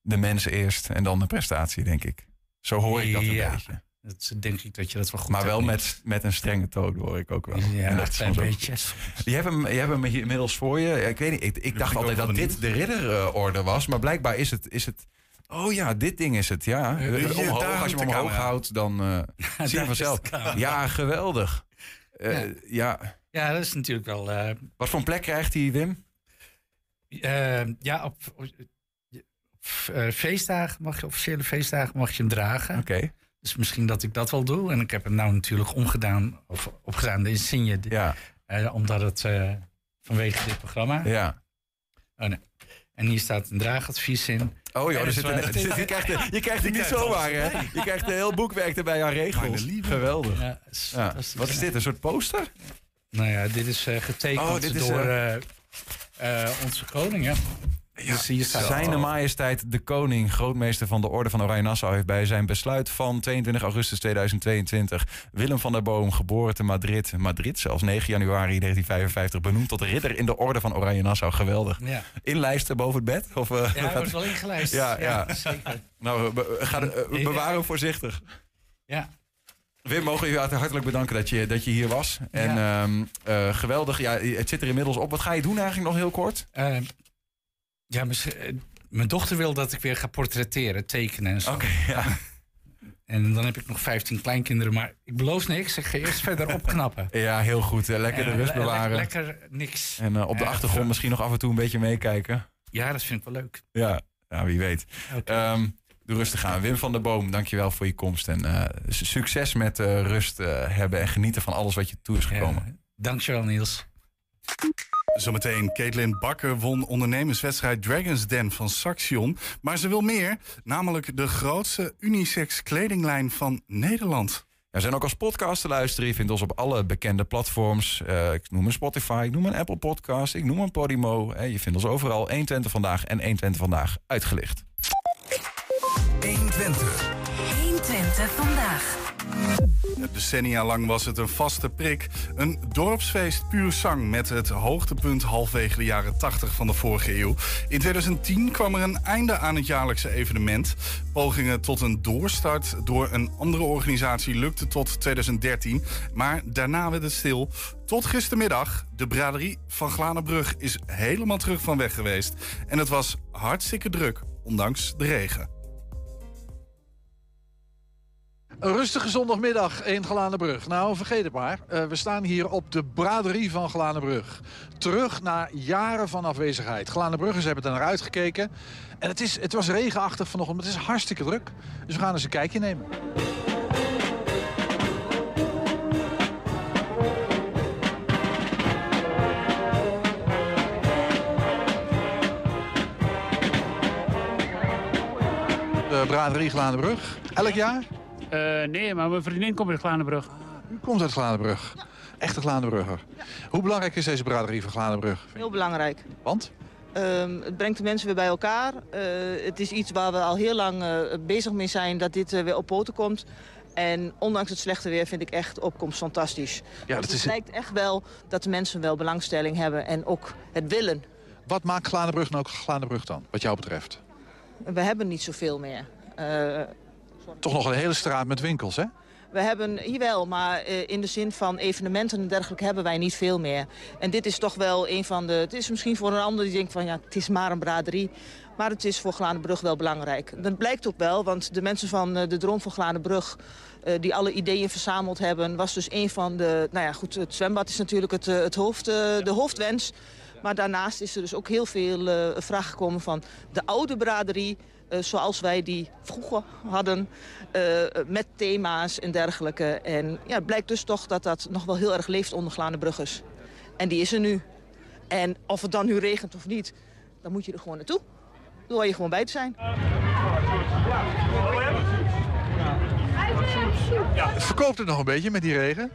de 0.00 0.16
mensen 0.16 0.52
eerst 0.52 0.90
en 0.90 1.04
dan 1.04 1.18
de 1.18 1.26
prestatie, 1.26 1.84
denk 1.84 2.04
ik. 2.04 2.26
Zo 2.60 2.78
hoor 2.80 3.02
ik 3.02 3.12
dat 3.12 3.22
een 3.22 3.32
Ja. 3.32 3.50
beetje. 3.50 3.82
Dat 4.02 4.32
denk 4.36 4.60
ik 4.60 4.74
dat 4.74 4.92
je 4.92 4.98
dat 4.98 5.10
wel 5.10 5.20
goed 5.20 5.30
Maar 5.30 5.44
wel 5.44 5.60
met, 5.60 6.00
met 6.04 6.24
een 6.24 6.32
strenge 6.32 6.68
toon, 6.68 6.96
hoor 6.96 7.18
ik 7.18 7.30
ook 7.30 7.46
wel. 7.46 7.58
Ja, 7.58 7.88
En 7.88 7.96
dat 7.96 8.18
een 8.18 8.32
beetje. 8.34 8.72
Je 9.24 9.30
hebt 9.34 9.44
hem, 9.44 9.66
je 9.66 9.78
hebt 9.78 9.90
hem 9.90 10.04
hier 10.04 10.20
inmiddels 10.20 10.56
voor 10.56 10.80
je. 10.80 11.00
Ik 11.08 11.18
weet 11.18 11.30
niet, 11.30 11.44
ik, 11.44 11.58
ik 11.58 11.78
dacht 11.78 11.90
ik 11.92 11.96
altijd 11.98 12.16
dat 12.16 12.34
dit 12.34 12.60
de 12.60 12.70
ridderorde 12.72 13.62
was. 13.62 13.86
Maar 13.86 13.98
blijkbaar 13.98 14.36
is 14.36 14.50
het, 14.50 14.68
is 14.70 14.86
het... 14.86 15.06
Oh 15.48 15.72
ja, 15.72 15.94
dit 15.94 16.16
ding 16.18 16.36
is 16.36 16.48
het, 16.48 16.64
ja. 16.64 16.98
Eh, 16.98 17.14
hier, 17.14 17.38
omhoog, 17.38 17.60
daar 17.60 17.80
als 17.82 17.90
je 17.90 17.96
hem 17.98 18.08
omhoog 18.08 18.32
houdt, 18.32 18.74
dan 18.74 19.00
eh, 19.00 19.18
zie 19.68 19.78
je 19.78 19.84
vanzelf. 19.86 20.20
Ja, 20.56 20.86
geweldig. 20.88 21.66
Eh, 22.16 22.70
Ja. 22.70 23.18
ja. 23.30 23.52
Dat 23.52 23.62
is 23.62 23.72
natuurlijk 23.74 24.06
wel. 24.06 24.30
eh, 24.32 24.54
Wat 24.76 24.88
voor 24.88 24.98
een 24.98 25.04
plek 25.04 25.22
krijgt 25.22 25.54
hij, 25.54 25.72
Wim? 25.72 26.03
Eh, 27.22 27.66
ja, 27.78 28.04
op, 28.04 28.16
op 28.36 28.48
eh, 29.92 30.10
feestdagen 30.10 30.82
mag 30.82 31.00
je, 31.00 31.06
officiële 31.06 31.44
feestdagen 31.44 31.98
mag 31.98 32.10
je 32.10 32.16
hem 32.16 32.28
dragen. 32.28 32.78
Oké. 32.78 33.10
Dus 33.40 33.56
misschien 33.56 33.86
dat 33.86 34.02
ik 34.02 34.14
dat 34.14 34.30
wel 34.30 34.44
doe. 34.44 34.72
En 34.72 34.80
ik 34.80 34.90
heb 34.90 35.04
hem 35.04 35.14
nou 35.14 35.32
natuurlijk 35.32 35.74
omgedaan, 35.74 36.40
of 36.46 36.70
opgedaan, 36.82 37.22
de 37.22 37.30
insigne. 37.30 37.78
Ja, 37.88 38.14
eh, 38.46 38.74
omdat 38.74 39.00
het 39.00 39.24
eh, 39.24 39.52
vanwege 40.02 40.48
dit 40.48 40.58
programma. 40.58 41.02
ja. 41.04 41.42
Oh, 42.16 42.28
nee. 42.28 42.38
En 42.94 43.06
hier 43.06 43.18
staat 43.18 43.50
een 43.50 43.58
draagadvies 43.58 44.28
in. 44.28 44.52
Oh 44.72 44.92
joh, 44.92 45.00
En 45.00 45.06
er 45.06 45.12
zit 45.12 45.24
een, 45.24 45.30
er 45.30 45.58
je 45.78 45.84
krijgt, 45.84 46.06
je 46.30 46.40
krijgt 46.40 46.64
het 46.64 46.72
niet 46.72 46.84
zomaar, 46.84 47.30
hè? 47.30 47.60
Je 47.72 47.80
krijgt 47.80 48.06
een 48.06 48.12
heel 48.12 48.34
boekwerk 48.34 48.76
erbij 48.76 49.04
aan 49.04 49.12
regels. 49.12 49.66
Geweldig. 49.80 50.40
Ja, 50.40 50.60
is 50.70 50.92
Ja. 50.94 51.14
Wat 51.34 51.48
is 51.48 51.58
dit, 51.58 51.74
een 51.74 51.80
soort 51.80 52.00
poster? 52.00 52.52
Nou 53.10 53.28
ja, 53.28 53.48
dit 53.48 53.66
is 53.66 53.86
eh, 53.86 54.00
getekend 54.00 54.48
Oh, 54.48 54.60
dit 54.60 54.74
is, 54.74 54.86
door 54.86 55.04
eh, 56.16 56.50
onze 56.64 56.84
koning. 56.84 57.24
Ja. 57.24 57.34
dus 57.94 58.26
hier 58.26 58.44
staat 58.44 58.64
Zijn 58.64 59.00
majesteit 59.00 59.72
de 59.72 59.78
koning, 59.78 60.32
grootmeester 60.32 60.86
van 60.86 61.00
de 61.00 61.08
Orde 61.08 61.30
van 61.30 61.42
Oranje 61.42 61.62
Nassau... 61.62 61.94
heeft 61.94 62.06
bij 62.06 62.26
zijn 62.26 62.46
besluit 62.46 62.88
van 62.90 63.20
22 63.20 63.62
augustus 63.62 63.98
2022... 63.98 65.06
Willem 65.32 65.58
van 65.58 65.72
der 65.72 65.82
Boom, 65.82 66.10
geboren 66.10 66.54
te 66.54 66.62
Madrid... 66.62 67.12
Madrid 67.16 67.58
zelfs, 67.58 67.82
9 67.82 68.06
januari 68.12 68.58
1955... 68.58 69.40
benoemd 69.40 69.68
tot 69.68 69.80
ridder 69.80 70.18
in 70.18 70.26
de 70.26 70.36
Orde 70.36 70.60
van 70.60 70.74
Oranje 70.76 71.02
Nassau. 71.02 71.32
Geweldig. 71.32 71.80
Ja, 71.84 72.02
Inlijsten 72.22 72.76
boven 72.76 72.94
het 72.94 73.04
bed? 73.04 73.26
Of, 73.34 73.50
eh, 73.50 73.74
ja 73.74 73.84
hij 73.84 73.96
wordt 73.96 74.12
wel 74.12 74.24
ingelijst. 74.24 74.72
Ja, 74.72 75.00
ja. 75.00 75.34
zeker. 75.34 75.80
nou, 75.98 76.32
be- 76.32 76.56
ga, 76.60 76.80
eh, 76.80 77.24
bewaar 77.24 77.52
hem 77.52 77.64
voorzichtig. 77.64 78.20
Ja. 78.86 79.08
Wim, 79.88 80.02
mogen 80.02 80.26
we 80.26 80.32
je 80.32 80.38
hartelijk 80.38 80.84
bedanken 80.84 81.14
dat 81.14 81.28
je, 81.28 81.46
dat 81.46 81.64
je 81.64 81.70
hier 81.70 81.88
was. 81.88 82.18
En 82.30 82.58
ehm, 82.58 83.04
eh, 83.24 83.54
geweldig. 83.56 83.98
Ja, 83.98 84.18
het 84.18 84.48
zit 84.48 84.62
er 84.62 84.68
inmiddels 84.68 84.96
op. 84.96 85.10
Wat 85.10 85.20
ga 85.20 85.32
je 85.32 85.42
doen 85.42 85.58
eigenlijk 85.58 85.88
nog 85.88 85.96
heel 85.96 86.10
kort? 86.10 86.46
Eh, 86.50 86.76
ja, 87.86 88.06
eh, 88.06 88.54
mijn 88.88 89.08
dochter 89.08 89.36
wil 89.36 89.54
dat 89.54 89.72
ik 89.72 89.80
weer 89.80 89.96
ga 89.96 90.06
portretteren, 90.06 90.86
tekenen 90.86 91.32
en 91.32 91.40
zo. 91.40 91.52
Oké, 91.52 91.66
ja. 91.86 92.04
En 93.04 93.32
dan 93.34 93.44
heb 93.44 93.56
ik 93.56 93.66
nog 93.66 93.80
15 93.80 94.20
kleinkinderen, 94.20 94.72
maar 94.72 94.92
ik 95.04 95.16
beloof 95.16 95.48
niks. 95.48 95.78
Ik 95.78 95.84
ga 95.84 95.98
eerst 95.98 96.20
verder 96.20 96.54
opknappen. 96.54 97.08
Ja, 97.10 97.40
heel 97.40 97.60
goed. 97.60 97.88
Eh, 97.88 97.98
Lekker 97.98 98.24
de 98.24 98.30
rust 98.30 98.54
bewaren. 98.54 98.96
lekker 98.96 99.38
niks. 99.50 99.98
En 99.98 100.24
op 100.24 100.38
de 100.38 100.44
achtergrond 100.46 100.86
misschien 100.86 101.10
nog 101.10 101.22
af 101.22 101.32
en 101.32 101.38
toe 101.38 101.50
een 101.50 101.56
beetje 101.56 101.78
meekijken. 101.78 102.46
Ja, 102.70 102.92
dat 102.92 103.02
vind 103.02 103.18
ik 103.18 103.24
wel 103.24 103.34
leuk. 103.42 103.62
Ja, 103.72 104.00
ja 104.28 104.44
wie 104.44 104.58
weet. 104.58 104.84
Oké. 105.16 105.32
Ehm, 105.32 105.66
doe 106.04 106.16
rustig 106.16 106.44
aan. 106.44 106.60
Wim 106.60 106.76
van 106.76 106.92
der 106.92 107.00
Boom, 107.00 107.30
dankjewel 107.30 107.70
voor 107.70 107.86
je 107.86 107.94
komst. 107.94 108.28
En 108.28 108.44
eh, 108.44 108.64
su- 108.88 109.04
succes 109.04 109.54
met 109.54 109.78
eh, 109.78 110.02
rust 110.06 110.40
eh, 110.40 110.46
hebben 110.68 111.00
en 111.00 111.08
genieten 111.08 111.42
van 111.42 111.52
alles 111.52 111.74
wat 111.74 111.90
je 111.90 111.96
toe 112.02 112.16
is 112.18 112.24
gekomen. 112.24 112.62
Ja, 112.66 112.72
dankjewel, 112.96 113.42
Niels. 113.42 113.86
Zometeen, 115.16 115.70
Caitlin 115.72 116.16
Bakker 116.18 116.58
won 116.58 116.86
ondernemerswedstrijd 116.86 117.82
Dragons 117.82 118.26
Den 118.26 118.50
van 118.50 118.68
Saxion. 118.68 119.38
Maar 119.60 119.78
ze 119.78 119.88
wil 119.88 120.00
meer, 120.00 120.36
namelijk 120.64 121.16
de 121.16 121.26
grootste 121.26 121.94
unisex 121.98 122.62
kledinglijn 122.62 123.30
van 123.30 123.62
Nederland. 123.66 124.46
We 124.70 124.80
zijn 124.80 124.94
ook 124.94 125.02
als 125.02 125.14
podcast 125.14 125.60
te 125.62 125.68
luisteren. 125.68 126.08
Je 126.08 126.14
vindt 126.14 126.30
ons 126.30 126.42
op 126.42 126.52
alle 126.58 126.84
bekende 126.84 127.24
platforms. 127.24 128.02
Eh, 128.06 128.32
ik 128.32 128.50
noem 128.50 128.66
een 128.66 128.72
Spotify, 128.72 129.22
ik 129.26 129.32
noem 129.32 129.46
een 129.46 129.54
Apple 129.54 129.76
Podcast, 129.76 130.34
ik 130.34 130.44
noem 130.44 130.60
een 130.60 130.70
Podimo. 130.70 131.34
Je 131.42 131.58
vindt 131.58 131.78
ons 131.78 131.84
overal 131.92 132.28
120 132.28 132.70
vandaag 132.70 133.04
en 133.04 133.18
120 133.20 133.60
vandaag 133.60 133.96
uitgelicht. 134.06 134.64
120. 136.20 137.12
120 137.62 138.30
vandaag. 138.30 139.12
Decennia 140.12 140.64
lang 140.64 140.86
was 140.86 141.04
het 141.04 141.18
een 141.18 141.28
vaste 141.28 141.70
prik. 141.70 142.08
Een 142.34 142.58
dorpsfeest 142.68 143.48
puur 143.48 143.72
zang 143.72 144.10
met 144.10 144.28
het 144.28 144.48
hoogtepunt 144.48 145.22
halfwege 145.22 145.76
de 145.76 145.84
jaren 145.84 146.18
80 146.18 146.54
van 146.54 146.66
de 146.66 146.72
vorige 146.72 147.18
eeuw. 147.18 147.34
In 147.68 147.78
2010 147.78 148.50
kwam 148.50 148.74
er 148.74 148.82
een 148.82 149.02
einde 149.02 149.38
aan 149.38 149.56
het 149.56 149.66
jaarlijkse 149.66 150.10
evenement. 150.10 150.74
Pogingen 151.12 151.60
tot 151.60 151.80
een 151.80 152.02
doorstart 152.02 152.76
door 152.84 153.08
een 153.12 153.30
andere 153.38 153.62
organisatie 153.62 154.34
lukte 154.34 154.66
tot 154.66 155.00
2013. 155.00 155.84
Maar 156.12 156.42
daarna 156.44 156.90
werd 156.90 157.02
het 157.02 157.12
stil. 157.12 157.50
Tot 157.86 158.04
gistermiddag. 158.04 158.84
De 158.96 159.06
braderie 159.06 159.58
van 159.68 159.90
Glanenbrug 159.90 160.54
is 160.58 160.78
helemaal 160.86 161.38
terug 161.38 161.60
van 161.60 161.78
weg 161.78 161.94
geweest. 161.94 162.34
En 162.66 162.78
het 162.78 162.88
was 162.88 163.16
hartstikke 163.32 163.90
druk, 163.90 164.20
ondanks 164.44 164.94
de 164.96 165.04
regen. 165.04 165.63
Een 168.64 168.72
rustige 168.72 169.08
zondagmiddag 169.08 169.84
in 169.84 170.04
Glanenbrug. 170.04 170.68
Nou, 170.68 170.96
vergeet 170.96 171.24
het 171.24 171.32
maar. 171.32 171.58
Eh, 171.68 171.84
we 171.84 171.96
staan 171.96 172.24
hier 172.24 172.48
op 172.48 172.72
de 172.72 172.84
braderie 172.84 173.50
van 173.50 173.68
Glanenbrug. 173.70 174.40
Terug 174.78 175.22
na 175.22 175.48
jaren 175.52 176.08
van 176.08 176.24
afwezigheid. 176.24 176.88
Glanenbruggers 176.88 177.44
hebben 177.44 177.64
er 177.64 177.70
naar 177.70 177.82
uitgekeken. 177.82 178.50
En 178.98 179.08
het, 179.08 179.20
is, 179.20 179.40
het 179.40 179.52
was 179.52 179.68
regenachtig 179.68 180.28
vanochtend, 180.28 180.58
maar 180.58 180.66
het 180.66 180.76
is 180.76 180.82
hartstikke 180.82 181.24
druk. 181.24 181.50
Dus 181.86 181.96
we 181.96 182.02
gaan 182.02 182.12
eens 182.12 182.24
een 182.24 182.30
kijkje 182.30 182.58
nemen. 182.58 182.86
De 195.88 196.04
braderie 196.06 196.50
Glanenbrug. 196.50 197.18
Elk 197.34 197.54
jaar? 197.54 197.84
Eh, 198.34 198.68
nee, 198.68 198.94
maar 198.94 199.08
mijn 199.08 199.22
vriendin 199.22 199.54
komt 199.54 199.70
uit 199.70 199.80
Glanenbrug. 199.80 200.26
U 200.70 200.78
komt 200.82 201.00
uit 201.02 201.12
Glanenbrug. 201.12 201.74
Echte 202.18 202.40
Glanenbrugger. 202.40 203.04
Hoe 203.50 203.62
belangrijk 203.62 203.96
is 203.96 204.04
deze 204.04 204.22
braderie 204.22 204.62
van 204.62 204.70
Glanenbrug? 204.70 205.26
Heel 205.34 205.50
belangrijk. 205.50 206.04
Want? 206.22 206.50
Ehm, 206.92 207.40
het 207.40 207.56
brengt 207.56 207.76
de 207.76 207.82
mensen 207.82 208.06
weer 208.06 208.14
bij 208.14 208.26
elkaar. 208.26 208.72
Eh, 208.90 209.00
het 209.44 209.60
is 209.60 209.70
iets 209.70 209.90
waar 209.90 210.12
we 210.12 210.18
al 210.20 210.36
heel 210.36 210.54
lang 210.54 210.82
eh, 210.82 210.98
bezig 211.26 211.52
mee 211.52 211.66
zijn 211.66 211.98
dat 211.98 212.12
dit 212.12 212.30
weer 212.30 212.56
op 212.56 212.66
poten 212.66 212.94
komt. 212.94 213.24
En 213.74 214.12
ondanks 214.18 214.50
het 214.50 214.58
slechte 214.58 214.88
weer 214.88 215.06
vind 215.06 215.22
ik 215.22 215.30
echt 215.30 215.58
opkomst 215.58 215.98
fantastisch. 215.98 216.62
Ja, 216.86 216.94
dat 216.94 217.04
Dus 217.04 217.12
is... 217.12 217.20
het 217.22 217.30
lijkt 217.30 217.50
echt 217.50 217.72
wel 217.72 218.02
dat 218.28 218.42
de 218.42 218.48
mensen 218.48 218.80
wel 218.80 218.96
belangstelling 218.96 219.56
hebben 219.56 219.86
en 219.86 220.06
ook 220.06 220.34
het 220.52 220.68
willen. 220.72 221.04
Wat 221.46 221.62
maakt 221.62 221.86
Glanenbrug 221.86 222.30
nou 222.30 222.44
ook 222.46 222.52
Glanenbrug 222.52 223.04
dan, 223.04 223.26
wat 223.30 223.42
jou 223.42 223.56
betreft? 223.56 224.02
We 224.64 224.80
hebben 224.80 225.08
niet 225.08 225.22
zoveel 225.22 225.58
meer. 225.58 225.86
Toch 227.38 227.52
nog 227.52 227.66
een 227.66 227.72
hele 227.72 227.92
straat 227.92 228.26
met 228.26 228.40
winkels, 228.40 228.76
hè? 228.76 228.84
We 229.34 229.40
hebben 229.40 229.78
hier 229.78 229.98
wel, 229.98 230.26
maar 230.26 230.60
eh, 230.60 230.86
in 230.86 231.00
de 231.00 231.06
zin 231.06 231.32
van 231.32 231.56
evenementen 231.56 232.20
en 232.20 232.28
dergelijke 232.28 232.64
hebben 232.64 232.84
wij 232.84 232.98
niet 232.98 233.14
veel 233.14 233.40
meer. 233.40 233.66
En 233.98 234.10
dit 234.10 234.26
is 234.26 234.38
toch 234.38 234.54
wel 234.54 234.88
een 234.88 235.04
van 235.04 235.26
de... 235.26 235.32
Het 235.32 235.52
is 235.52 235.70
misschien 235.70 235.96
voor 235.96 236.12
een 236.12 236.22
ander 236.22 236.44
die 236.44 236.54
denkt 236.54 236.72
van 236.72 236.84
ja, 236.84 237.00
het 237.04 237.16
is 237.16 237.28
maar 237.28 237.50
een 237.50 237.58
braderie. 237.58 238.10
Maar 238.56 238.70
het 238.70 238.84
is 238.84 239.00
voor 239.00 239.12
Glanenbrug 239.12 239.60
wel 239.60 239.76
belangrijk. 239.76 240.32
Dat 240.42 240.58
blijkt 240.58 240.86
ook 240.86 240.98
wel, 240.98 241.24
want 241.24 241.54
de 241.54 241.62
mensen 241.62 241.88
van 241.88 242.16
eh, 242.16 242.28
de 242.28 242.36
Droom 242.36 242.60
van 242.60 242.72
Glanenbrug... 242.72 243.38
eh, 243.84 243.94
die 244.00 244.14
alle 244.14 244.32
ideeën 244.32 244.70
verzameld 244.70 245.18
hebben, 245.18 245.56
was 245.56 245.74
dus 245.74 245.86
een 245.90 246.10
van 246.10 246.36
de... 246.36 246.68
Nou 246.70 246.86
ja, 246.86 246.92
goed, 246.92 247.14
het 247.14 247.34
zwembad 247.34 247.68
is 247.68 247.76
natuurlijk 247.76 248.12
het, 248.12 248.26
het 248.26 248.54
hoofd, 248.54 248.84
de 248.84 249.30
hoofdwens. 249.34 249.92
Maar 250.42 250.54
daarnaast 250.54 251.00
is 251.00 251.16
er 251.16 251.22
dus 251.22 251.34
ook 251.34 251.48
heel 251.48 251.66
veel 251.66 252.32
vraag 252.36 252.70
gekomen 252.70 253.00
van 253.00 253.22
de 253.52 253.62
oude 253.64 253.96
braderie... 253.96 254.56
eh, 254.88 254.98
zoals 255.02 255.40
wij 255.40 255.62
die 255.62 255.90
vroeger 256.02 256.42
hadden, 256.66 257.08
eh, 257.50 257.62
met 258.06 258.26
thema's 258.36 258.98
en 258.98 259.10
dergelijke. 259.10 259.64
En 259.72 260.18
ja, 260.26 260.34
het 260.34 260.46
blijkt 260.46 260.68
dus 260.68 260.82
toch 260.82 261.06
dat 261.06 261.22
dat 261.22 261.46
nog 261.50 261.64
wel 261.64 261.76
heel 261.76 261.94
erg 261.94 262.06
leeft 262.06 262.32
onder 262.32 262.52
Glanenbruggers. 262.52 263.22
En 263.76 263.88
die 263.88 264.00
is 264.00 264.12
er 264.12 264.20
nu. 264.20 264.42
En 265.08 265.36
of 265.46 265.62
het 265.62 265.72
dan 265.72 265.86
nu 265.86 265.98
regent 265.98 266.34
of 266.34 266.46
niet, 266.46 266.72
dan 267.22 267.32
moet 267.32 267.44
je 267.44 267.52
er 267.52 267.58
gewoon 267.58 267.76
naartoe. 267.76 268.00
Dan 268.66 268.76
hoor 268.76 268.86
je 268.86 268.94
gewoon 268.94 269.10
bij 269.10 269.24
te 269.24 269.32
zijn. 269.32 269.56
Verkoopt 274.36 274.78
het 274.78 274.86
nog 274.86 274.98
een 274.98 275.04
beetje 275.04 275.30
met 275.30 275.42
die 275.42 275.58
regen? 275.58 275.90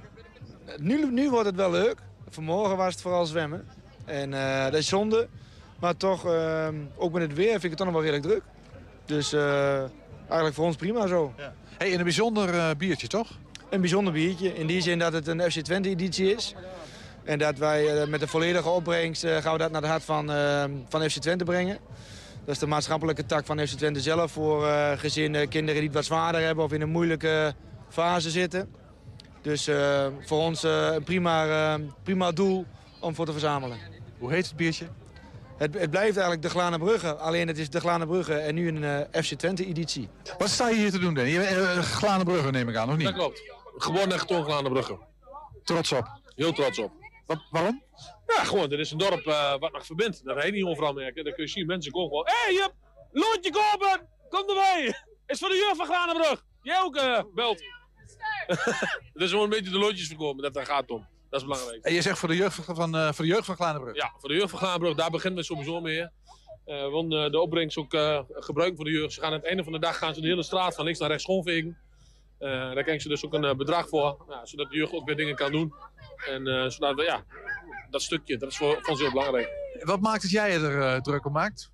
Nu, 0.78 1.12
nu 1.12 1.30
wordt 1.30 1.46
het 1.46 1.56
wel 1.56 1.72
leuk. 1.72 1.96
Vanmorgen 2.30 2.78
was 2.78 2.94
het 2.94 3.02
vooral 3.02 3.26
zwemmen. 3.26 3.68
En 4.06 4.34
eh, 4.34 4.64
dat 4.64 4.74
is 4.74 4.88
zonde. 4.88 5.28
Maar 5.80 5.98
toch, 5.98 6.26
eh, 6.26 6.68
ook 6.96 7.12
met 7.12 7.22
het 7.22 7.34
weer 7.34 7.52
vind 7.52 7.64
ik 7.64 7.70
het 7.70 7.78
toch 7.78 7.88
nog 7.88 7.96
wel 7.96 8.12
redelijk 8.12 8.28
druk. 8.28 8.44
Dus 9.10 9.34
eh, 9.34 9.78
eigenlijk 10.20 10.54
voor 10.54 10.66
ons 10.66 10.76
prima 10.76 11.08
zo. 11.08 11.34
Hey, 11.78 11.92
en 11.92 11.98
een 11.98 12.04
bijzonder 12.04 12.54
eh, 12.54 12.70
biertje, 12.78 13.08
toch? 13.08 13.28
Een 13.70 13.82
bijzonder 13.82 14.14
biertje. 14.14 14.56
In 14.56 14.68
die 14.68 14.82
zin 14.82 15.00
dat 15.00 15.14
het 15.14 15.28
een 15.28 15.52
FC 15.52 15.60
Twente 15.60 15.90
editie 15.90 16.36
is. 16.36 16.56
En 17.24 17.40
dat 17.40 17.58
wij 17.58 18.02
eh, 18.02 18.08
met 18.08 18.20
de 18.20 18.28
volledige 18.28 18.70
opbrengst 18.70 19.26
gaan 19.26 19.54
we 19.54 19.58
dat 19.58 19.72
naar 19.72 19.82
het 19.82 19.90
hart 19.90 20.04
van, 20.04 20.32
van 20.90 21.10
FC 21.10 21.20
Twente 21.20 21.44
brengen. 21.44 21.78
Dat 22.46 22.56
is 22.56 22.60
de 22.60 22.68
maatschappelijke 22.68 23.26
tak 23.26 23.46
van 23.46 23.68
FC 23.68 23.78
Twente 23.78 24.02
zelf 24.02 24.32
voor 24.32 24.68
gezinnen, 24.98 25.50
kinderen 25.50 25.76
die 25.76 25.90
het 25.90 25.98
wat 25.98 26.06
zwaarder 26.06 26.42
hebben 26.42 26.64
of 26.64 26.74
in 26.74 26.82
een 26.82 26.90
moeilijke 26.90 27.54
fase 27.90 28.30
zitten. 28.30 28.74
Dus 29.42 29.70
voor 30.26 30.40
ons 30.40 30.64
een 30.64 31.04
prima, 31.04 31.78
prima 32.04 32.32
doel 32.32 32.66
om 33.00 33.16
voor 33.16 33.26
te 33.26 33.32
verzamelen. 33.32 33.78
Hoe 34.18 34.32
heet 34.32 34.48
het 34.48 34.56
biertje? 34.56 34.86
Het, 35.60 35.74
het 35.74 35.90
blijft 35.90 36.18
eigenlijk 36.18 36.42
de 36.42 36.50
Glane 36.50 36.78
Brugge, 36.78 37.16
alleen 37.16 37.48
het 37.48 37.58
is 37.58 37.70
de 37.70 37.80
Glane 37.80 38.08
Brugge 38.08 38.34
en 38.34 38.56
nu 38.56 38.68
een 38.68 38.84
eh, 38.84 39.22
FC 39.24 39.34
Twente 39.34 39.66
editie. 39.66 40.10
Wat 40.38 40.50
sta 40.50 40.70
je 40.70 40.76
hier 40.76 40.92
te 40.92 41.00
doen, 41.00 41.14
Danny? 41.14 41.32
Uh, 41.32 41.78
Glanenbrugge, 41.80 42.52
neem 42.52 42.70
ik 42.70 42.76
aan, 42.76 42.90
of 42.90 42.96
niet? 42.96 43.06
Dat 43.06 43.16
klopt. 43.16 43.42
Gewoon 43.78 44.12
en 44.12 44.20
getoond 44.20 44.46
Glanenbrugge. 44.46 44.98
Trots 45.64 45.92
op? 45.92 46.20
Heel 46.36 46.52
trots 46.52 46.80
op. 46.80 46.92
Wat, 47.26 47.40
waarom? 47.52 47.84
Ja, 48.28 48.44
gewoon. 48.44 48.70
Dit 48.70 48.80
is 48.80 48.92
een 48.92 48.98
dorp 48.98 49.26
uh, 49.26 49.58
wat 49.60 49.72
nog 49.72 49.86
verbindt. 49.86 50.24
Dat 50.24 50.38
ga 50.38 50.46
je 50.46 50.52
niet 50.52 50.64
overal 50.64 50.94
merken. 50.94 51.24
Dan 51.24 51.34
kun 51.34 51.44
je 51.44 51.50
zien, 51.50 51.66
mensen 51.66 51.92
komen 51.92 52.10
gewoon... 52.10 52.26
Hé, 52.26 52.34
hey, 52.44 52.54
je 52.54 52.72
loodje 53.12 53.52
kopen! 53.52 54.08
Kom 54.30 54.50
erbij! 54.50 54.94
Is 55.26 55.40
voor 55.40 55.50
de 55.50 55.56
jeugd 55.56 55.78
van 55.78 55.86
Glanenbrug. 55.86 56.44
Jij 56.62 56.82
ook 56.82 56.96
uh, 56.96 57.22
belt. 57.34 57.64
Het 59.14 59.22
is 59.22 59.30
gewoon 59.30 59.44
een 59.44 59.50
beetje 59.50 59.72
de 59.72 59.78
loodjes 59.78 60.08
verkopen, 60.08 60.44
dat 60.44 60.54
daar 60.54 60.66
gaat 60.66 60.92
om. 60.92 61.08
Dat 61.30 61.42
is 61.42 61.48
belangrijk. 61.48 61.84
En 61.84 61.94
je 61.94 62.02
zegt 62.02 62.20
voor 62.20 62.30
de 62.30 62.36
jeugd 62.36 62.56
van, 62.66 62.96
uh, 62.96 63.12
voor 63.12 63.26
de 63.26 63.32
jeugd 63.32 63.46
van 63.46 63.56
Glanenbrug? 63.56 63.96
Ja, 63.96 64.14
voor 64.18 64.30
de 64.30 64.36
jeugd 64.36 64.50
van 64.50 64.60
Glanenbrug, 64.60 64.96
daar 64.96 65.10
beginnen 65.10 65.40
we 65.40 65.46
sowieso 65.46 65.82
mee. 65.82 66.00
Uh, 66.00 66.08
we 66.66 66.90
willen 66.90 67.32
de 67.32 67.40
opbrengst 67.40 67.78
ook 67.78 67.94
uh, 67.94 68.20
gebruiken 68.30 68.76
voor 68.76 68.86
de 68.86 68.92
jeugd. 68.92 69.14
Ze 69.14 69.20
gaan 69.20 69.30
aan 69.30 69.38
het 69.38 69.46
einde 69.46 69.64
van 69.64 69.74
de 69.74 69.80
dag 69.80 69.98
gaan 69.98 70.14
ze 70.14 70.22
de 70.22 70.28
hele 70.28 70.44
straat 70.44 70.76
van 70.76 70.84
links 70.84 71.00
naar 71.00 71.10
rechts 71.10 71.24
schoonvegen. 71.24 71.78
Daar 72.40 72.72
krijgen 72.72 73.02
ze 73.02 73.08
dus 73.08 73.26
ook 73.26 73.34
een 73.34 73.58
bedrag 73.58 73.90
voor, 73.90 74.26
zodat 74.44 74.70
de 74.70 74.78
jeugd 74.78 74.94
ook 74.94 75.06
weer 75.06 75.16
dingen 75.16 75.36
kan 75.36 75.52
doen. 75.52 75.74
En 76.28 76.72
zodat 76.72 76.96
we, 76.96 77.04
ja, 77.04 77.24
dat 77.90 78.02
stukje, 78.02 78.38
dat 78.38 78.50
is 78.50 78.58
voor, 78.58 78.78
voor 78.82 78.90
ons 78.90 79.00
heel 79.00 79.12
belangrijk. 79.12 79.50
Wat 79.80 80.00
maakt 80.00 80.22
het 80.22 80.32
jij 80.32 80.62
er 80.62 81.02
druk 81.02 81.26
om 81.26 81.32
maakt? 81.32 81.72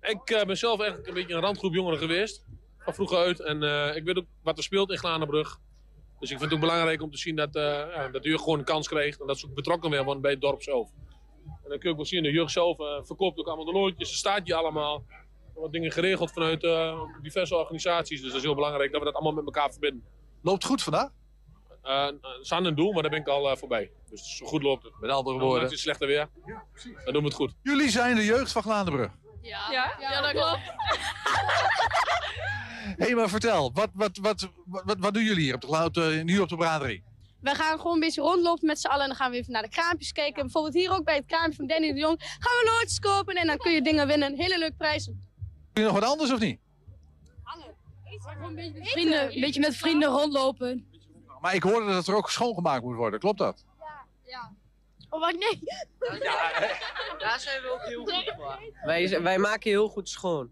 Ik 0.00 0.44
ben 0.46 0.56
zelf 0.56 0.78
eigenlijk 0.78 1.08
een 1.08 1.14
beetje 1.14 1.34
een 1.34 1.40
randgroep 1.40 1.74
jongeren 1.74 1.98
geweest, 1.98 2.44
van 2.78 2.94
vroeger 2.94 3.18
uit. 3.18 3.40
En 3.40 3.62
ik 3.96 4.04
weet 4.04 4.16
ook 4.16 4.26
wat 4.42 4.58
er 4.58 4.64
speelt 4.64 4.90
in 4.90 4.98
Glanenbrug. 4.98 5.58
Dus 6.20 6.30
ik 6.30 6.38
vind 6.38 6.50
het 6.50 6.52
ook 6.52 6.66
belangrijk 6.66 7.02
om 7.02 7.10
te 7.10 7.18
zien 7.18 7.36
dat, 7.36 7.56
uh, 7.56 7.62
ja, 7.62 8.08
dat 8.08 8.22
de 8.22 8.28
jeugd 8.28 8.42
gewoon 8.42 8.58
een 8.58 8.64
kans 8.64 8.88
krijgt. 8.88 9.20
En 9.20 9.26
dat 9.26 9.38
ze 9.38 9.46
ook 9.46 9.54
betrokken 9.54 9.90
weer 9.90 10.04
worden 10.04 10.22
bij 10.22 10.30
het 10.30 10.40
dorp 10.40 10.62
zelf. 10.62 10.90
En 11.46 11.68
dan 11.68 11.78
kun 11.78 11.80
je 11.82 11.88
ook 11.88 11.96
wel 11.96 12.04
zien, 12.04 12.22
de 12.22 12.30
jeugd 12.30 12.52
zelf 12.52 12.78
uh, 12.78 12.86
verkoopt 13.02 13.38
ook 13.38 13.46
allemaal 13.46 13.64
de 13.64 13.72
loodjes. 13.72 14.10
Er 14.10 14.16
staat 14.16 14.40
hier 14.44 14.54
allemaal. 14.54 15.04
Er 15.08 15.52
worden 15.54 15.72
dingen 15.72 15.92
geregeld 15.92 16.32
vanuit 16.32 16.62
uh, 16.62 17.02
diverse 17.22 17.56
organisaties. 17.56 18.20
Dus 18.20 18.28
dat 18.28 18.38
is 18.38 18.44
heel 18.44 18.54
belangrijk 18.54 18.90
dat 18.90 19.00
we 19.00 19.06
dat 19.06 19.14
allemaal 19.14 19.32
met 19.32 19.44
elkaar 19.44 19.70
verbinden. 19.70 20.04
Loopt 20.42 20.62
het 20.62 20.72
goed 20.72 20.82
vandaag? 20.82 21.10
Het 21.82 22.50
aan 22.52 22.64
een 22.64 22.74
doel, 22.74 22.92
maar 22.92 23.02
daar 23.02 23.10
ben 23.10 23.20
ik 23.20 23.28
al 23.28 23.56
voorbij. 23.56 23.90
Dus 24.10 24.36
zo 24.36 24.46
goed 24.46 24.62
loopt 24.62 24.82
het. 24.82 24.92
Met 25.00 25.10
andere 25.10 25.38
woorden. 25.38 25.62
Het 25.62 25.72
is 25.72 25.80
slechter 25.80 26.06
weer. 26.06 26.28
Ja, 26.46 26.64
precies. 26.72 27.04
Dan 27.04 27.12
doen 27.12 27.22
we 27.22 27.28
het 27.28 27.36
goed. 27.36 27.54
Jullie 27.62 27.90
zijn 27.90 28.16
de 28.16 28.24
jeugd 28.24 28.52
van 28.52 28.62
Glanenbrug. 28.62 29.10
Ja, 29.46 29.70
ja, 29.70 29.96
ja 30.00 30.20
dat 30.20 30.30
klopt. 30.30 30.60
Hé, 32.96 33.04
hey, 33.04 33.14
maar 33.14 33.28
vertel, 33.28 33.72
wat, 33.72 33.90
wat, 33.92 34.18
wat, 34.18 34.48
wat, 34.64 34.96
wat 34.98 35.14
doen 35.14 35.24
jullie 35.24 35.42
hier 35.42 35.54
op 35.54 35.60
de, 35.60 35.84
op 35.84 35.94
de, 35.94 36.20
nu 36.24 36.38
op 36.38 36.48
de 36.48 36.56
braderie? 36.56 37.04
We 37.40 37.54
gaan 37.54 37.76
gewoon 37.78 37.94
een 37.94 38.00
beetje 38.00 38.20
rondlopen 38.20 38.66
met 38.66 38.80
z'n 38.80 38.86
allen 38.86 39.02
en 39.02 39.08
dan 39.08 39.16
gaan 39.16 39.30
we 39.30 39.36
even 39.36 39.52
naar 39.52 39.62
de 39.62 39.68
kraampjes 39.68 40.12
kijken. 40.12 40.42
Bijvoorbeeld 40.42 40.74
hier 40.74 40.92
ook 40.92 41.04
bij 41.04 41.16
het 41.16 41.26
kraampje 41.26 41.56
van 41.56 41.66
Danny 41.66 41.92
de 41.92 41.98
Jong 41.98 42.20
gaan 42.20 42.38
we 42.38 42.70
loodjes 42.72 42.98
kopen 42.98 43.34
en 43.34 43.46
dan 43.46 43.56
kun 43.56 43.72
je 43.72 43.82
dingen 43.82 44.06
winnen. 44.06 44.36
Hele 44.36 44.58
leuke 44.58 44.76
prijzen. 44.76 45.26
Doe 45.72 45.84
je 45.84 45.90
nog 45.90 46.00
wat 46.00 46.10
anders 46.10 46.32
of 46.32 46.38
niet? 46.38 46.60
Hangen. 47.42 47.74
Een 48.04 48.54
beetje, 48.54 48.72
met 48.78 48.88
vrienden, 48.88 49.34
een 49.34 49.40
beetje 49.40 49.60
met 49.60 49.76
vrienden 49.76 50.08
rondlopen. 50.08 50.86
Maar 51.40 51.54
ik 51.54 51.62
hoorde 51.62 51.92
dat 51.92 52.06
er 52.06 52.14
ook 52.14 52.30
schoongemaakt 52.30 52.82
moet 52.82 52.96
worden, 52.96 53.20
klopt 53.20 53.38
dat? 53.38 53.64
Ja, 53.78 54.04
ja. 54.24 54.52
Oh, 55.16 55.22
wat 55.22 55.32
nee. 55.32 55.60
Ja, 56.22 56.50
daar 57.18 57.40
zijn 57.40 57.62
we 57.62 57.70
ook 57.72 57.82
heel 57.82 58.04
goed 58.04 58.34
voor. 58.36 58.58
Wij, 58.84 59.22
wij 59.22 59.38
maken 59.38 59.70
heel 59.70 59.88
goed 59.88 60.08
schoon. 60.08 60.50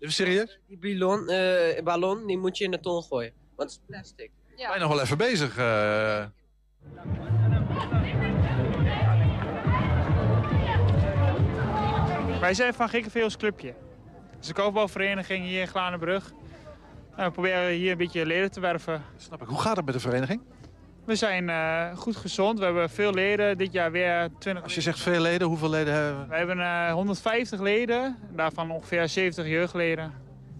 Serieus? 0.00 0.58
Die 0.66 0.78
ballon, 0.78 1.30
uh, 1.30 1.82
ballon 1.82 2.26
die 2.26 2.38
moet 2.38 2.58
je 2.58 2.64
in 2.64 2.70
de 2.70 2.80
ton 2.80 3.02
gooien, 3.02 3.32
want 3.56 3.70
het 3.70 3.80
is 3.80 3.86
plastic. 3.86 4.30
Ja. 4.56 4.66
Ben 4.66 4.74
je 4.74 4.82
nog 4.82 4.92
wel 4.92 5.00
even 5.00 5.18
bezig? 5.18 5.58
Uh... 5.58 6.24
Wij 12.40 12.54
zijn 12.54 12.74
van 12.74 12.88
Gikkeveels 12.88 13.36
Clubje. 13.36 13.74
Het 14.30 14.42
is 14.42 14.48
een 14.48 14.54
koopbouwvereniging 14.54 15.44
hier 15.44 15.60
in 15.60 15.68
Glanenbrug. 15.68 16.32
En 17.16 17.24
we 17.24 17.30
proberen 17.30 17.68
hier 17.68 17.90
een 17.90 17.98
beetje 17.98 18.26
leden 18.26 18.50
te 18.50 18.60
werven. 18.60 19.04
Snap 19.16 19.42
ik. 19.42 19.48
Hoe 19.48 19.60
gaat 19.60 19.76
het 19.76 19.84
met 19.84 19.94
de 19.94 20.00
vereniging? 20.00 20.42
We 21.04 21.14
zijn 21.14 21.48
uh, 21.48 21.96
goed 21.96 22.16
gezond. 22.16 22.58
We 22.58 22.64
hebben 22.64 22.90
veel 22.90 23.12
leden. 23.12 23.58
Dit 23.58 23.72
jaar 23.72 23.90
weer 23.90 24.28
20 24.38 24.62
Als 24.62 24.74
je 24.74 24.80
zegt 24.80 25.00
veel 25.00 25.20
leden, 25.20 25.46
hoeveel 25.46 25.70
leden 25.70 25.94
hebben 25.94 26.20
we? 26.20 26.28
We 26.28 26.36
hebben 26.36 26.58
uh, 26.58 26.92
150 26.92 27.60
leden. 27.60 28.16
Daarvan 28.30 28.70
ongeveer 28.70 29.08
70 29.08 29.46
jeugdleden. 29.46 30.12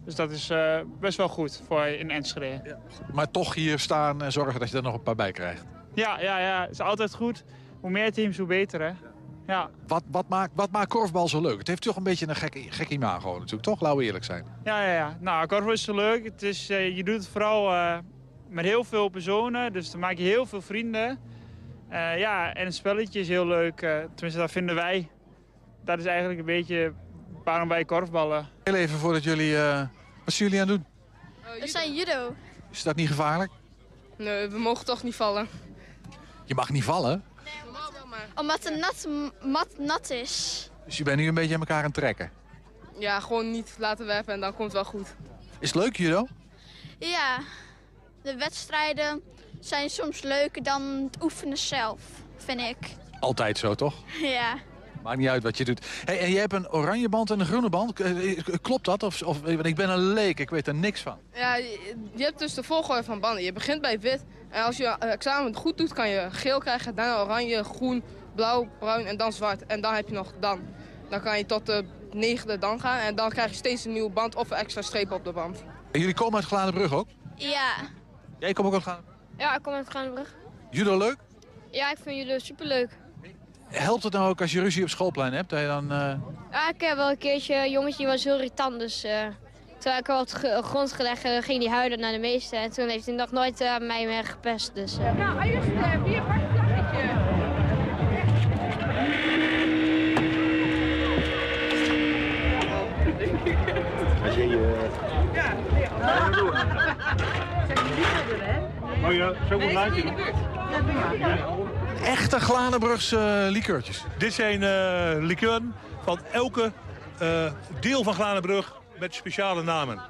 Dus 0.05 0.15
dat 0.15 0.31
is 0.31 0.51
uh, 0.51 0.77
best 1.01 1.17
wel 1.17 1.29
goed 1.29 1.63
voor 1.67 1.85
in 1.85 2.11
Enschede. 2.11 2.61
Ja. 2.65 2.79
Maar 3.13 3.31
toch 3.31 3.55
hier 3.55 3.79
staan 3.79 4.23
en 4.23 4.33
zorgen 4.33 4.61
dat 4.61 4.71
je 4.71 4.77
er 4.77 4.83
nog 4.83 4.95
een 4.95 5.03
paar 5.03 5.15
bij 5.15 5.33
krijgt. 5.33 5.65
Ja, 5.95 6.21
ja, 6.21 6.39
ja. 6.39 6.61
Het 6.61 6.71
is 6.71 6.81
altijd 6.81 7.15
goed. 7.15 7.45
Hoe 7.81 7.91
meer 7.91 8.13
teams, 8.13 8.39
hoe 8.39 8.47
beter, 8.47 8.81
hè? 8.81 8.93
Ja. 9.47 9.71
Wat, 9.87 10.03
wat, 10.11 10.29
maakt, 10.29 10.53
wat 10.55 10.71
maakt 10.71 10.89
korfbal 10.89 11.29
zo 11.29 11.41
leuk? 11.41 11.59
Het 11.59 11.69
heeft 11.69 11.83
toch 11.83 11.97
een 11.97 12.03
beetje 12.03 12.29
een 12.29 12.37
gek, 12.37 12.67
gek 12.69 12.89
imago 12.89 13.33
natuurlijk, 13.33 13.63
toch? 13.63 13.81
Laten 13.81 13.99
we 13.99 14.05
eerlijk 14.05 14.25
zijn. 14.25 14.45
Ja, 14.65 14.85
ja, 14.85 14.93
ja. 14.93 15.17
Nou, 15.21 15.47
korfbal 15.47 15.73
is 15.73 15.83
zo 15.83 15.95
leuk. 15.95 16.25
Het 16.25 16.43
is, 16.43 16.67
je 16.67 17.03
doet 17.05 17.17
het 17.17 17.29
vooral 17.29 17.73
met 18.55 18.65
heel 18.65 18.85
veel 18.85 19.09
personen. 19.09 19.73
Dus 19.73 19.91
dan 19.91 20.01
maak 20.01 20.17
je 20.17 20.23
heel 20.23 20.47
veel 20.47 20.63
vrienden. 20.63 21.21
Uh, 21.91 22.19
ja, 22.19 22.55
en 22.55 22.65
het 22.65 22.75
spelletje 22.75 23.21
is 23.21 23.29
heel 23.29 23.47
leuk. 23.47 23.77
tenminste, 23.77 24.39
dat 24.41 24.51
vinden 24.51 24.75
wij. 24.75 25.09
Dat 25.85 25.99
is 25.99 26.05
eigenlijk 26.05 26.39
een 26.39 26.45
beetje 26.45 26.93
waarom 27.45 27.69
wij 27.69 27.85
korfballen. 27.85 28.49
Heel 28.65 28.75
even 28.75 28.99
voordat 28.99 29.25
jullie... 29.25 29.57
wat 30.25 30.35
zijn 30.35 30.51
jullie 30.51 30.61
aan 30.61 30.69
het 30.69 30.77
doen? 30.77 30.87
Oh, 31.47 31.61
we 31.61 31.69
zijn 31.69 31.95
judo. 31.95 32.35
Is 32.71 32.83
dat 32.83 32.97
niet 32.97 33.09
gevaarlijk? 33.09 33.51
Nee, 34.17 34.49
we 34.49 34.59
mogen 34.59 34.85
toch 34.85 35.03
niet 35.03 35.15
vallen. 35.15 35.49
Je 36.45 36.55
mag 36.55 36.71
niet 36.71 36.85
vallen? 36.85 37.25
Nee, 37.45 37.55
omdat 38.35 38.63
de 38.63 38.71
nat, 38.71 39.09
mat 39.43 39.79
nat 39.79 40.11
is. 40.11 40.71
Dus 40.85 40.97
je 40.97 41.05
bent 41.05 41.19
nu 41.19 41.29
een 41.29 41.35
beetje 41.35 41.55
aan 41.55 41.61
elkaar 41.61 41.79
aan 41.79 41.85
het 41.85 41.95
trekken? 41.95 42.31
Ja, 42.99 43.21
gewoon 43.21 43.51
niet 43.51 43.75
laten 43.79 44.07
werpen 44.07 44.35
en 44.35 44.41
dan 44.41 44.55
komt 44.55 44.73
het 44.73 44.73
wel 44.73 44.85
goed. 44.85 45.15
Is 45.59 45.73
het 45.73 45.83
leuk, 45.83 45.97
judo? 45.97 46.27
Ja, 46.99 47.39
de 48.25 48.37
wedstrijden 48.37 49.23
zijn 49.61 49.91
soms 49.91 50.23
leuker 50.23 50.63
dan 50.63 50.83
het 50.83 51.23
oefenen 51.23 51.59
zelf, 51.59 52.01
vind 52.37 52.61
ik. 52.61 52.77
Altijd 53.21 53.59
zo, 53.59 53.75
toch? 53.75 53.95
Ja. 54.23 54.59
Maakt 55.03 55.19
niet 55.19 55.29
uit 55.29 55.43
wat 55.43 55.59
je 55.59 55.65
doet. 55.65 55.87
Hey, 56.05 56.21
en 56.21 56.31
jij 56.31 56.41
hebt 56.41 56.53
een 56.53 56.71
oranje 56.71 57.09
band 57.09 57.31
en 57.31 57.41
een 57.41 57.47
groene 57.47 57.69
band. 57.69 57.93
Klopt 58.63 58.85
dat? 58.85 59.03
Of, 59.03 59.23
of, 59.23 59.45
ik 59.47 59.75
ben 59.75 59.91
een 59.91 60.13
leek, 60.13 60.41
ik 60.41 60.51
weet 60.51 60.67
er 60.67 60.75
niks 60.75 61.01
van. 61.01 61.19
Ja, 61.35 61.57
je, 61.57 61.95
je 62.15 62.23
hebt 62.25 62.39
dus 62.39 62.55
de 62.55 62.63
volgorde 62.63 63.05
van 63.05 63.21
banden. 63.21 63.43
Je 63.43 63.53
begint 63.53 63.81
bij 63.81 64.01
wit. 64.01 64.25
En 64.51 64.65
als 64.65 64.77
je 64.77 64.87
examen 64.87 65.55
goed 65.55 65.79
doet, 65.79 65.93
kan 65.93 66.09
je 66.09 66.29
geel 66.31 66.59
krijgen. 66.59 66.95
Daarna 66.95 67.23
oranje, 67.23 67.65
groen, 67.65 68.03
blauw, 68.35 68.69
bruin 68.79 69.07
en 69.07 69.17
dan 69.17 69.33
zwart. 69.33 69.67
En 69.67 69.81
dan 69.81 69.95
heb 69.95 70.09
je 70.09 70.15
nog 70.15 70.33
dan. 70.41 70.61
Dan 71.09 71.23
kan 71.23 71.39
je 71.39 71.47
tot 71.47 71.67
de 71.67 71.85
negende 72.13 72.59
dan 72.59 72.81
gaan. 72.81 72.99
En 72.99 73.15
dan 73.15 73.31
krijg 73.31 73.51
je 73.51 73.57
steeds 73.57 73.85
een 73.85 73.93
nieuwe 73.93 74.11
band 74.11 74.35
of 74.35 74.51
een 74.51 74.57
extra 74.57 74.83
streep 74.83 75.13
op 75.13 75.25
de 75.25 75.33
band. 75.33 75.65
En 75.93 76.01
jullie 76.01 76.15
komen 76.15 76.35
uit 76.35 76.45
Glanenbrug 76.45 76.93
ook? 76.93 77.09
Ja. 77.37 77.73
Jij 78.39 78.53
komt 78.53 78.67
ook 78.67 78.73
uit 78.75 78.83
Glanenbrug? 78.83 79.15
Ja, 79.39 79.55
ik 79.57 79.63
kom 79.63 79.73
uit 79.73 79.91
Gaanbrug. 79.91 80.35
Judo 80.71 80.99
leuk? 80.99 81.17
Ja, 81.71 81.91
ik 81.91 81.97
vind 82.03 82.17
jullie 82.17 82.41
superleuk. 82.41 82.89
Helpt 83.67 84.03
het 84.03 84.13
nou 84.13 84.29
ook 84.31 84.41
als 84.41 84.53
je 84.53 84.61
ruzie 84.61 84.83
op 84.83 84.89
schoolplein 84.89 85.33
hebt? 85.33 85.51
Dat 85.51 85.61
je 85.61 85.67
dan, 85.67 85.93
eh, 85.93 86.15
Ja, 86.51 86.69
ik 86.69 86.81
heb 86.81 86.97
wel 86.97 87.11
een 87.11 87.19
keertje, 87.19 87.55
een 87.55 87.71
jongetje 87.71 87.97
die 87.99 88.07
was 88.07 88.25
heel 88.25 88.35
irritant, 88.35 88.79
dus... 88.79 89.05
eh 89.05 89.27
terwijl 89.79 90.03
ik 90.03 90.07
wat 90.07 90.35
ge- 90.35 90.61
grond 90.65 90.93
gelegd 90.93 91.25
eh, 91.25 91.43
ging 91.43 91.63
hij 91.65 91.73
huilen 91.73 92.01
naar 92.01 92.13
de 92.13 92.19
meester. 92.19 92.59
En 92.59 92.71
toen 92.71 92.89
heeft 92.89 93.07
hij 93.07 93.15
nog 93.15 93.31
nooit 93.31 93.61
eh, 93.61 93.79
mij 93.79 94.07
meer 94.07 94.25
gepest, 94.25 94.75
dus... 94.75 94.99
eh. 94.99 95.13
Nou, 95.15 95.41
eerst 95.43 95.69
vier 96.05 96.23
pak 96.23 96.43
Als 104.25 104.35
je 104.35 104.49
je... 104.49 104.75
Ja, 105.11 105.14
Oh 109.05 109.13
ja, 109.13 109.33
zo 109.49 109.59
moet 109.59 109.73
lijntje. 109.73 110.13
Echte 112.05 112.41
Glanenbrugse 112.41 113.47
likeurtjes. 113.51 114.05
Dit 114.19 114.33
zijn 114.33 114.63
eh 114.63 115.15
liqueuren 115.19 115.75
van 116.05 116.19
elke 116.33 116.73
eh, 117.19 117.53
deel 117.81 118.03
van 118.03 118.15
Glanenbrug 118.15 118.81
met 118.99 119.15
speciale 119.15 119.63
namen. 119.63 120.01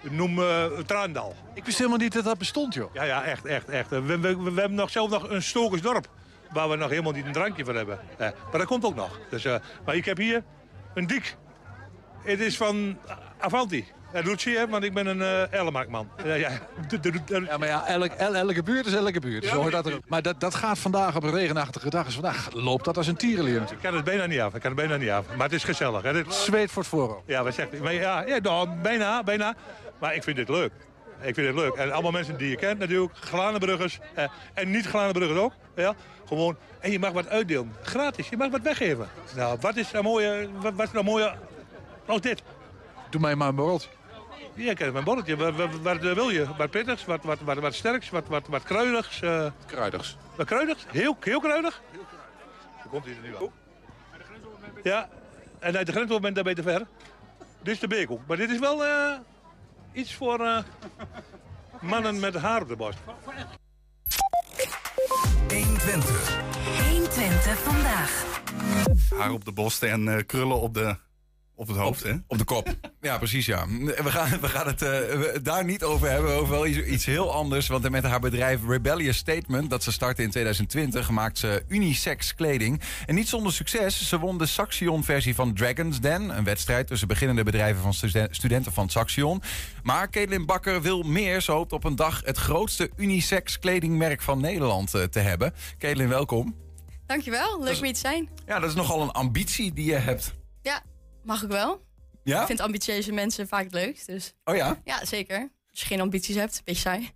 Noem 0.00 0.38
eh 0.38 0.64
Traandal. 0.86 1.34
Ik 1.54 1.64
wist 1.64 1.78
helemaal 1.78 1.98
niet 1.98 2.12
dat 2.12 2.24
dat 2.24 2.38
bestond, 2.38 2.74
joh. 2.74 2.94
Ja, 2.94 3.02
ja, 3.02 3.24
echt, 3.24 3.44
echt, 3.44 3.68
echt. 3.68 3.90
We, 3.90 4.02
we, 4.02 4.18
we, 4.18 4.36
we 4.36 4.60
hebben 4.60 4.74
nog 4.74 4.90
zelf 4.90 5.10
nog 5.10 5.30
een 5.30 5.42
Stokersdorp. 5.42 6.08
Waar 6.52 6.68
we 6.68 6.76
nog 6.76 6.90
helemaal 6.90 7.12
niet 7.12 7.26
een 7.26 7.32
drankje 7.32 7.64
voor 7.64 7.74
hebben. 7.74 7.98
Eh, 8.16 8.18
maar 8.18 8.58
dat 8.58 8.66
komt 8.66 8.84
ook 8.84 8.94
nog. 8.94 9.18
Dus, 9.30 9.44
eh, 9.44 9.56
maar 9.84 9.94
ik 9.94 10.04
heb 10.04 10.16
hier 10.16 10.44
een 10.94 11.06
dik. 11.06 11.36
Het 12.22 12.40
is 12.40 12.56
van 12.56 12.98
Avanti. 13.44 13.84
Doet 14.24 14.40
zeer, 14.40 14.68
want 14.68 14.84
ik 14.84 14.94
ben 14.94 15.06
een 15.06 15.18
uh, 15.18 15.52
Ellemaakman. 15.52 16.08
Ja, 16.24 16.34
ja. 16.34 16.50
ja, 17.26 17.56
maar 17.58 17.68
ja, 17.68 17.86
elk, 17.86 18.12
el- 18.12 18.34
elke 18.34 18.62
buurt 18.62 18.86
is 18.86 18.94
elke 18.94 19.20
buurt. 19.20 19.44
Zo 19.44 19.56
hoort 19.56 19.72
dat 19.72 19.86
er. 19.86 19.98
Maar 20.06 20.22
dat, 20.22 20.40
dat 20.40 20.54
gaat 20.54 20.78
vandaag 20.78 21.16
op 21.16 21.22
een 21.22 21.34
regenachtige 21.34 21.90
dag. 21.90 22.04
Dus 22.04 22.14
vandaag 22.14 22.48
loopt 22.52 22.84
dat 22.84 22.96
als 22.96 23.06
een 23.06 23.12
natuurlijk. 23.12 23.70
Ik 23.70 23.78
kan 23.82 23.94
het 23.94 24.04
bijna 24.04 24.26
niet 24.26 24.40
af. 24.40 24.54
Ik 24.54 24.60
kan 24.60 24.70
het 24.70 24.80
bijna 24.80 24.96
niet 24.96 25.10
af. 25.10 25.26
Maar 25.36 25.46
het 25.46 25.52
is 25.52 25.64
gezellig. 25.64 26.02
Hè. 26.02 26.12
Dit... 26.12 26.34
Zweet 26.34 26.70
voor 26.70 26.82
het 26.82 26.90
voorhoofd. 26.90 27.22
Ja, 27.26 27.42
wat 27.42 27.54
zegt? 27.54 27.80
Maar 27.80 27.92
ja, 27.92 28.24
ja 28.26 28.38
nou, 28.38 28.68
bijna, 28.82 29.22
bijna. 29.22 29.54
Maar 29.98 30.14
ik 30.14 30.22
vind 30.22 30.36
dit 30.36 30.48
leuk. 30.48 30.72
Ik 31.20 31.34
vind 31.34 31.46
het 31.46 31.56
leuk. 31.56 31.74
En 31.74 31.92
allemaal 31.92 32.12
mensen 32.12 32.36
die 32.36 32.48
je 32.50 32.56
kent 32.56 32.78
natuurlijk. 32.78 33.16
Glanenbruggers. 33.16 33.98
Eh, 34.14 34.24
en 34.54 34.70
niet 34.70 34.86
Glanenbruggers 34.86 35.40
ook. 35.40 35.52
Ja, 35.76 35.94
gewoon. 36.28 36.56
En 36.80 36.90
je 36.90 36.98
mag 36.98 37.12
wat 37.12 37.28
uitdelen. 37.28 37.72
Gratis. 37.82 38.28
Je 38.28 38.36
mag 38.36 38.50
wat 38.50 38.62
weggeven. 38.62 39.08
Nou, 39.36 39.58
wat 39.60 39.76
is 39.76 39.90
nou 39.90 40.04
mooie, 40.04 40.48
wat, 40.60 40.74
wat 40.74 40.86
is 40.86 40.92
nou 40.92 41.04
mooie 41.04 41.34
als 42.06 42.20
dit? 42.20 42.42
Doe 43.14 43.22
mij 43.22 43.34
maar 43.34 43.48
een 43.48 43.54
borreltje. 43.54 43.88
Ja, 44.54 44.74
heb 44.76 44.92
mijn 44.92 45.04
borreltje. 45.04 45.36
Wat, 45.36 45.54
wat, 45.54 45.70
wat 45.82 46.00
wil 46.00 46.30
je? 46.30 46.46
Wat 46.56 46.70
pittigs, 46.70 47.04
wat, 47.04 47.24
wat, 47.24 47.40
wat, 47.40 47.58
wat 47.58 47.74
sterks, 47.74 48.10
wat, 48.10 48.28
wat, 48.28 48.46
wat 48.46 48.62
kruidigs. 48.62 49.22
eh. 49.22 49.46
Kruidigs. 49.66 50.16
Wat 50.36 50.46
kruidigs? 50.46 50.86
Heel, 50.88 51.16
heel 51.20 51.40
kruidig? 51.40 51.82
Hoe 52.82 52.90
komt 52.90 53.04
hij 53.04 53.14
er 53.14 53.20
nu 53.22 53.36
aan? 53.36 53.50
Ja, 54.82 55.08
en 55.58 55.76
uit 55.76 55.86
de 55.86 55.92
grens 55.92 56.20
bent 56.20 56.34
daar 56.34 56.44
beter 56.44 56.62
ver. 56.62 56.86
Dit 57.62 57.74
is 57.74 57.80
de 57.80 57.88
bekel. 57.88 58.20
Maar 58.26 58.36
dit 58.36 58.50
is 58.50 58.58
wel 58.58 58.84
eh, 58.84 59.18
iets 59.92 60.14
voor 60.14 60.40
eh, 60.40 60.58
mannen 61.90 62.20
met 62.20 62.34
haar 62.34 62.62
op 62.62 62.68
de 62.68 62.76
borst. 62.76 62.98
120. 65.48 66.40
120 66.90 67.58
vandaag. 67.58 68.24
Haar 69.18 69.30
op 69.30 69.44
de 69.44 69.52
borst 69.52 69.82
en 69.82 70.08
eh, 70.08 70.26
krullen 70.26 70.60
op, 70.60 70.74
de, 70.74 70.96
op 71.56 71.66
het 71.68 71.76
hoofd, 71.76 72.02
hè? 72.02 72.12
Op 72.26 72.38
de 72.38 72.44
kop. 72.44 72.74
Ja, 73.00 73.18
precies, 73.18 73.46
ja. 73.46 73.66
We 73.68 74.10
gaan, 74.10 74.40
we 74.40 74.48
gaan 74.48 74.66
het 74.66 74.82
eh, 74.82 75.28
daar 75.42 75.64
niet 75.64 75.82
over 75.82 76.10
hebben, 76.10 76.34
over 76.34 76.50
wel 76.54 76.66
iets, 76.66 76.78
iets 76.78 77.04
heel 77.04 77.32
anders. 77.32 77.66
Want 77.66 77.90
met 77.90 78.04
haar 78.04 78.20
bedrijf 78.20 78.60
Rebellious 78.68 79.16
Statement, 79.16 79.70
dat 79.70 79.82
ze 79.82 79.92
startte 79.92 80.22
in 80.22 80.30
2020, 80.30 81.10
maakt 81.10 81.38
ze 81.38 81.64
unisex 81.68 82.34
kleding. 82.34 82.80
En 83.06 83.14
niet 83.14 83.28
zonder 83.28 83.52
succes. 83.52 84.08
Ze 84.08 84.18
won 84.18 84.38
de 84.38 84.46
Saxion-versie 84.46 85.34
van 85.34 85.54
Dragon's 85.54 86.00
Den. 86.00 86.36
Een 86.36 86.44
wedstrijd 86.44 86.86
tussen 86.86 87.08
beginnende 87.08 87.42
bedrijven 87.42 87.82
van 87.82 87.94
studen- 87.94 88.34
studenten 88.34 88.72
van 88.72 88.88
Saxion. 88.88 89.42
Maar 89.82 90.10
Caitlin 90.10 90.46
Bakker 90.46 90.82
wil 90.82 91.02
meer. 91.02 91.40
Ze 91.40 91.52
hoopt 91.52 91.72
op 91.72 91.84
een 91.84 91.96
dag 91.96 92.20
het 92.24 92.38
grootste 92.38 92.90
unisex 92.96 93.58
kledingmerk 93.58 94.22
van 94.22 94.40
Nederland 94.40 94.94
eh, 94.94 95.02
te 95.02 95.18
hebben. 95.18 95.54
Caitlin, 95.78 96.08
welkom. 96.08 96.54
Dankjewel, 97.06 97.62
leuk 97.62 97.76
om 97.76 97.84
hier 97.84 97.92
te 97.92 97.98
zijn. 97.98 98.28
Ja, 98.46 98.58
dat 98.58 98.68
is 98.68 98.74
nogal 98.76 99.02
een 99.02 99.10
ambitie 99.10 99.72
die 99.72 99.84
je 99.84 99.94
hebt. 99.96 100.34
Ja, 100.62 100.82
mag 101.24 101.42
ik 101.42 101.48
wel. 101.48 101.84
Ja? 102.24 102.40
Ik 102.40 102.46
vind 102.46 102.60
ambitieuze 102.60 103.12
mensen 103.12 103.48
vaak 103.48 103.64
het 103.64 103.72
leukst. 103.72 104.06
Dus. 104.06 104.34
Oh 104.44 104.56
ja? 104.56 104.80
Ja, 104.84 105.04
zeker. 105.04 105.50
Als 105.70 105.80
je 105.80 105.86
geen 105.86 106.00
ambities 106.00 106.36
hebt, 106.36 106.62
beetje 106.64 106.80
saai. 106.80 107.10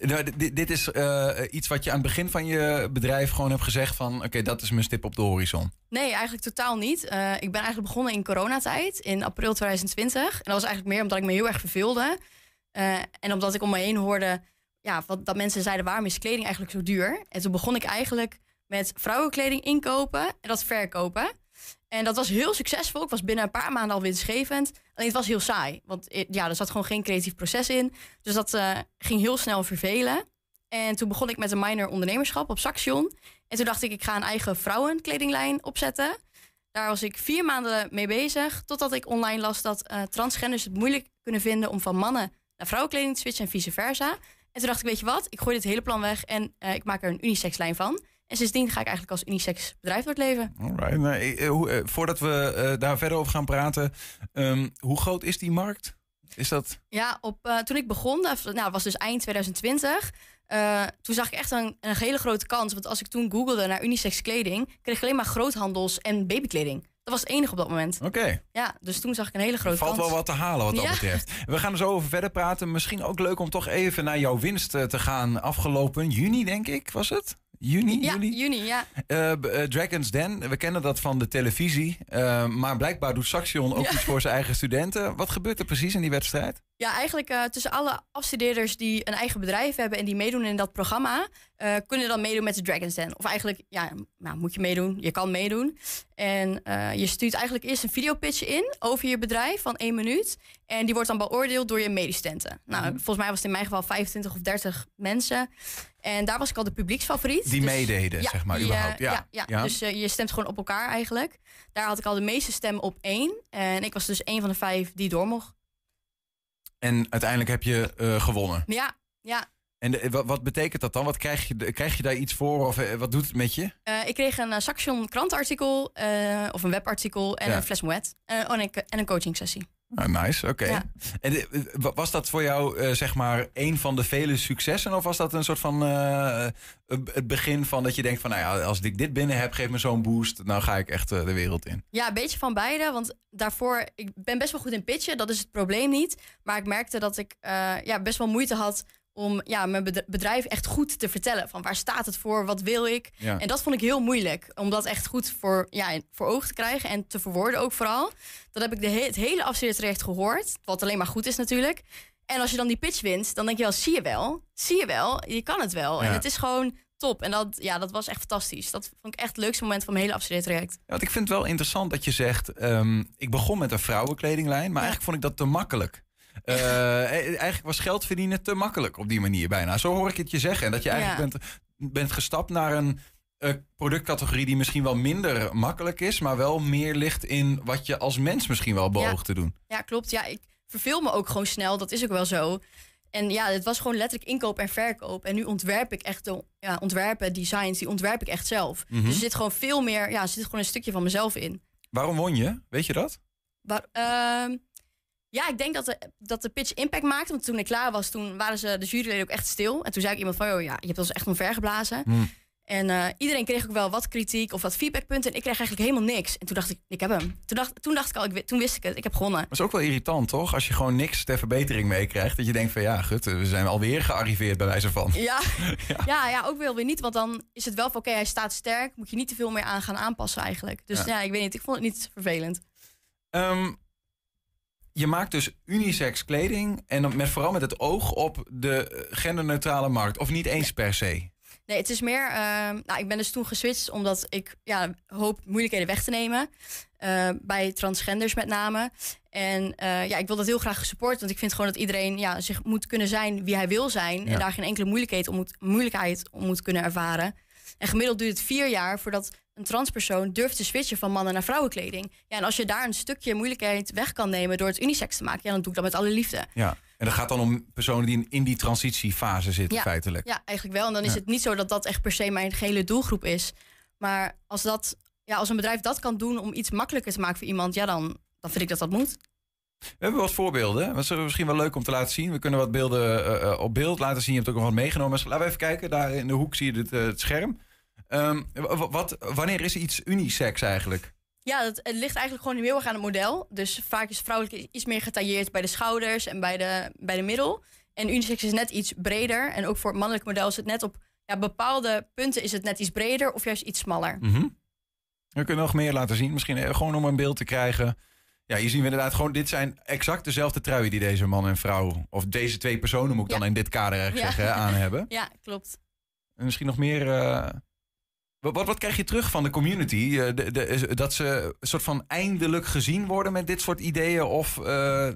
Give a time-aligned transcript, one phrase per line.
[0.00, 3.62] Nou, dit- is eh, iets wat je aan het begin van je bedrijf gewoon hebt
[3.62, 4.24] gezegd van...
[4.24, 5.72] oké, dat is mijn stip op de horizon.
[5.88, 7.04] Nee, eigenlijk totaal niet.
[7.04, 10.22] Eh, ik ben eigenlijk begonnen in coronatijd, in april 2020.
[10.22, 12.18] En dat was eigenlijk meer omdat ik me heel erg verveelde.
[12.70, 14.40] Eh, en omdat ik om me heen hoorde
[14.80, 15.84] ja, wat, dat mensen zeiden...
[15.84, 17.24] waarom is kleding eigenlijk zo duur?
[17.28, 21.30] En toen begon ik eigenlijk met vrouwenkleding inkopen en dat verkopen.
[21.90, 23.02] En dat was heel succesvol.
[23.02, 24.72] Ik was binnen een paar maanden al winstgevend.
[24.94, 25.80] Alleen het was heel saai.
[25.84, 27.92] Want ja, er zat gewoon geen creatief proces in.
[28.22, 30.24] Dus dat eh, ging heel snel vervelen.
[30.68, 33.12] En toen begon ik met een minor ondernemerschap op Saxion.
[33.48, 36.16] En toen dacht ik, ik ga een eigen vrouwenkledinglijn opzetten.
[36.70, 38.62] Daar was ik vier maanden mee bezig.
[38.66, 41.70] Totdat ik online las dat eh, transgenders het moeilijk kunnen vinden...
[41.70, 44.10] om van mannen naar vrouwenkleding te switchen en vice versa.
[44.52, 45.26] En toen dacht ik, weet je wat?
[45.28, 48.00] Ik gooi dit hele plan weg en eh, ik maak er een unisexlijn van.
[48.30, 50.54] En sindsdien ga ik eigenlijk als unisex bedrijf door het leven.
[50.60, 50.96] Alright.
[50.98, 53.92] Nou, eh, hoe, eh, voordat we eh, daar verder over gaan praten...
[54.32, 55.94] ehm, hoe groot is die markt?
[56.34, 56.78] Is dat...
[56.88, 60.10] Ja, op, eh, toen ik begon, nou, was dus eind 2020.
[60.46, 62.72] eh, toen zag ik echt een, een hele grote kans.
[62.72, 66.82] Want als ik toen googelde naar unisex kleding, kreeg ik alleen maar groothandels en babykleding.
[66.82, 67.98] Dat was het enige op dat moment.
[68.02, 68.42] Oké.
[68.52, 70.06] Ja, dus toen zag ik een hele grote Valt kans.
[70.06, 70.90] wel wat te halen wat dat Ja.
[70.90, 71.30] betreft.
[71.46, 72.70] We gaan er zo over verder praten.
[72.70, 75.42] Misschien ook leuk om toch even naar jouw winst eh, te gaan.
[75.42, 77.36] Afgelopen juni, denk ik, was het?
[77.58, 78.02] Juni?
[78.02, 78.36] Ja, juli?
[78.36, 78.86] juni, ja.
[79.06, 81.98] Eh, eh, Dragon's Den, we kennen dat van de televisie.
[82.06, 83.92] Eh, maar blijkbaar doet Saxion ook Ja.
[83.92, 85.16] iets voor zijn eigen studenten.
[85.16, 86.62] Wat gebeurt er precies in die wedstrijd?
[86.76, 90.72] Ja, eigenlijk tussen alle afstudeerders die een eigen bedrijf hebben en die meedoen in dat
[90.72, 91.28] programma,
[91.86, 93.18] kunnen dan meedoen met de Dragon's Den.
[93.18, 94.96] Of eigenlijk, ja, nou, moet je meedoen.
[95.00, 95.78] Je kan meedoen.
[96.14, 96.62] En
[96.96, 100.36] je stuurt eigenlijk eerst een videopitch in over je bedrijf van één minuut.
[100.66, 102.60] En die wordt dan beoordeeld door je medestudenten.
[102.64, 102.92] Nou, Mhm.
[102.94, 105.48] volgens mij was het in mijn geval 25 of 30 mensen.
[106.00, 107.50] En daar was ik al de publieksfavoriet.
[107.50, 108.98] Die Dus- meededen, zeg maar, die, eh, überhaupt.
[108.98, 109.44] Ja, ja, ja.
[109.46, 109.62] ja.
[109.62, 111.38] dus eh, je stemt gewoon op elkaar eigenlijk.
[111.72, 113.34] Daar had ik al de meeste stemmen op één.
[113.50, 115.54] En ik was dus één van de vijf die door mocht.
[116.78, 118.62] En uiteindelijk heb je eh, gewonnen.
[118.66, 119.44] Ja, ja.
[119.78, 121.04] En de- wat, wat betekent dat dan?
[121.04, 122.66] Wat krijg, je, krijg je daar iets voor?
[122.66, 123.70] Of wat doet het met je?
[124.06, 125.92] Ik kreeg een Saxion krantartikel
[126.52, 128.14] of een webartikel en een fles moet.
[128.26, 129.36] Oh, en, een, en een coaching
[129.94, 130.64] Ah, nice, oké.
[130.64, 130.82] Ja.
[131.20, 134.94] En eh, wa- was dat voor jou eh, zeg maar een van de vele successen?
[134.94, 136.52] Of was dat een soort van eh, eh,
[137.12, 138.30] het begin van dat je denkt van...
[138.30, 140.44] nou ja, als ik dit binnen heb, geef me zo'n boost.
[140.44, 141.84] Nou ga ik echt eh, de wereld in.
[141.90, 142.92] Ja, een beetje van beide.
[142.92, 145.16] Want daarvoor, ik ben best wel goed in pitchen.
[145.16, 146.16] Dat is het probleem niet.
[146.42, 150.04] Maar ik merkte dat ik eh, ja, best wel moeite had om ja, mijn bedr-
[150.06, 151.48] bedrijf echt goed te vertellen.
[151.48, 153.10] Van waar staat het voor, wat wil ik?
[153.16, 153.38] Ja.
[153.38, 154.50] En dat vond ik heel moeilijk.
[154.54, 158.10] Om dat echt goed voor, ja, voor ogen te krijgen en te verwoorden ook vooral.
[158.52, 160.56] Dat heb ik de he- het hele afstudeertraject gehoord.
[160.64, 161.82] Wat alleen maar goed is natuurlijk.
[162.26, 164.42] En als je dan die pitch wint, dan denk je wel, zie je wel.
[164.54, 166.02] Zie je wel, je kan het wel.
[166.02, 166.08] Ja.
[166.08, 167.22] En het is gewoon top.
[167.22, 168.70] En dat, ja, dat was echt fantastisch.
[168.70, 170.72] Dat vond ik echt het leukste moment van mijn hele afstudeertraject.
[170.72, 172.48] Ja, want ik vind het wel interessant dat je zegt...
[172.52, 176.04] ehm, ik begon met een vrouwenkledinglijn, maar eigenlijk vond ik dat te makkelijk.
[176.44, 176.54] Eh,
[177.04, 179.78] eh, eigenlijk was geld verdienen te makkelijk op die manier bijna.
[179.78, 180.66] Zo hoor ik het je zeggen.
[180.66, 181.38] En dat je eigenlijk Ja.
[181.38, 182.98] bent, bent gestapt naar een
[183.38, 186.20] eh, productcategorie die misschien wel minder makkelijk is...
[186.20, 189.54] maar wel meer ligt in wat je als mens misschien wel beoogt te doen.
[189.66, 190.10] Ja, klopt.
[190.10, 191.78] Ja, ik verveel me ook gewoon snel.
[191.78, 192.58] Dat is ook wel zo.
[193.10, 195.24] En ja, het was gewoon letterlijk inkoop en verkoop.
[195.24, 198.84] En nu ontwerp ik echt de ja, ontwerpen, designs, die ontwerp ik echt zelf.
[198.88, 199.04] Mhm.
[199.04, 201.62] Dus er zit gewoon veel meer, ja, er zit gewoon een stukje van mezelf in.
[201.90, 202.60] Waarom won je?
[202.68, 203.18] Weet je dat?
[203.60, 204.56] Maar, ehm,
[205.30, 207.32] ja, ik denk dat de, dat de pitch impact maakte.
[207.32, 209.84] Want toen ik klaar was, toen waren ze de juryleden ook echt stil.
[209.84, 212.02] En toen zei ik iemand van, oh ja, je hebt ons echt omvergeblazen.
[212.04, 212.30] Hmm.
[212.64, 215.30] En eh, iedereen kreeg ook wel wat kritiek of wat feedbackpunten.
[215.30, 216.38] En ik kreeg eigenlijk helemaal niks.
[216.38, 217.20] En toen dacht ik, ik heb hem.
[217.20, 219.40] Toen dacht, toen dacht ik al, ik, toen wist ik het, ik heb gewonnen.
[219.40, 220.54] Dat is ook wel irritant, toch?
[220.54, 222.36] Als je gewoon niks ter verbetering meekrijgt.
[222.36, 225.10] Dat je denkt van ja, gut, we zijn alweer gearriveerd bij wijze van.
[225.30, 225.40] Ja,
[226.06, 226.28] ja.
[226.28, 227.00] ja, ook wel weer niet.
[227.00, 228.96] Want dan is het wel van, oké, hij staat sterk.
[228.96, 230.80] Moet je niet te veel meer aan gaan aanpassen eigenlijk.
[230.86, 231.06] Dus Ja.
[231.06, 231.20] ja.
[231.20, 232.60] ik weet niet, ik vond het niet vervelend.
[233.30, 233.72] Ehm,
[234.92, 239.00] je maakt dus unisex kleding en dan met, vooral met het oog op de eh,
[239.10, 240.18] genderneutrale markt.
[240.18, 241.28] Of niet eens per se.
[241.66, 242.28] Nee, het is meer.
[242.28, 246.48] ehm, nou, ik ben dus toen geswitcht omdat ik ja, hoop moeilijkheden weg te nemen.
[246.96, 248.90] eh, bij transgenders met name.
[249.30, 251.20] En eh, ja, ik wil dat heel graag gesupport.
[251.20, 254.24] Want ik vind gewoon dat iedereen ja, zich moet kunnen zijn wie hij wil zijn.
[254.24, 254.32] Ja.
[254.32, 257.34] En daar geen enkele moeilijkheid om moet, moeilijkheid om moet kunnen ervaren.
[257.78, 261.42] En gemiddeld duurt het vier jaar voordat een transpersoon durft te switchen van mannen naar
[261.42, 262.12] vrouwenkleding.
[262.28, 265.24] Ja, en als je daar een stukje moeilijkheid weg kan nemen door het unisex te
[265.24, 266.44] maken, ja, dan doe ik dat met alle liefde.
[266.54, 266.76] Ja.
[266.98, 270.26] En dat gaat dan om personen die in, die transitiefase zitten, ja, feitelijk.
[270.26, 270.86] Ja, eigenlijk wel.
[270.86, 271.18] En dan is Ja.
[271.18, 273.52] het niet zo dat dat echt per se mijn gehele doelgroep is.
[273.98, 277.38] Maar als, dat, ja, als een bedrijf dat kan doen om iets makkelijker te maken
[277.38, 279.16] voor iemand, ja, dan, dan vind ik dat dat moet.
[279.80, 280.94] We hebben wat voorbeelden.
[280.94, 282.32] Dat is misschien wel leuk om te laten zien.
[282.32, 284.34] We kunnen wat beelden eh, eh, op beeld laten zien.
[284.34, 285.12] Je hebt ook nog wat meegenomen.
[285.18, 285.90] Dus laten we even kijken.
[285.90, 287.60] Daar in de hoek zie je het, eh, het scherm.
[288.08, 291.12] Ehm, wa- wat, wanneer is iets unisex eigenlijk?
[291.42, 293.46] Ja, dat, het ligt eigenlijk gewoon heel erg aan het model.
[293.50, 297.22] Dus vaak is vrouwelijk iets meer getailleerd bij de schouders en bij de, bij de
[297.22, 297.62] middel.
[297.94, 299.50] En unisex is net iets breder.
[299.52, 302.62] En ook voor het mannelijk model is het net op ja, bepaalde punten is het
[302.62, 304.16] net iets breder of juist iets smaller.
[304.20, 304.46] Mhm.
[305.28, 306.32] We kunnen nog meer laten zien.
[306.32, 307.96] Misschien gewoon om een beeld te krijgen.
[308.50, 309.32] Ja, hier zien we inderdaad gewoon...
[309.32, 312.06] Dit zijn exact dezelfde truien die deze man en vrouw...
[312.08, 314.34] of deze twee personen, moet ik dan in dit kader eigenlijk Ja.
[314.34, 315.04] zeggen, aan hebben.
[315.08, 315.78] Ja, klopt.
[316.34, 317.10] En misschien nog meer...
[317.10, 317.48] eh,
[318.38, 320.18] wat, wat, wat krijg je terug van de community?
[320.20, 324.22] Eh, de, de, dat ze een soort van eindelijk gezien worden met dit soort ideeën?
[324.22, 325.08] Of eh,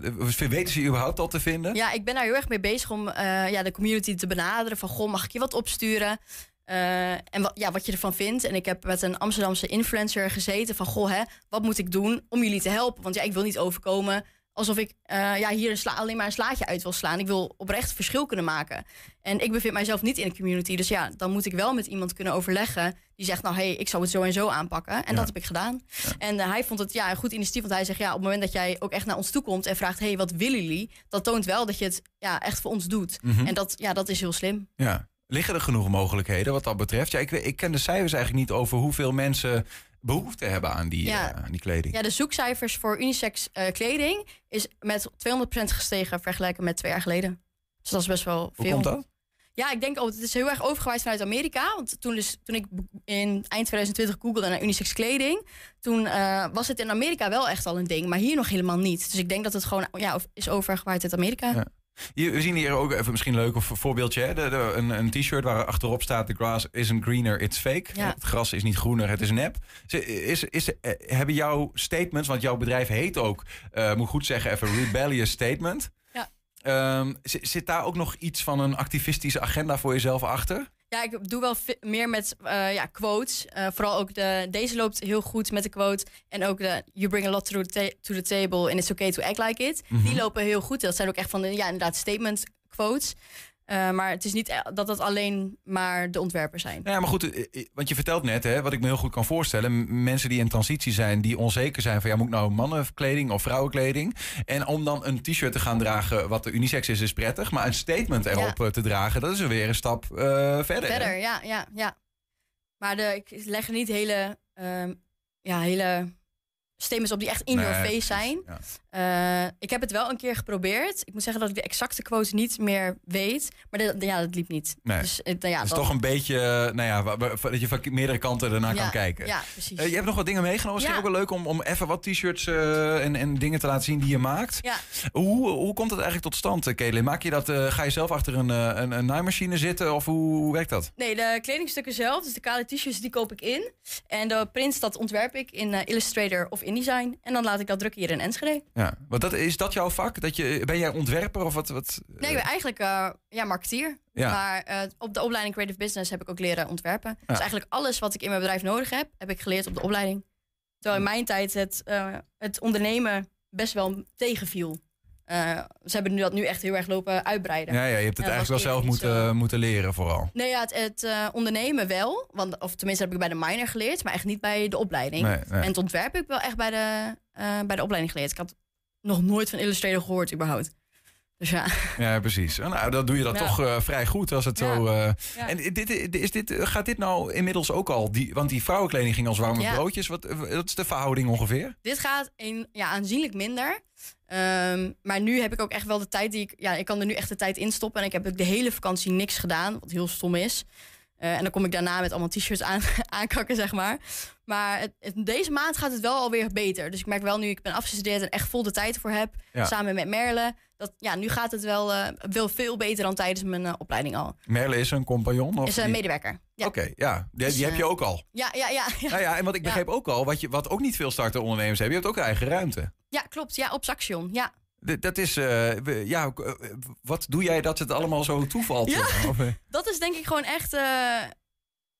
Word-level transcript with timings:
weten 0.49 0.73
ze 0.73 0.83
überhaupt 0.85 1.18
al 1.18 1.29
te 1.29 1.40
vinden? 1.40 1.75
Ja, 1.75 1.92
ik 1.92 2.05
ben 2.05 2.14
daar 2.14 2.25
heel 2.25 2.35
erg 2.37 2.49
mee 2.49 2.61
bezig 2.61 2.90
om 2.90 3.09
ja, 3.49 3.62
de 3.62 3.73
community 3.73 4.14
te 4.14 4.27
benaderen. 4.27 4.79
Van, 4.79 4.88
goh, 4.88 5.11
mag 5.11 5.25
ik 5.25 5.31
je 5.33 5.38
wat 5.38 5.55
opsturen? 5.55 6.18
Eh, 6.64 7.12
en 7.12 7.42
wat, 7.42 7.50
ja, 7.55 7.70
wat 7.72 7.87
je 7.87 7.92
ervan 7.92 8.14
vindt. 8.14 8.44
En 8.44 8.55
ik 8.55 8.64
heb 8.64 8.85
met 8.85 9.03
een 9.03 9.18
Amsterdamse 9.18 9.66
influencer 9.66 10.31
gezeten 10.31 10.74
van... 10.74 10.87
goh, 10.87 11.11
hè, 11.11 11.22
wat 11.48 11.62
moet 11.62 11.79
ik 11.79 11.90
doen 11.92 12.27
om 12.29 12.42
jullie 12.42 12.61
te 12.61 12.68
helpen? 12.68 13.03
Want 13.03 13.14
ja, 13.14 13.22
ik 13.22 13.33
wil 13.33 13.42
niet 13.42 13.59
overkomen 13.59 14.24
alsof 14.55 14.77
ik 14.77 14.92
eh, 15.03 15.38
ja, 15.38 15.50
hier 15.50 15.70
een 15.70 15.77
sla, 15.77 15.94
alleen 15.94 16.16
maar 16.16 16.27
een 16.27 16.33
slaatje 16.33 16.66
uit 16.66 16.83
wil 16.83 16.92
slaan. 16.92 17.18
Ik 17.18 17.27
wil 17.27 17.55
oprecht 17.57 17.92
verschil 17.92 18.27
kunnen 18.27 18.44
maken. 18.44 18.85
En 19.22 19.40
ik 19.40 19.53
bevind 19.53 19.72
mijzelf 19.72 20.03
niet 20.03 20.18
in 20.18 20.29
de 20.29 20.37
community. 20.37 20.77
Dus 20.77 20.88
ja, 20.88 21.11
dan 21.16 21.31
moet 21.31 21.46
ik 21.46 21.53
wel 21.53 21.74
met 21.74 21.87
iemand 21.87 22.12
kunnen 22.12 22.33
overleggen... 22.33 22.96
die 23.16 23.27
zegt, 23.27 23.42
nou, 23.42 23.55
hé, 23.55 23.66
hey, 23.66 23.74
ik 23.74 23.88
zou 23.88 24.03
het 24.03 24.12
zo 24.12 24.22
en 24.22 24.33
zo 24.33 24.48
aanpakken. 24.48 24.94
En 24.94 25.12
Ja. 25.12 25.16
dat 25.16 25.27
heb 25.27 25.37
ik 25.37 25.44
gedaan. 25.44 25.81
En 26.18 26.40
eh, 26.40 26.50
hij 26.50 26.64
vond 26.64 26.79
het 26.81 26.92
ja, 26.92 27.11
een 27.11 27.16
goed 27.16 27.33
initiatief. 27.33 27.62
Want 27.62 27.74
hij 27.74 27.85
zegt, 27.85 27.98
ja, 27.98 28.09
op 28.09 28.14
het 28.14 28.22
moment 28.22 28.42
dat 28.42 28.53
jij 28.53 28.77
ook 28.79 28.92
echt 28.92 29.07
naar 29.07 29.16
ons 29.16 29.31
toe 29.31 29.42
komt... 29.42 29.66
en 29.66 29.77
vraagt, 29.77 29.98
hé, 29.98 30.07
hey, 30.07 30.16
wat 30.16 30.31
willen 30.31 30.62
jullie? 30.62 30.90
Dat 31.09 31.24
toont 31.24 31.44
wel 31.44 31.66
dat 31.66 31.79
je 31.79 31.85
het 31.85 32.03
ja, 32.18 32.40
echt 32.40 32.61
voor 32.61 32.70
ons 32.70 32.85
doet. 32.85 33.22
Mhm. 33.22 33.46
En 33.46 33.55
dat, 33.55 33.74
ja, 33.77 33.92
dat 33.92 34.09
is 34.09 34.20
heel 34.20 34.33
slim. 34.33 34.68
Ja. 34.77 35.09
Liggen 35.27 35.55
er 35.55 35.61
genoeg 35.61 35.89
mogelijkheden 35.89 36.53
wat 36.53 36.65
dat 36.65 36.77
betreft? 36.77 37.11
Ja, 37.11 37.19
ik, 37.19 37.31
ik 37.31 37.57
ken 37.57 37.73
de 37.73 37.79
cijfers 37.79 38.13
eigenlijk 38.13 38.49
niet 38.49 38.57
over 38.59 38.79
hoeveel 38.79 39.13
mensen 39.13 39.67
behoefte 40.01 40.45
hebben 40.45 40.73
aan 40.73 40.89
die, 40.89 41.05
Ja. 41.05 41.35
eh, 41.35 41.45
aan 41.45 41.51
die 41.51 41.61
kleding. 41.61 41.95
Ja, 41.95 42.03
de 42.03 42.11
zoekcijfers 42.11 42.77
voor 42.77 43.01
unisex 43.01 43.49
eh, 43.53 43.73
kleding 43.73 44.27
is 44.49 44.67
met 44.81 45.09
200% 45.17 45.73
gestegen 45.73 46.21
vergeleken 46.21 46.65
met 46.65 46.77
twee 46.77 46.93
jaar 46.93 47.03
geleden. 47.03 47.43
Dus 47.83 47.91
dat 47.91 48.01
is 48.01 48.07
best 48.07 48.25
wel 48.25 48.51
veel. 48.55 48.65
Hoe 48.65 48.73
komt 48.73 48.85
dat? 48.85 49.07
Ja, 49.53 49.71
ik 49.71 49.81
denk, 49.81 49.99
oh, 50.01 50.07
het 50.07 50.19
is 50.19 50.35
heel 50.35 50.51
erg 50.51 50.63
overgewaaid 50.63 51.03
vanuit 51.03 51.21
Amerika. 51.21 51.75
Want 51.75 52.01
toen, 52.01 52.15
dus, 52.15 52.37
toen 52.43 52.55
ik 52.55 52.65
in 53.05 53.29
eind 53.49 53.67
2020 53.67 54.17
googelde 54.21 54.49
naar 54.49 54.63
unisex 54.63 54.93
kleding... 54.93 55.47
toen 55.81 56.07
eh, 56.07 56.47
was 56.53 56.69
het 56.69 56.79
in 56.79 56.91
Amerika 56.91 57.29
wel 57.29 57.49
echt 57.49 57.67
al 57.67 57.79
een 57.79 57.87
ding, 57.87 58.07
maar 58.07 58.19
hier 58.19 58.37
nog 58.37 58.49
helemaal 58.49 58.79
niet. 58.79 59.11
Dus 59.11 59.21
ik 59.21 59.29
denk 59.29 59.45
dat 59.45 59.53
het 59.53 59.65
gewoon 59.65 59.87
ja, 59.93 60.19
is 60.33 60.49
overgewaaid 60.49 61.03
uit 61.03 61.13
Amerika. 61.15 61.51
Ja. 61.51 61.65
We 62.14 62.40
zien 62.40 62.54
hier 62.54 62.70
ook 62.72 62.92
even 62.92 63.11
misschien 63.11 63.35
een 63.35 63.40
leuk 63.40 63.57
of- 63.57 63.70
voorbeeldje. 63.74 64.20
Hè? 64.22 64.35
De, 64.35 64.48
de- 64.48 64.72
een, 64.76 64.90
een 64.90 65.11
t-shirt 65.11 65.44
waar 65.44 65.64
achterop 65.64 66.02
staat... 66.02 66.26
The 66.26 66.35
grass 66.35 66.66
isn't 66.70 67.02
greener, 67.02 67.40
it's 67.40 67.59
fake. 67.59 67.85
Ja. 67.94 68.09
Het 68.14 68.22
gras 68.24 68.52
is 68.52 68.62
niet 68.62 68.76
groener, 68.76 69.09
het 69.09 69.20
is 69.20 69.30
nep. 69.30 69.57
Is, 69.87 70.44
is, 70.44 70.80
eh, 70.80 70.92
hebben 70.98 71.35
jouw 71.35 71.70
statements, 71.74 72.28
want 72.28 72.42
jouw 72.42 72.57
bedrijf 72.57 72.88
heet 72.88 73.16
ook... 73.18 73.42
eh, 73.70 73.94
moet 73.94 74.04
ik 74.04 74.09
goed 74.11 74.26
zeggen, 74.26 74.50
even 74.52 74.74
rebellious 74.74 75.30
statement. 75.30 75.90
Ja. 76.12 76.28
Ehm, 76.62 77.12
zi- 77.22 77.38
zit 77.46 77.66
daar 77.66 77.85
ook 77.85 77.96
nog 77.96 78.14
iets 78.14 78.42
van 78.42 78.61
een 78.61 78.76
activistische 78.76 79.40
agenda 79.40 79.78
voor 79.78 79.92
jezelf 79.92 80.22
achter? 80.22 80.68
Ja, 80.94 81.02
ik 81.02 81.28
doe 81.28 81.40
wel 81.40 81.54
meer 81.80 82.09
met 82.09 82.37
eh, 82.44 82.74
ja, 82.74 82.87
quotes. 82.87 83.46
Eh, 83.46 83.66
vooral 83.72 83.98
ook 83.98 84.14
de, 84.14 84.46
deze 84.50 84.76
loopt 84.76 85.00
heel 85.00 85.20
goed 85.20 85.52
met 85.52 85.62
de 85.62 85.68
quote. 85.68 86.04
En 86.28 86.44
ook 86.44 86.59
de 86.59 86.83
You 86.92 87.09
bring 87.09 87.26
a 87.26 87.30
lot 87.30 87.44
to 87.44 87.62
the, 87.62 87.68
ta- 87.68 87.96
to 88.00 88.14
the 88.14 88.22
table 88.22 88.70
and 88.70 88.78
it's 88.78 88.90
okay 88.90 89.11
to 89.11 89.22
act 89.22 89.38
like 89.38 89.62
it. 89.62 89.83
Mhm. 89.88 90.02
Die 90.04 90.14
lopen 90.14 90.42
heel 90.42 90.61
goed. 90.61 90.80
Dat 90.80 90.96
zijn 90.96 91.09
ook 91.09 91.14
echt 91.14 91.30
van 91.30 91.42
de, 91.42 91.52
ja, 91.52 91.64
inderdaad 91.64 91.96
statement 91.96 92.42
quotes. 92.68 93.14
Eh, 93.64 93.90
maar 93.90 94.11
het 94.11 94.24
is 94.24 94.33
niet 94.33 94.62
dat 94.74 94.88
het 94.88 95.00
alleen 95.00 95.59
maar 95.62 96.11
de 96.11 96.20
ontwerpers 96.20 96.62
zijn. 96.62 96.80
Ja, 96.84 97.01
maar 97.01 97.09
goed, 97.09 97.30
eh, 97.32 97.45
eh, 97.53 97.66
want 97.74 97.89
je 97.89 97.95
vertelt 97.95 98.22
net, 98.22 98.45
hè, 98.45 98.62
wat 98.62 98.72
ik 98.72 98.80
me 98.80 98.86
heel 98.86 98.97
goed 98.97 99.12
kan 99.12 99.24
voorstellen. 99.24 100.03
Mensen 100.03 100.28
die 100.28 100.39
in 100.39 100.49
transitie 100.49 100.93
zijn, 100.93 101.20
die 101.20 101.39
onzeker 101.39 101.82
zijn 101.82 102.01
van 102.01 102.11
ja, 102.11 102.16
moet 102.16 102.26
ik 102.26 102.32
nou 102.32 102.51
mannenkleding 102.51 103.30
of 103.30 103.43
vrouwenkleding? 103.43 104.16
En 104.45 104.66
om 104.66 104.84
dan 104.84 105.07
een 105.07 105.22
t-shirt 105.22 105.53
te 105.53 105.59
gaan 105.59 105.78
dragen 105.78 106.28
wat 106.28 106.45
de 106.45 106.51
unisex 106.51 106.89
is, 106.89 107.01
is 107.01 107.12
prettig. 107.12 107.51
Maar 107.51 107.66
een 107.66 107.74
statement 107.74 108.26
erop 108.26 108.68
te 108.72 108.80
dragen, 108.80 109.20
dat 109.20 109.32
is 109.32 109.41
er 109.41 109.49
weer 109.49 109.68
een 109.68 109.74
stap 109.74 110.05
verder. 110.07 110.66
hè? 110.66 110.86
Verder, 110.86 111.16
ja, 111.16 111.41
ja, 111.43 111.66
ja. 111.74 111.97
Maar 112.78 112.97
de, 112.97 113.22
ik 113.24 113.45
leg 113.47 113.66
er 113.66 113.72
niet 113.72 113.89
hele, 113.89 114.39
ehm, 114.55 114.95
ja, 115.41 115.61
hele 115.61 116.12
systeem 116.76 117.03
is 117.03 117.12
op 117.12 117.18
die 117.20 117.28
echt 117.28 117.43
in 117.43 117.55
your 117.55 117.70
Nee, 117.70 117.74
face 117.74 117.86
precies, 117.86 118.07
zijn. 118.07 118.43
ja. 118.47 118.59
Eh, 118.95 119.45
ik 119.59 119.70
heb 119.70 119.80
het 119.80 119.90
wel 119.90 120.11
een 120.11 120.16
keer 120.16 120.36
geprobeerd. 120.36 121.03
Ik 121.05 121.12
moet 121.12 121.22
zeggen 121.22 121.40
dat 121.40 121.51
ik 121.51 121.57
de 121.57 121.62
exacte 121.62 122.03
quote 122.03 122.34
niet 122.34 122.59
meer 122.59 122.99
weet. 123.05 123.49
Maar 123.70 123.80
dat, 123.80 123.95
ja, 123.99 124.20
dat 124.20 124.34
liep 124.34 124.49
niet. 124.49 124.76
Nee. 124.82 125.01
Dus, 125.01 125.22
eh, 125.22 125.34
nou 125.38 125.53
ja, 125.53 125.61
Het 125.61 125.70
is 125.70 125.74
toch 125.76 125.90
een 125.90 126.01
beetje, 126.01 126.34
eh, 126.38 126.74
nou 126.74 126.82
ja, 126.82 127.16
dat 127.51 127.61
je 127.61 127.68
van 127.68 127.80
meerdere 127.90 128.18
kanten 128.18 128.53
ernaar 128.53 128.74
Ja, 128.74 128.82
kan 128.82 128.90
kijken. 128.90 129.26
ja, 129.26 129.42
precies. 129.53 129.78
Je 129.82 129.95
hebt 129.95 130.05
nog 130.07 130.14
wat 130.14 130.26
dingen 130.26 130.42
meegenomen. 130.42 130.74
Misschien 130.74 130.97
ook 130.97 131.03
wel 131.03 131.12
leuk 131.12 131.30
om, 131.30 131.47
om 131.47 131.62
even 131.62 131.86
wat 131.86 132.03
t-shirts 132.03 132.47
en, 132.47 133.16
en 133.16 133.34
dingen 133.34 133.59
te 133.61 133.66
laten 133.66 133.84
zien 133.84 133.99
die 133.99 134.09
je 134.09 134.18
maakt. 134.18 134.59
Ja. 134.61 134.76
Hoe, 135.12 135.49
hoe 135.51 135.74
komt 135.74 135.88
dat 135.90 135.99
eigenlijk 135.99 136.28
tot 136.28 136.36
stand, 136.36 136.74
Kelly? 136.74 137.01
Maak 137.01 137.22
je 137.22 137.30
dat, 137.30 137.51
ga 137.51 137.82
je 137.82 137.90
zelf 137.90 138.11
achter 138.11 138.34
een, 138.38 138.49
een, 138.49 138.90
een 138.92 139.07
naaimachine 139.07 139.59
zitten 139.59 139.95
of 139.95 140.05
hoe, 140.05 140.36
hoe 140.36 140.53
werkt 140.53 140.70
dat? 140.70 140.92
Nee, 140.97 141.14
de 141.14 141.38
kledingstukken 141.42 141.92
zelf, 141.92 142.24
dus 142.24 142.34
de 142.34 142.40
kale 142.40 142.64
t-shirts, 142.64 143.01
die 143.01 143.11
koop 143.11 143.32
ik 143.32 143.40
in. 143.40 143.72
En 144.07 144.28
de 144.28 144.49
prints, 144.53 144.80
dat 144.80 144.97
ontwerp 144.97 145.34
ik 145.34 145.51
in 145.51 145.72
Illustrator 145.84 146.47
of 146.51 146.62
InDesign. 146.62 147.18
En 147.22 147.32
dan 147.32 147.45
laat 147.45 147.61
ik 147.61 147.66
dat 147.66 147.78
drukken 147.78 148.01
hier 148.01 148.11
in 148.11 148.20
Enschede. 148.20 148.62
Ja, 148.74 148.84
want 149.09 149.22
dat, 149.22 149.32
is 149.32 149.57
dat 149.57 149.72
jouw 149.72 149.91
vak? 149.91 150.20
Dat 150.20 150.37
je, 150.37 150.62
ben 150.64 150.78
jij 150.78 150.89
ontwerper 150.89 151.45
of 151.45 151.55
wat? 151.55 151.68
wat 151.68 152.01
Nee, 152.07 152.30
ik 152.30 152.37
ben 152.37 152.47
eigenlijk 152.47 152.78
eh, 152.78 153.09
ja, 153.28 153.45
marketeer. 153.45 153.99
Ja. 154.12 154.30
Maar 154.30 154.62
eh, 154.62 154.89
op 154.99 155.14
de 155.14 155.22
opleiding 155.22 155.55
Creative 155.55 155.78
Business 155.78 156.11
heb 156.11 156.20
ik 156.20 156.28
ook 156.28 156.39
leren 156.39 156.68
ontwerpen. 156.68 157.11
Ja. 157.11 157.26
Dus 157.26 157.39
eigenlijk 157.39 157.72
alles 157.72 157.99
wat 157.99 158.14
ik 158.14 158.22
in 158.22 158.28
mijn 158.28 158.41
bedrijf 158.41 158.62
nodig 158.62 158.91
heb, 158.91 159.09
heb 159.18 159.30
ik 159.30 159.41
geleerd 159.41 159.66
op 159.66 159.74
de 159.74 159.82
opleiding. 159.82 160.24
Terwijl 160.78 161.03
in 161.03 161.11
mijn 161.11 161.24
tijd 161.24 161.55
het, 161.55 161.82
eh, 161.85 162.14
het 162.39 162.61
ondernemen 162.61 163.28
best 163.51 163.72
wel 163.72 164.05
tegenviel. 164.16 164.78
Eh, 165.24 165.59
ze 165.85 165.95
hebben 165.95 166.14
nu 166.14 166.20
dat 166.20 166.32
nu 166.32 166.45
echt 166.45 166.62
heel 166.62 166.76
erg 166.76 166.87
lopen 166.87 167.24
uitbreiden. 167.24 167.74
ja, 167.74 167.85
ja, 167.87 167.99
je 167.99 168.05
hebt 168.05 168.16
het 168.16 168.26
eigenlijk 168.26 168.62
wel 168.62 168.72
zelf 168.72 168.85
moeten, 168.85 169.26
zo. 169.26 169.35
moeten 169.35 169.59
leren 169.59 169.95
vooral. 169.95 170.30
Nee, 170.32 170.49
ja, 170.49 170.61
het, 170.61 170.74
het 170.74 171.05
eh, 171.05 171.28
ondernemen 171.32 171.87
wel. 171.87 172.28
Want, 172.30 172.59
of 172.59 172.74
tenminste 172.74 173.05
heb 173.05 173.12
ik 173.12 173.18
bij 173.18 173.28
de 173.28 173.35
minor 173.35 173.68
geleerd, 173.68 174.05
maar 174.05 174.12
echt 174.12 174.24
niet 174.24 174.41
bij 174.41 174.68
de 174.68 174.78
opleiding. 174.78 175.22
Nee, 175.22 175.39
nee. 175.49 175.61
En 175.61 175.66
het 175.66 175.78
ontwerp 175.78 176.12
heb 176.12 176.22
ik 176.22 176.28
wel 176.28 176.39
echt 176.39 176.57
bij 176.57 176.70
de, 176.70 177.16
eh, 177.32 177.61
bij 177.66 177.76
de 177.76 177.82
opleiding 177.82 178.12
geleerd. 178.12 178.30
Ik 178.30 178.37
had 178.37 178.55
nog 179.05 179.22
nooit 179.22 179.50
van 179.50 179.59
Illustrator 179.59 180.00
gehoord 180.02 180.32
überhaupt. 180.32 180.70
Dus 181.38 181.50
ja. 181.50 181.66
Ja, 181.98 182.20
precies. 182.20 182.59
Nou, 182.59 182.90
dan 182.90 183.07
doe 183.07 183.16
je 183.16 183.22
dat 183.22 183.38
Ja. 183.38 183.46
toch 183.46 183.61
eh, 183.61 183.80
vrij 183.80 184.07
goed 184.07 184.32
als 184.32 184.44
het 184.44 184.59
Ja. 184.59 184.74
zo... 184.74 184.86
eh, 184.86 185.11
Ja. 185.36 185.48
En 185.48 185.72
dit, 185.72 186.14
is 186.14 186.30
dit, 186.30 186.55
gaat 186.59 186.84
dit 186.86 186.98
nou 186.98 187.32
inmiddels 187.32 187.70
ook 187.70 187.90
al... 187.90 188.12
Die, 188.12 188.34
want 188.34 188.48
die 188.48 188.62
vrouwenkleding 188.62 189.14
ging 189.14 189.26
als 189.28 189.38
warme 189.38 189.72
broodjes. 189.72 190.07
Wat, 190.07 190.24
eh, 190.24 190.38
wat 190.38 190.64
is 190.68 190.74
de 190.74 190.84
verhouding 190.84 191.28
ongeveer? 191.28 191.76
Dit 191.82 191.98
gaat 191.98 192.30
een, 192.36 192.66
ja, 192.72 192.88
aanzienlijk 192.88 193.34
minder. 193.34 193.80
Ehm, 194.26 194.90
maar 195.02 195.20
nu 195.20 195.40
heb 195.40 195.52
ik 195.52 195.61
ook 195.62 195.70
echt 195.72 195.86
wel 195.86 195.98
de 195.98 196.09
tijd 196.09 196.32
die 196.32 196.40
ik... 196.40 196.52
Ja, 196.57 196.74
ik 196.74 196.84
kan 196.84 197.00
er 197.00 197.07
nu 197.07 197.12
echt 197.12 197.28
de 197.28 197.36
tijd 197.36 197.57
in 197.57 197.72
stoppen. 197.72 198.00
En 198.00 198.07
ik 198.07 198.12
heb 198.12 198.26
ook 198.26 198.36
de 198.36 198.44
hele 198.44 198.72
vakantie 198.72 199.12
niks 199.12 199.38
gedaan, 199.38 199.78
wat 199.80 199.90
heel 199.90 200.09
stom 200.09 200.34
is. 200.34 200.64
Eh, 201.25 201.37
en 201.37 201.43
dan 201.43 201.51
kom 201.51 201.64
ik 201.64 201.72
daarna 201.72 202.01
met 202.01 202.11
allemaal 202.11 202.29
t-shirts 202.29 202.62
aan, 202.62 202.81
aankakken, 203.20 203.57
zeg 203.57 203.72
maar. 203.72 203.99
Maar 204.45 204.81
het, 204.81 204.93
het- 205.01 205.27
deze 205.27 205.51
maand 205.51 205.77
gaat 205.77 205.93
het 205.93 206.01
wel 206.01 206.14
alweer 206.16 206.49
beter. 206.53 206.91
Dus 206.91 207.01
ik 207.01 207.07
merk 207.07 207.22
wel 207.22 207.39
nu 207.39 207.47
ik 207.47 207.62
ben 207.62 207.72
afgestudeerd 207.72 208.22
en 208.22 208.29
echt 208.29 208.49
vol 208.49 208.62
de 208.62 208.70
tijd 208.70 208.99
voor 208.99 209.11
heb. 209.11 209.35
Ja. 209.53 209.64
Samen 209.64 209.95
met 209.95 210.09
Merle. 210.09 210.55
Dat, 210.77 210.93
ja, 210.99 211.14
nu 211.14 211.29
gaat 211.29 211.51
het 211.51 211.62
wel, 211.62 211.93
eh, 211.93 212.07
wel 212.31 212.49
veel 212.49 212.77
beter 212.77 213.05
dan 213.05 213.14
tijdens 213.14 213.43
mijn 213.43 213.66
eh, 213.66 213.72
opleiding 213.79 214.16
al. 214.16 214.37
Merle 214.45 214.79
is 214.79 214.91
een 214.91 215.05
compagnon? 215.05 215.59
Of 215.59 215.68
Is 215.68 215.77
een 215.77 215.83
die- 215.85 215.93
medewerker. 215.93 216.41
Ja. 216.55 216.66
Oké, 216.66 216.91
ja. 216.95 217.29
Die, 217.33 217.47
Dus, 217.47 217.59
heb 217.59 217.75
je 217.77 217.85
ook 217.85 218.01
al. 218.01 218.22
Ja, 218.31 218.49
ja, 218.53 218.68
ja. 218.68 218.87
Ja, 219.01 219.09
Nou 219.11 219.22
ja, 219.22 219.37
en 219.39 219.45
wat 219.45 219.55
ik 219.55 219.62
begreep 219.62 219.89
ook 219.89 220.09
al, 220.09 220.25
wat, 220.25 220.41
je, 220.41 220.49
wat 220.49 220.68
ook 220.68 220.81
niet 220.81 220.97
veel 220.97 221.11
starterondernemers 221.11 221.79
hebben, 221.79 221.99
je 221.99 222.03
hebt 222.05 222.18
ook 222.18 222.25
eigen 222.25 222.47
ruimte. 222.47 222.93
ja 223.09 223.20
klopt. 223.20 223.55
Ja, 223.57 223.70
op 223.72 223.85
Saxion. 223.85 224.29
Ja. 224.33 224.53
Dat 224.85 225.18
is, 225.18 225.37
eh, 225.37 226.07
ja, 226.07 226.32
eh, 226.37 226.53
wat 227.03 227.26
doe 227.28 227.43
jij 227.43 227.61
dat 227.61 227.78
het 227.78 227.91
allemaal 227.91 228.24
zo 228.24 228.47
toevalt? 228.47 228.91
Ja. 228.91 228.99
Eh, 228.99 229.39
Dat 229.68 229.89
is 229.89 229.99
denk 229.99 230.16
ik 230.16 230.26
gewoon 230.26 230.45
echt. 230.45 230.76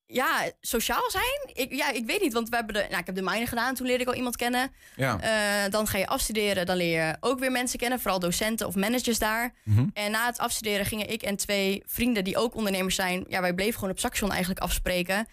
ja, 0.07 0.51
sociaal 0.61 1.11
zijn. 1.11 1.51
Ik, 1.53 1.75
ja, 1.75 1.93
ik 1.93 2.07
weet 2.07 2.21
niet, 2.21 2.33
want 2.33 2.49
we 2.49 2.57
hebben 2.57 2.75
de, 2.75 2.87
nou, 2.89 3.01
ik 3.01 3.07
heb 3.07 3.15
de 3.15 3.23
minor 3.23 3.49
gedaan. 3.49 3.75
Toen 3.75 3.87
leerde 3.87 4.03
ik 4.03 4.09
al 4.09 4.15
iemand 4.15 4.37
kennen. 4.37 4.71
Ja. 4.97 5.69
Dan 5.69 5.87
ga 5.87 5.99
je 5.99 6.07
afstuderen. 6.07 6.67
Dan 6.67 6.77
leer 6.77 7.07
je 7.07 7.17
ook 7.21 7.39
weer 7.39 7.53
mensen 7.53 7.79
kennen. 7.79 8.01
Vooral 8.01 8.19
docenten 8.19 8.67
of 8.67 8.75
managers 8.75 9.19
daar. 9.19 9.55
Mhm. 9.65 9.87
En 9.93 10.11
na 10.11 10.27
het 10.27 10.39
afstuderen 10.39 10.87
gingen 10.87 11.11
ik 11.11 11.23
en 11.23 11.37
twee 11.37 11.83
vrienden 11.87 12.25
die 12.25 12.37
ook 12.37 12.55
ondernemers 12.55 12.95
zijn. 12.95 13.25
Ja, 13.29 13.41
wij 13.41 13.55
bleven 13.55 13.75
gewoon 13.75 13.91
op 13.91 13.99
Saxion 13.99 14.31
eigenlijk 14.31 14.61
afspreken. 14.61 15.27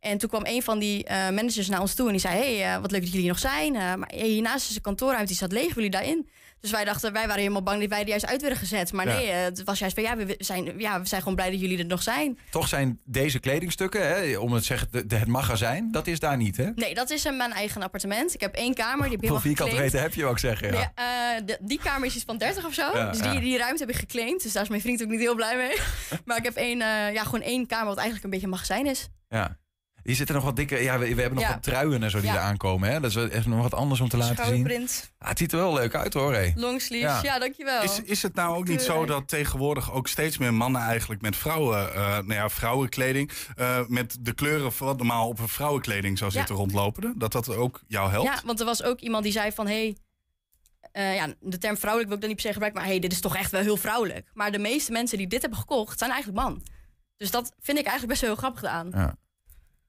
En 0.00 0.18
toen 0.18 0.28
kwam 0.28 0.42
een 0.44 0.62
van 0.62 0.78
die 0.78 1.06
managers 1.10 1.68
naar 1.68 1.80
ons 1.80 1.94
toe 1.94 2.06
en 2.06 2.12
die 2.12 2.20
zei: 2.20 2.38
Hey, 2.38 2.80
wat 2.80 2.90
leuk 2.90 3.00
dat 3.00 3.08
jullie 3.08 3.26
hier 3.26 3.36
nog 3.36 3.52
zijn. 3.52 3.72
Maar 3.72 4.12
hiernaast 4.12 4.70
is 4.70 4.76
een 4.76 4.82
kantoorruimte, 4.82 5.26
die 5.26 5.36
staat 5.36 5.52
leeg, 5.52 5.74
willen 5.74 5.90
jullie 5.90 5.90
daarin? 5.90 6.28
Dus 6.60 6.70
wij 6.70 6.84
dachten, 6.84 7.12
wij 7.12 7.22
waren 7.26 7.40
helemaal 7.40 7.62
bang 7.62 7.80
dat 7.80 7.88
wij 7.88 8.00
er 8.00 8.08
juist 8.08 8.26
uit 8.26 8.40
werden 8.40 8.58
gezet. 8.58 8.92
Maar 8.92 9.08
Ja. 9.08 9.14
nee, 9.16 9.30
eh, 9.30 9.42
het 9.42 9.64
was 9.64 9.78
juist 9.78 9.94
van 9.94 10.02
ja 10.04 10.16
we, 10.16 10.34
zijn, 10.38 10.78
ja, 10.78 11.00
we 11.00 11.06
zijn 11.06 11.20
gewoon 11.20 11.36
blij 11.36 11.50
dat 11.50 11.60
jullie 11.60 11.78
er 11.78 11.86
nog 11.86 12.02
zijn. 12.02 12.38
Toch 12.50 12.68
zijn 12.68 13.00
deze 13.04 13.38
kledingstukken, 13.38 14.08
hè, 14.08 14.36
om 14.38 14.52
het 14.52 14.60
te 14.60 14.66
zeggen, 14.66 14.88
de, 14.90 15.06
de- 15.06 15.16
het 15.16 15.28
magazijn, 15.28 15.90
dat 15.90 16.06
is 16.06 16.18
daar 16.18 16.36
niet, 16.36 16.56
hè? 16.56 16.70
Nee, 16.74 16.94
dat 16.94 17.10
is 17.10 17.24
in 17.24 17.36
mijn 17.36 17.52
eigen 17.52 17.82
appartement. 17.82 18.34
Ik 18.34 18.40
heb 18.40 18.54
één 18.54 18.74
kamer, 18.74 19.02
die 19.02 19.10
heb 19.12 19.20
Hoeveel 19.20 19.40
vierkante 19.40 19.74
meter 19.76 20.00
heb 20.00 20.14
je, 20.14 20.26
ik 20.28 20.38
zeggen? 20.38 20.72
Ja. 20.72 20.92
Nee, 20.94 21.06
eh, 21.06 21.46
de- 21.46 21.58
die 21.60 21.78
kamer 21.82 22.06
is 22.06 22.14
iets 22.14 22.24
van 22.24 22.38
30 22.38 22.66
of 22.66 22.74
zo. 22.74 22.90
Ja, 22.94 23.10
dus 23.10 23.20
die, 23.20 23.40
die 23.40 23.58
ruimte 23.58 23.82
heb 23.84 23.90
ik 23.94 23.98
geclaimd. 23.98 24.42
Dus 24.42 24.52
daar 24.52 24.62
is 24.62 24.68
mijn 24.68 24.80
vriend 24.80 25.02
ook 25.02 25.08
niet 25.08 25.20
heel 25.20 25.34
blij 25.34 25.56
mee. 25.56 25.76
maar 26.24 26.36
ik 26.36 26.44
heb 26.44 26.54
één, 26.56 26.80
eh, 26.80 27.12
ja, 27.12 27.22
gewoon 27.22 27.42
één 27.42 27.66
kamer 27.66 27.86
wat 27.86 27.96
eigenlijk 27.96 28.24
een 28.24 28.30
beetje 28.30 28.46
een 28.46 28.52
magazijn 28.52 28.86
is. 28.86 29.08
Ja. 29.28 29.58
Hier 30.08 30.16
zitten 30.16 30.34
nog 30.34 30.44
wat 30.44 30.56
dikke, 30.56 30.82
ja, 30.82 30.98
we, 30.98 31.14
we 31.14 31.20
hebben 31.20 31.38
nog 31.38 31.48
Ja. 31.48 31.52
wat 31.54 31.62
truien 31.62 32.02
en 32.02 32.10
zo 32.10 32.20
die 32.20 32.26
Ja. 32.30 32.34
er 32.34 32.40
aankomen, 32.40 32.90
hè? 32.90 33.00
Dat 33.00 33.10
is 33.16 33.28
echt 33.28 33.46
nog 33.46 33.62
wat 33.62 33.74
anders 33.74 34.00
om 34.00 34.08
te 34.08 34.16
laten 34.16 34.36
zien. 34.36 34.44
Schouderprint, 34.44 35.12
Ah, 35.18 35.28
het 35.28 35.38
ziet 35.38 35.52
er 35.52 35.58
wel 35.58 35.72
leuk 35.74 35.94
uit, 35.94 36.14
hoor. 36.14 36.34
Hé. 36.34 36.52
longsleeves. 36.54 37.10
Ja. 37.10 37.22
Ja, 37.22 37.38
dankjewel. 37.38 37.82
Is, 37.82 38.00
is 38.02 38.22
het 38.22 38.34
nou 38.34 38.56
ook 38.56 38.68
niet 38.68 38.82
zo 38.82 39.04
dat 39.06 39.28
tegenwoordig 39.28 39.92
ook 39.92 40.08
steeds 40.08 40.38
meer 40.38 40.54
mannen 40.54 40.80
eigenlijk 40.82 41.20
met 41.20 41.36
vrouwen, 41.36 41.94
eh, 41.94 42.00
nou 42.08 42.32
ja, 42.32 42.48
vrouwenkleding, 42.48 43.30
eh, 43.56 43.80
met 43.86 44.16
de 44.20 44.32
kleuren 44.32 44.72
van 44.72 44.86
wat 44.86 44.96
normaal 44.96 45.28
op 45.28 45.38
een 45.38 45.48
vrouwenkleding 45.48 46.18
zou 46.18 46.30
Ja. 46.32 46.36
zitten 46.38 46.54
rondlopen? 46.56 47.14
Dat 47.18 47.32
dat 47.32 47.48
ook 47.56 47.80
jou 47.86 48.10
helpt? 48.10 48.28
Ja, 48.28 48.40
want 48.44 48.60
er 48.60 48.66
was 48.66 48.82
ook 48.82 49.00
iemand 49.00 49.22
die 49.24 49.32
zei 49.32 49.52
van... 49.52 49.66
Hey, 49.66 49.96
eh, 50.92 51.14
ja, 51.14 51.26
de 51.40 51.58
term 51.58 51.76
vrouwelijk 51.76 52.06
wil 52.08 52.16
ik 52.16 52.20
dan 52.20 52.28
niet 52.32 52.42
per 52.42 52.46
se 52.46 52.52
gebruiken... 52.52 52.80
maar 52.80 52.90
hey, 52.90 53.00
dit 53.00 53.12
is 53.12 53.20
toch 53.20 53.36
echt 53.36 53.50
wel 53.50 53.60
heel 53.62 53.76
vrouwelijk. 53.76 54.30
Maar 54.34 54.52
de 54.52 54.58
meeste 54.58 54.92
mensen 54.92 55.18
die 55.18 55.26
dit 55.26 55.40
hebben 55.40 55.58
gekocht, 55.58 55.98
zijn 55.98 56.10
eigenlijk 56.10 56.42
man. 56.42 56.62
Dus 57.16 57.30
dat 57.30 57.52
vind 57.60 57.78
ik 57.78 57.86
eigenlijk 57.86 58.08
best 58.08 58.20
wel 58.20 58.30
heel 58.30 58.38
grappig 58.38 58.64
aan. 58.64 58.90
Ja. 58.94 59.14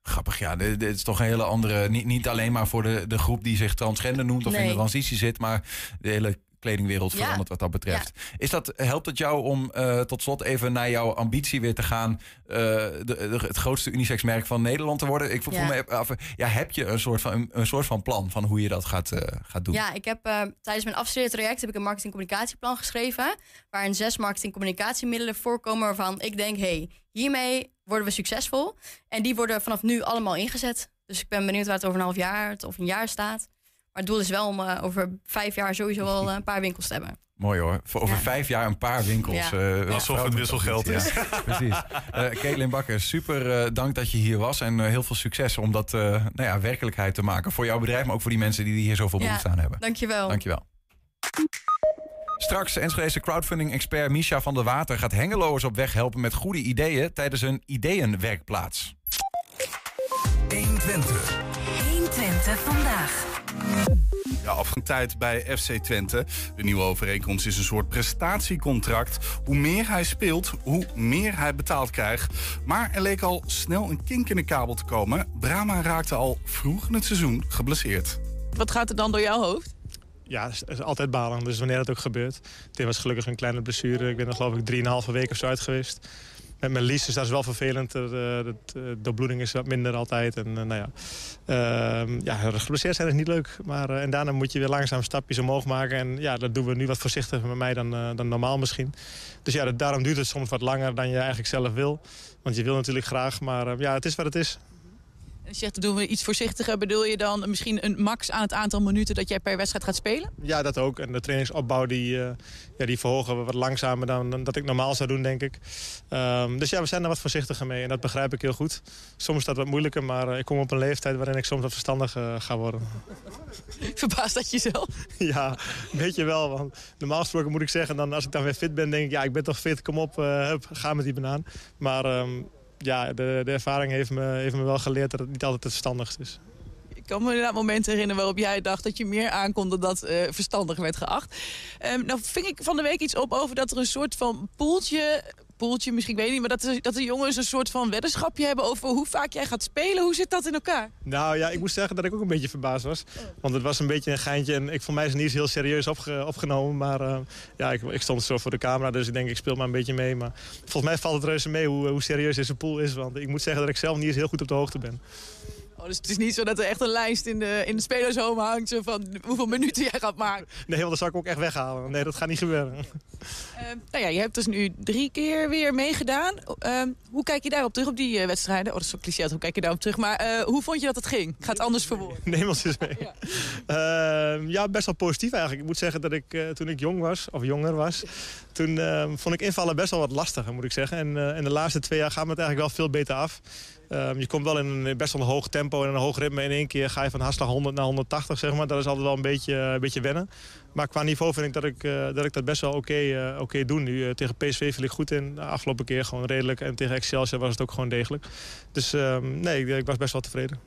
Grappig, 0.09 0.39
ja. 0.39 0.55
Dit, 0.55 0.79
dit 0.79 0.95
is 0.95 1.03
toch 1.03 1.19
een 1.19 1.25
hele 1.25 1.43
andere... 1.43 1.89
Niet, 1.89 2.05
niet 2.05 2.27
alleen 2.27 2.51
maar 2.51 2.67
voor 2.67 2.83
de, 2.83 3.03
de 3.07 3.17
groep 3.17 3.43
die 3.43 3.57
zich 3.57 3.73
transgender 3.73 4.25
noemt... 4.25 4.45
of 4.45 4.53
in 4.53 4.67
de 4.67 4.73
transitie 4.73 5.17
zit, 5.17 5.39
maar 5.39 5.63
de 5.99 6.09
hele 6.09 6.37
kledingwereld 6.59 7.11
Ja. 7.11 7.17
verandert 7.17 7.49
wat 7.49 7.59
dat 7.59 7.71
betreft. 7.71 8.11
Is 8.37 8.49
dat, 8.49 8.73
helpt 8.75 9.05
het 9.05 9.17
jou 9.17 9.43
om 9.43 9.71
eh, 9.71 10.01
tot 10.01 10.21
slot 10.21 10.43
even 10.43 10.71
naar 10.73 10.89
jouw 10.89 11.13
ambitie 11.13 11.61
weer 11.61 11.73
te 11.75 11.83
gaan... 11.83 12.19
eh, 12.47 12.55
de, 12.57 13.03
de- 13.05 13.39
het 13.47 13.57
grootste 13.57 13.91
unisexmerk 13.91 14.45
van 14.45 14.61
Nederland 14.61 14.99
te 14.99 15.05
worden? 15.05 15.33
Ik 15.33 15.43
voel 15.43 15.53
Ja. 15.53 15.65
me 15.67 15.85
af, 15.87 16.09
ja, 16.35 16.47
heb 16.47 16.71
je 16.71 16.85
een 16.85 16.99
soort, 16.99 17.21
van, 17.21 17.31
een, 17.33 17.49
een 17.51 17.67
soort 17.67 17.85
van 17.85 18.01
plan 18.01 18.31
van 18.31 18.43
hoe 18.43 18.61
je 18.61 18.69
dat 18.69 18.85
gaat, 18.85 19.11
eh, 19.11 19.37
gaat 19.43 19.65
doen? 19.65 19.73
Ja, 19.73 19.93
ik 19.93 20.05
heb 20.05 20.23
tijdens 20.61 20.85
mijn 20.85 20.95
afstudeertraject 20.97 21.61
heb 21.61 21.69
ik 21.69 21.75
een 21.75 21.81
marketing-communicatieplan 21.81 22.77
geschreven. 22.77 23.35
Waarin 23.69 23.95
zes 23.95 24.17
marketing-communicatiemiddelen 24.17 25.35
voorkomen 25.35 25.81
waarvan 25.87 26.21
ik 26.21 26.37
denk, 26.37 26.57
hey, 26.57 26.89
hiermee 27.11 27.73
worden 27.83 28.07
we 28.07 28.13
succesvol. 28.13 28.75
En 29.07 29.23
die 29.23 29.35
worden 29.35 29.61
vanaf 29.61 29.81
nu 29.83 30.01
allemaal 30.01 30.35
ingezet. 30.35 30.89
Dus 31.05 31.19
ik 31.21 31.27
ben 31.27 31.45
benieuwd 31.45 31.65
waar 31.65 31.75
het 31.75 31.85
over 31.85 31.97
een 31.97 32.03
half 32.05 32.15
jaar 32.15 32.55
of 32.67 32.77
een 32.77 32.85
jaar 32.85 33.07
staat. 33.07 33.47
Maar 33.93 34.03
het 34.03 34.05
doel 34.05 34.19
is 34.19 34.29
wel 34.29 34.47
om 34.47 34.59
eh, 34.59 34.83
over 34.83 35.19
vijf 35.23 35.55
jaar 35.55 35.75
sowieso 35.75 36.03
wel 36.05 36.27
eh, 36.29 36.35
een 36.35 36.43
paar 36.43 36.61
winkels 36.61 36.87
te 36.87 36.93
hebben. 36.93 37.17
Mooi 37.39 37.59
hoor. 37.59 37.79
Voor 37.83 38.01
over 38.01 38.17
vijf 38.17 38.47
jaar 38.47 38.65
een 38.65 38.77
paar 38.77 39.03
winkels. 39.03 39.49
Ja. 39.49 39.81
eh, 39.85 39.93
Alsof 39.93 40.23
het 40.23 40.33
wisselgeld 40.33 40.87
is. 40.87 41.13
Ja, 41.13 41.25
precies. 41.45 41.81
Eh 42.11 42.29
Caitlin 42.29 42.69
Bakker, 42.69 43.01
super 43.01 43.63
eh, 43.63 43.69
dank 43.73 43.95
dat 43.95 44.11
je 44.11 44.17
hier 44.17 44.37
was. 44.37 44.61
En 44.61 44.79
heel 44.79 45.03
veel 45.03 45.15
succes 45.15 45.57
om 45.57 45.71
dat 45.71 45.93
eh, 45.93 46.01
nou 46.01 46.23
ja, 46.33 46.59
werkelijkheid 46.59 47.13
te 47.13 47.21
maken. 47.23 47.51
Voor 47.51 47.65
jouw 47.65 47.79
bedrijf, 47.79 48.05
maar 48.05 48.15
ook 48.15 48.21
voor 48.21 48.29
die 48.31 48.39
mensen 48.39 48.63
die 48.63 48.73
hier 48.81 48.95
zoveel 48.95 49.19
behoefte 49.19 49.49
aan 49.49 49.59
hebben. 49.59 49.79
Dankjewel. 49.79 50.27
Dankjewel. 50.27 50.65
Straks 52.37 52.75
Enschedese 52.77 53.19
crowdfunding-expert 53.19 54.11
Misha 54.11 54.41
van 54.41 54.53
der 54.53 54.63
Water... 54.63 54.97
gaat 54.99 55.11
hengeloers 55.11 55.63
op 55.63 55.75
weg 55.75 55.93
helpen 55.93 56.19
met 56.21 56.33
goede 56.33 56.59
ideeën... 56.59 57.13
tijdens 57.13 57.41
een 57.41 57.61
ideeënwerkplaats. 57.65 58.95
120. 60.49 61.39
120 61.89 62.59
vandaag. 62.59 63.38
Ja, 64.49 64.55
af 64.55 64.75
een 64.75 64.83
tijd 64.83 65.17
bij 65.17 65.57
FC 65.57 65.71
Twente. 65.83 66.25
De 66.55 66.63
nieuwe 66.63 66.81
overeenkomst 66.81 67.45
is 67.45 67.57
een 67.57 67.63
soort 67.63 67.89
prestatiecontract. 67.89 69.25
Hoe 69.45 69.55
meer 69.55 69.89
hij 69.89 70.03
speelt, 70.03 70.53
hoe 70.63 70.85
meer 70.95 71.37
hij 71.37 71.55
betaald 71.55 71.89
krijgt. 71.89 72.33
Maar 72.65 72.91
er 72.93 73.01
leek 73.01 73.21
al 73.21 73.43
snel 73.45 73.89
een 73.89 74.03
kink 74.03 74.29
in 74.29 74.35
de 74.35 74.43
kabel 74.43 74.73
te 74.73 74.83
komen. 74.83 75.27
Brahma 75.39 75.81
raakte 75.81 76.15
al 76.15 76.37
vroeg 76.43 76.87
in 76.87 76.93
het 76.93 77.05
seizoen 77.05 77.43
geblesseerd. 77.47 78.19
Wat 78.57 78.71
gaat 78.71 78.89
er 78.89 78.95
dan 78.95 79.11
door 79.11 79.21
jouw 79.21 79.41
hoofd? 79.41 79.75
Ja, 80.23 80.49
het 80.49 80.63
is, 80.67 80.81
altijd 80.81 81.11
balen. 81.11 81.43
Dus 81.43 81.59
wanneer 81.59 81.77
dat 81.77 81.89
ook 81.89 81.99
gebeurt. 81.99 82.39
Dit 82.71 82.85
was 82.85 82.97
gelukkig 82.97 83.27
een 83.27 83.35
kleine 83.35 83.61
blessure. 83.61 84.09
Ik 84.09 84.17
ben 84.17 84.27
er 84.27 84.35
geloof 84.35 84.55
ik 84.55 85.05
3,5 85.05 85.11
week 85.11 85.31
of 85.31 85.37
zo 85.37 85.45
uit 85.45 85.59
geweest. 85.59 86.07
Met 86.59 86.71
mijn 86.71 86.83
lies, 86.83 87.05
dus 87.05 87.15
dat 87.15 87.23
is 87.23 87.29
wel 87.29 87.43
vervelend. 87.43 87.91
De, 87.91 88.07
de, 88.09 88.55
de 88.73 88.95
doorbloeding 89.01 89.41
is 89.41 89.51
wat 89.51 89.67
minder 89.67 89.93
altijd. 89.95 90.37
En 90.37 90.45
eh, 90.57 90.63
nou 90.63 90.73
ja, 90.73 90.89
Ehm, 91.45 92.19
ja, 92.23 92.35
geblesseerd 92.35 92.95
zijn 92.95 93.07
is 93.07 93.13
niet 93.13 93.27
leuk. 93.27 93.57
Maar, 93.65 93.89
eh, 93.89 94.01
en 94.01 94.09
daarna 94.09 94.31
moet 94.31 94.51
je 94.51 94.59
weer 94.59 94.67
langzaam 94.67 95.03
stapjes 95.03 95.39
omhoog 95.39 95.65
maken. 95.65 95.97
En 95.97 96.17
ja, 96.19 96.35
dat 96.35 96.53
doen 96.55 96.65
we 96.65 96.75
nu 96.75 96.87
wat 96.87 96.97
voorzichtiger 96.97 97.47
met 97.47 97.57
mij 97.57 97.73
dan, 97.73 97.93
eh, 97.93 98.09
dan 98.15 98.27
normaal 98.27 98.57
misschien. 98.57 98.93
Dus 99.43 99.53
ja, 99.53 99.65
dat- 99.65 99.79
daarom 99.79 100.03
duurt 100.03 100.17
het 100.17 100.27
soms 100.27 100.49
wat 100.49 100.61
langer 100.61 100.95
dan 100.95 101.09
je 101.09 101.17
eigenlijk 101.17 101.47
zelf 101.47 101.73
wil. 101.73 102.01
Want 102.41 102.55
je 102.55 102.63
wil 102.63 102.75
natuurlijk 102.75 103.05
graag, 103.05 103.41
maar 103.41 103.67
eh, 103.67 103.79
ja, 103.79 103.93
het 103.93 104.05
is 104.05 104.15
wat 104.15 104.25
het 104.25 104.35
is. 104.35 104.57
En 105.49 105.55
je 105.55 105.61
zegt, 105.61 105.81
doen 105.81 105.95
we 105.95 106.07
iets 106.07 106.23
voorzichtiger. 106.23 106.77
Bedoel 106.77 107.05
je 107.05 107.17
dan 107.17 107.49
misschien 107.49 107.85
een 107.85 108.01
max 108.01 108.31
aan 108.31 108.41
het 108.41 108.53
aantal 108.53 108.81
minuten 108.81 109.15
dat 109.15 109.29
jij 109.29 109.39
per 109.39 109.57
wedstrijd 109.57 109.83
gaat 109.83 109.95
spelen? 109.95 110.29
Ja, 110.41 110.61
dat 110.61 110.77
ook. 110.77 110.99
En 110.99 111.11
de 111.11 111.19
trainingsopbouw 111.19 111.85
die, 111.85 112.23
eh, 112.23 112.31
ja, 112.77 112.85
die 112.85 112.99
verhogen 112.99 113.37
we 113.37 113.43
wat 113.43 113.53
langzamer 113.53 114.07
dan, 114.07 114.29
dan 114.29 114.43
dat 114.43 114.55
ik 114.55 114.63
normaal 114.63 114.95
zou 114.95 115.09
doen, 115.09 115.21
denk 115.21 115.41
ik. 115.41 115.59
Ehm, 116.09 116.57
dus 116.57 116.69
ja, 116.69 116.79
we 116.79 116.85
zijn 116.85 117.01
er 117.01 117.07
wat 117.07 117.19
voorzichtiger 117.19 117.65
mee. 117.65 117.83
En 117.83 117.89
dat 117.89 117.99
begrijp 117.99 118.33
ik 118.33 118.41
heel 118.41 118.53
goed. 118.53 118.81
Soms 119.17 119.37
is 119.37 119.45
dat 119.45 119.57
wat 119.57 119.67
moeilijker, 119.67 120.03
maar 120.03 120.29
eh, 120.29 120.37
ik 120.37 120.45
kom 120.45 120.59
op 120.59 120.71
een 120.71 120.77
leeftijd 120.77 121.15
waarin 121.15 121.35
ik 121.35 121.45
soms 121.45 121.61
wat 121.61 121.71
verstandig 121.71 122.15
eh, 122.15 122.35
ga 122.39 122.57
worden. 122.57 122.81
Verbaast 123.95 124.33
dat 124.33 124.51
jezelf? 124.51 124.87
ja, 125.17 125.49
een 125.91 125.97
beetje 125.97 126.23
wel. 126.23 126.49
Want 126.49 126.77
normaal 126.97 127.21
gesproken 127.21 127.51
moet 127.51 127.61
ik 127.61 127.69
zeggen, 127.69 127.95
dan, 127.95 128.13
als 128.13 128.25
ik 128.25 128.31
dan 128.31 128.43
weer 128.43 128.53
fit 128.53 128.73
ben, 128.73 128.89
denk 128.89 129.05
ik... 129.05 129.11
ja, 129.11 129.23
ik 129.23 129.31
ben 129.31 129.43
toch 129.43 129.59
fit, 129.59 129.81
kom 129.81 129.97
op, 129.97 130.15
hup, 130.15 130.67
ga 130.71 130.93
met 130.93 131.05
die 131.05 131.13
banaan. 131.13 131.45
Maar 131.77 132.05
ehm, 132.05 132.41
ja, 132.79 133.13
de, 133.13 133.41
de 133.45 133.51
ervaring 133.51 133.91
heeft 133.91 134.09
me, 134.09 134.21
heeft 134.21 134.55
me 134.55 134.63
wel 134.63 134.79
geleerd 134.79 135.11
dat 135.11 135.19
het 135.19 135.29
niet 135.29 135.43
altijd 135.43 135.63
het 135.63 135.71
verstandigst 135.71 136.19
is. 136.19 136.39
Ik 136.93 137.05
kan 137.05 137.23
me 137.23 137.29
inderdaad 137.29 137.53
momenten 137.53 137.91
herinneren 137.91 138.21
waarop 138.21 138.37
jij 138.37 138.61
dacht 138.61 138.83
dat 138.83 138.97
je 138.97 139.05
meer 139.05 139.29
aankon 139.29 139.69
dan 139.69 139.79
dat 139.79 140.03
uh, 140.03 140.09
verstandig 140.29 140.77
werd 140.77 140.95
geacht. 140.95 141.35
Um, 141.93 142.05
nou 142.05 142.19
ving 142.23 142.45
ik 142.45 142.59
van 142.63 142.75
de 142.75 142.81
week 142.81 143.01
iets 143.01 143.15
op 143.15 143.33
over 143.33 143.55
dat 143.55 143.71
er 143.71 143.77
een 143.77 143.85
soort 143.85 144.15
van 144.15 144.49
poeltje 144.55 145.23
poeltje 145.59 145.91
misschien, 145.91 146.17
ik 146.17 146.21
weet 146.23 146.31
niet... 146.31 146.39
maar 146.39 146.49
dat, 146.49 146.61
de, 146.61 146.79
dat 146.81 146.93
de 146.93 147.03
jongens 147.03 147.35
een 147.35 147.43
soort 147.43 147.69
van 147.69 147.89
weddenschapje 147.89 148.45
hebben 148.45 148.65
over 148.65 148.89
hoe 148.89 149.05
vaak 149.05 149.33
jij 149.33 149.45
gaat 149.45 149.63
spelen. 149.63 150.03
Hoe 150.03 150.15
zit 150.15 150.29
dat 150.29 150.45
in 150.45 150.53
elkaar? 150.53 150.89
Nou 151.03 151.37
ja, 151.37 151.49
ik 151.49 151.59
moet 151.59 151.71
zeggen 151.71 151.95
dat 151.95 152.05
ik 152.05 152.13
ook 152.13 152.21
een 152.21 152.27
beetje 152.27 152.49
verbaasd 152.49 152.85
was. 152.85 153.03
Want 153.41 153.53
het 153.53 153.63
was 153.63 153.79
een 153.79 153.87
beetje 153.87 154.11
een 154.11 154.17
geintje 154.17 154.53
en 154.53 154.69
ik, 154.69 154.81
voor 154.81 154.93
mij 154.93 155.05
is 155.05 155.13
het 155.13 155.21
niet 155.21 155.31
heel 155.31 155.47
serieus 155.47 155.87
opge, 155.87 156.25
opgenomen. 156.27 156.77
Maar 156.77 157.01
uh, 157.01 157.17
ja, 157.57 157.71
ik, 157.71 157.81
ik, 157.81 158.01
stond 158.01 158.23
zo 158.23 158.37
voor 158.37 158.51
de 158.51 158.57
camera, 158.57 158.91
dus 158.91 159.07
ik 159.07 159.13
denk 159.13 159.29
ik 159.29 159.37
speel 159.37 159.55
maar 159.55 159.65
een 159.65 159.71
beetje 159.71 159.93
mee. 159.93 160.15
Maar 160.15 160.31
volgens 160.59 160.83
mij 160.83 160.97
valt 160.97 161.15
het 161.15 161.23
reuze 161.23 161.49
mee 161.49 161.67
hoe, 161.67 161.87
hoe 161.87 162.03
serieus 162.03 162.35
deze 162.35 162.55
pool 162.55 162.79
is. 162.79 162.93
Want 162.93 163.17
ik 163.17 163.27
moet 163.27 163.41
zeggen 163.41 163.61
dat 163.61 163.71
ik 163.71 163.77
zelf 163.77 163.97
niet 163.97 164.07
eens 164.07 164.15
heel 164.15 164.27
goed 164.27 164.41
op 164.41 164.47
de 164.47 164.53
hoogte 164.53 164.79
ben. 164.79 165.01
Oh, 165.79 165.85
dus 165.85 165.97
het 165.97 166.09
is 166.09 166.17
niet 166.17 166.33
zo 166.33 166.43
dat 166.43 166.59
er 166.59 166.65
echt 166.65 166.81
een 166.81 166.87
lijst 166.87 167.25
in 167.25 167.39
de, 167.39 167.63
in 167.65 167.75
de 167.75 167.81
spelershome 167.81 168.41
hangt... 168.41 168.75
Van 168.81 169.05
hoeveel 169.27 169.45
minuten 169.45 169.83
jij 169.83 169.99
gaat 169.99 170.15
maken. 170.15 170.47
Nee, 170.67 170.77
want 170.77 170.89
dat 170.89 170.97
zou 170.97 171.09
ik 171.09 171.15
ook 171.15 171.25
echt 171.25 171.37
weghalen. 171.37 171.91
Nee, 171.91 172.03
dat 172.03 172.15
gaat 172.15 172.27
niet 172.27 172.37
gebeuren. 172.37 172.73
Uh, 172.73 173.65
nou 173.91 174.03
ja, 174.03 174.09
je 174.09 174.19
hebt 174.19 174.35
dus 174.35 174.47
nu 174.47 174.73
drie 174.77 175.09
keer 175.11 175.49
weer 175.49 175.73
meegedaan. 175.73 176.35
Uh, 176.65 176.81
hoe 177.11 177.23
kijk 177.23 177.43
je 177.43 177.49
daarop 177.49 177.73
terug, 177.73 177.89
op 177.89 177.97
die 177.97 178.19
uh, 178.19 178.25
wedstrijden? 178.25 178.67
Oh, 178.67 178.73
dat 178.73 178.81
is 178.81 178.89
zo 178.89 178.97
cliché, 179.01 179.29
hoe 179.29 179.37
kijk 179.37 179.55
je 179.55 179.61
daarop 179.61 179.79
terug? 179.79 179.97
Maar 179.97 180.25
uh, 180.25 180.41
hoe 180.43 180.61
vond 180.61 180.79
je 180.79 180.85
dat 180.85 180.95
het 180.95 181.05
ging? 181.05 181.35
Ik 181.39 181.45
ga 181.45 181.51
het 181.51 181.59
anders 181.59 181.85
verwoorden. 181.85 182.17
Neem 182.23 182.47
ons 182.47 182.63
eens 182.63 182.77
mee. 182.77 182.97
Ja. 182.99 183.13
Ehm, 183.65 184.49
ja. 184.49 184.67
best 184.67 184.85
wel 184.85 184.95
positief 184.95 185.31
eigenlijk. 185.31 185.61
Ik 185.61 185.67
moet 185.67 185.77
zeggen 185.77 186.01
dat 186.01 186.11
ik 186.11 186.37
toen 186.53 186.69
ik 186.69 186.79
jong 186.79 186.99
was, 186.99 187.27
of 187.31 187.43
jonger 187.43 187.75
was... 187.75 188.03
toen 188.51 188.77
ehm, 188.77 189.15
vond 189.15 189.35
ik 189.35 189.41
invallen 189.41 189.75
best 189.75 189.91
wel 189.91 189.99
wat 189.99 190.11
lastiger, 190.11 190.53
moet 190.53 190.63
ik 190.63 190.71
zeggen. 190.71 190.97
En 190.97 191.35
in 191.37 191.43
de 191.43 191.51
laatste 191.51 191.79
twee 191.79 191.99
jaar 191.99 192.11
gaat 192.11 192.23
me 192.23 192.29
het 192.29 192.39
eigenlijk 192.39 192.67
wel 192.67 192.77
veel 192.77 192.89
beter 192.89 193.15
af. 193.15 193.41
Um, 193.91 194.19
je 194.19 194.27
komt 194.27 194.43
wel 194.43 194.59
in 194.59 194.65
een 194.65 194.97
best 194.97 195.13
wel 195.13 195.21
een 195.21 195.27
hoog 195.27 195.47
tempo 195.47 195.83
en 195.83 195.89
een 195.89 195.95
hoog 195.95 196.17
ritme. 196.17 196.43
In 196.43 196.51
één 196.51 196.67
keer 196.67 196.89
ga 196.89 197.03
je 197.03 197.09
van 197.09 197.21
hartslag 197.21 197.47
100 197.47 197.75
naar 197.75 197.85
180, 197.85 198.39
zeg 198.39 198.53
maar. 198.53 198.67
Dat 198.67 198.79
is 198.79 198.85
altijd 198.85 199.05
wel 199.05 199.15
een 199.15 199.21
beetje, 199.21 199.53
een 199.53 199.79
beetje 199.79 200.01
wennen. 200.01 200.29
Maar 200.71 200.87
qua 200.87 201.03
niveau 201.03 201.33
vind 201.33 201.45
ik 201.45 201.53
dat 201.53 201.63
ik, 201.63 201.83
uh, 201.83 202.13
dat, 202.13 202.25
ik 202.25 202.33
dat 202.33 202.45
best 202.45 202.61
wel 202.61 202.73
oké 202.73 203.01
uh, 203.01 203.41
okay 203.41 203.65
doe 203.65 203.79
nu. 203.79 204.13
Tegen 204.13 204.35
PSV 204.35 204.73
viel 204.73 204.83
ik 204.83 204.91
goed 204.91 205.11
in. 205.11 205.35
De 205.35 205.41
afgelopen 205.41 205.85
keer 205.85 206.05
gewoon 206.05 206.25
redelijk. 206.25 206.61
En 206.61 206.75
tegen 206.75 206.95
Excelsior 206.95 207.39
was 207.39 207.49
het 207.49 207.61
ook 207.61 207.71
gewoon 207.71 207.89
degelijk. 207.89 208.25
Dus 208.71 208.93
um, 208.93 209.39
nee, 209.39 209.65
ik, 209.65 209.85
was 209.85 209.97
best 209.97 210.11
wel 210.13 210.21
tevreden. 210.21 210.59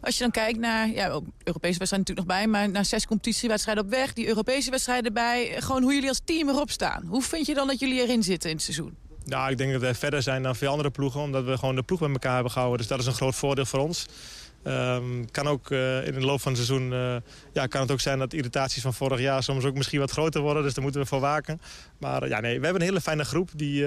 Als 0.00 0.14
je 0.14 0.22
dan 0.22 0.30
kijkt 0.30 0.58
naar, 0.58 0.88
ja, 0.88 1.08
Europese 1.44 1.78
wedstrijden 1.78 1.98
natuurlijk 1.98 2.26
nog 2.26 2.36
bij... 2.36 2.46
maar 2.46 2.70
naar 2.70 2.84
zes 2.84 3.06
competitiewedstrijden 3.06 3.84
op 3.84 3.90
weg, 3.90 4.12
die 4.12 4.26
Europese 4.26 4.70
wedstrijden 4.70 5.04
erbij... 5.04 5.56
gewoon 5.58 5.82
hoe 5.82 5.94
jullie 5.94 6.08
als 6.08 6.20
team 6.24 6.48
erop 6.48 6.70
staan. 6.70 7.04
Hoe 7.06 7.22
vind 7.22 7.46
je 7.46 7.54
dan 7.54 7.66
dat 7.66 7.78
jullie 7.78 8.00
erin 8.00 8.22
zitten 8.22 8.50
in 8.50 8.56
het 8.56 8.64
seizoen? 8.64 8.96
Nou, 9.24 9.50
ik 9.50 9.58
denk 9.58 9.72
dat 9.72 9.80
wij 9.80 9.94
verder 9.94 10.22
zijn 10.22 10.42
dan 10.42 10.56
veel 10.56 10.70
andere 10.70 10.90
ploegen... 10.90 11.20
omdat 11.20 11.44
we 11.44 11.58
gewoon 11.58 11.74
de 11.74 11.82
ploeg 11.82 11.98
bij 11.98 12.10
elkaar 12.10 12.34
hebben 12.34 12.52
gehouden. 12.52 12.78
Dus 12.78 12.88
dat 12.88 12.98
is 12.98 13.06
een 13.06 13.14
groot 13.14 13.34
voordeel 13.34 13.66
voor 13.66 13.80
ons. 13.80 14.06
Um, 14.66 15.30
kan 15.30 15.46
ook 15.46 15.70
uh, 15.70 16.06
in 16.06 16.12
de 16.12 16.20
loop 16.20 16.40
van 16.40 16.52
het 16.52 16.64
seizoen 16.64 16.92
uh, 16.92 17.16
ja, 17.52 17.66
kan 17.66 17.80
het 17.80 17.90
ook 17.90 18.00
zijn 18.00 18.18
dat 18.18 18.32
irritaties 18.32 18.82
van 18.82 18.94
vorig 18.94 19.20
jaar 19.20 19.42
soms 19.42 19.64
ook 19.64 19.74
misschien 19.74 20.00
wat 20.00 20.10
groter 20.10 20.40
worden. 20.40 20.62
Dus 20.62 20.74
daar 20.74 20.82
moeten 20.82 21.00
we 21.00 21.06
voor 21.06 21.20
waken. 21.20 21.60
Maar 21.98 22.22
uh, 22.22 22.28
ja, 22.28 22.40
nee, 22.40 22.58
we 22.58 22.64
hebben 22.64 22.82
een 22.82 22.88
hele 22.88 23.00
fijne 23.00 23.24
groep 23.24 23.50
die, 23.54 23.86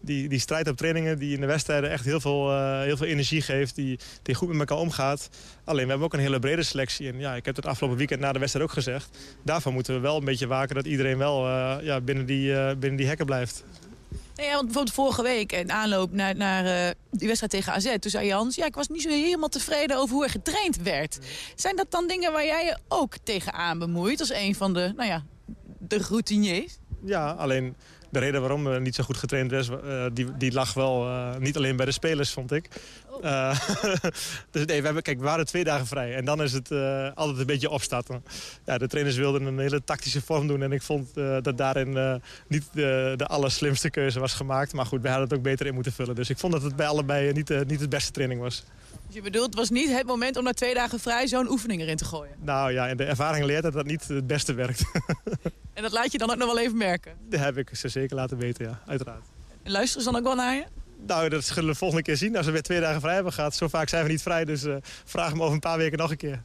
die, 0.00 0.28
die 0.28 0.38
strijdt 0.38 0.68
op 0.68 0.76
trainingen. 0.76 1.18
Die 1.18 1.34
in 1.34 1.40
de 1.40 1.46
wedstrijden 1.46 1.90
echt 1.90 2.04
heel 2.04 2.20
veel, 2.20 2.58
heel 2.80 2.96
veel 2.96 3.06
energie 3.06 3.42
geeft. 3.42 3.74
Die, 3.74 3.98
die 4.22 4.34
goed 4.34 4.48
met 4.48 4.58
elkaar 4.58 4.78
omgaat. 4.78 5.28
Alleen 5.64 5.84
we 5.84 5.88
hebben 5.88 6.06
ook 6.06 6.14
een 6.14 6.20
hele 6.20 6.38
brede 6.38 6.62
selectie. 6.62 7.12
En 7.12 7.18
ja, 7.18 7.34
ik 7.34 7.44
heb 7.44 7.56
het 7.56 7.66
afgelopen 7.66 7.98
weekend 7.98 8.20
na 8.20 8.32
de 8.32 8.38
wedstrijd 8.38 8.66
ook 8.66 8.72
gezegd. 8.72 9.18
Daarvan 9.44 9.72
moeten 9.72 9.94
we 9.94 10.00
wel 10.00 10.16
een 10.16 10.24
beetje 10.24 10.46
waken 10.46 10.74
dat 10.74 10.86
iedereen 10.86 11.18
wel 11.18 11.48
ja, 11.82 12.00
binnen, 12.00 12.26
die, 12.26 12.76
binnen 12.76 12.96
die 12.96 13.06
hekken 13.06 13.26
blijft. 13.26 13.64
Nee, 14.36 14.50
want 14.50 14.64
bijvoorbeeld 14.64 14.94
vorige 14.94 15.22
week 15.22 15.52
in 15.52 15.72
aanloop 15.72 16.12
naar, 16.12 16.36
naar 16.36 16.64
uh, 16.64 16.90
die 17.10 17.26
wedstrijd 17.26 17.52
tegen 17.52 17.72
AZ... 17.72 17.98
toen 17.98 18.10
zei 18.10 18.26
Jans, 18.26 18.54
ja, 18.54 18.66
ik 18.66 18.74
was 18.74 18.88
niet 18.88 19.02
zo 19.02 19.08
helemaal 19.08 19.48
tevreden 19.48 19.96
over 19.96 20.14
hoe 20.14 20.24
er 20.24 20.30
getraind 20.30 20.76
werd. 20.76 21.18
Zijn 21.54 21.76
dat 21.76 21.90
dan 21.90 22.06
dingen 22.06 22.32
waar 22.32 22.44
jij 22.44 22.64
je 22.64 22.78
ook 22.88 23.16
tegenaan 23.22 23.78
bemoeit... 23.78 24.20
als 24.20 24.32
een 24.32 24.54
van 24.54 24.74
de, 24.74 24.92
nou 24.96 25.08
ja, 25.08 25.24
de 25.78 25.98
routiniers? 26.08 26.78
Ja, 27.04 27.30
alleen 27.30 27.76
de 28.10 28.18
reden 28.18 28.40
waarom 28.40 28.66
er 28.66 28.80
niet 28.80 28.94
zo 28.94 29.04
goed 29.04 29.16
getraind 29.16 29.50
was, 29.50 29.68
uh, 29.68 30.06
die, 30.12 30.36
die 30.36 30.52
lag 30.52 30.74
wel 30.74 31.06
uh, 31.06 31.36
niet 31.36 31.56
alleen 31.56 31.76
bij 31.76 31.86
de 31.86 31.92
spelers, 31.92 32.30
vond 32.32 32.52
ik. 32.52 32.68
Uh, 33.24 33.60
dus 34.50 34.64
nee, 34.64 34.78
we, 34.78 34.84
hebben, 34.84 35.02
kijk, 35.02 35.18
we 35.18 35.24
waren 35.24 35.46
twee 35.46 35.64
dagen 35.64 35.86
vrij. 35.86 36.14
En 36.14 36.24
dan 36.24 36.42
is 36.42 36.52
het 36.52 36.70
altijd 37.14 37.38
een 37.38 37.46
beetje 37.46 37.70
opstarten. 37.70 38.24
Ja, 38.66 38.78
de 38.78 38.86
trainers 38.86 39.16
wilden 39.16 39.42
een 39.42 39.58
hele 39.58 39.84
tactische 39.84 40.22
vorm 40.22 40.46
doen. 40.46 40.62
En 40.62 40.72
ik 40.72 40.82
vond 40.82 41.14
dat 41.14 41.58
daarin 41.58 42.20
niet 42.46 42.64
de, 42.72 43.14
de 43.16 43.26
allerslimste 43.26 43.90
keuze 43.90 44.20
was 44.20 44.34
gemaakt. 44.34 44.72
Maar 44.72 44.86
goed, 44.86 45.02
wij 45.02 45.10
hadden 45.10 45.28
het 45.28 45.38
ook 45.38 45.44
beter 45.44 45.66
in 45.66 45.74
moeten 45.74 45.92
vullen. 45.92 46.14
Dus 46.14 46.30
ik 46.30 46.38
vond 46.38 46.52
dat 46.52 46.62
het 46.62 46.76
bij 46.76 46.86
allebei 46.86 47.32
niet, 47.32 47.66
niet 47.66 47.78
de 47.78 47.88
beste 47.88 48.10
training 48.10 48.40
was. 48.40 48.64
Dus 49.10 49.18
je 49.18 49.24
bedoelt, 49.24 49.46
het 49.46 49.54
was 49.54 49.70
niet 49.70 49.90
het 49.90 50.06
moment 50.06 50.36
om 50.36 50.44
na 50.44 50.52
twee 50.52 50.74
dagen 50.74 51.00
vrij 51.00 51.26
zo'n 51.26 51.50
oefening 51.50 51.80
erin 51.80 51.96
te 51.96 52.04
gooien? 52.04 52.34
Nou 52.40 52.72
ja, 52.72 52.88
en 52.88 52.96
de 52.96 53.04
ervaring 53.04 53.44
leert 53.44 53.62
dat 53.62 53.72
dat 53.72 53.86
niet 53.86 54.08
het 54.08 54.26
beste 54.26 54.54
werkt. 54.54 54.82
en 55.74 55.82
dat 55.82 55.92
laat 55.92 56.12
je 56.12 56.18
dan 56.18 56.30
ook 56.30 56.36
nog 56.36 56.46
wel 56.46 56.58
even 56.58 56.76
merken? 56.76 57.12
Dat 57.28 57.40
heb 57.40 57.56
ik 57.56 57.70
ze 57.72 57.88
zeker 57.88 58.16
laten 58.16 58.38
weten, 58.38 58.64
ja, 58.64 58.80
uiteraard. 58.86 59.24
En 59.62 59.70
luisteren 59.70 60.04
ze 60.04 60.10
dan 60.10 60.20
ook 60.20 60.26
wel 60.26 60.34
naar 60.34 60.54
je? 60.54 60.64
Nou, 61.06 61.28
dat 61.28 61.44
zullen 61.44 61.64
we 61.64 61.70
de 61.70 61.78
volgende 61.78 62.02
keer 62.02 62.16
zien. 62.16 62.36
Als 62.36 62.46
we 62.46 62.52
weer 62.52 62.62
twee 62.62 62.80
dagen 62.80 63.00
vrij 63.00 63.14
hebben 63.14 63.32
gehad. 63.32 63.54
Zo 63.54 63.68
vaak 63.68 63.88
zijn 63.88 64.04
we 64.04 64.10
niet 64.10 64.22
vrij, 64.22 64.44
dus 64.44 64.64
uh, 64.64 64.76
vraag 65.04 65.34
me 65.34 65.40
over 65.40 65.54
een 65.54 65.60
paar 65.60 65.78
weken 65.78 65.98
nog 65.98 66.10
een 66.10 66.16
keer. 66.16 66.42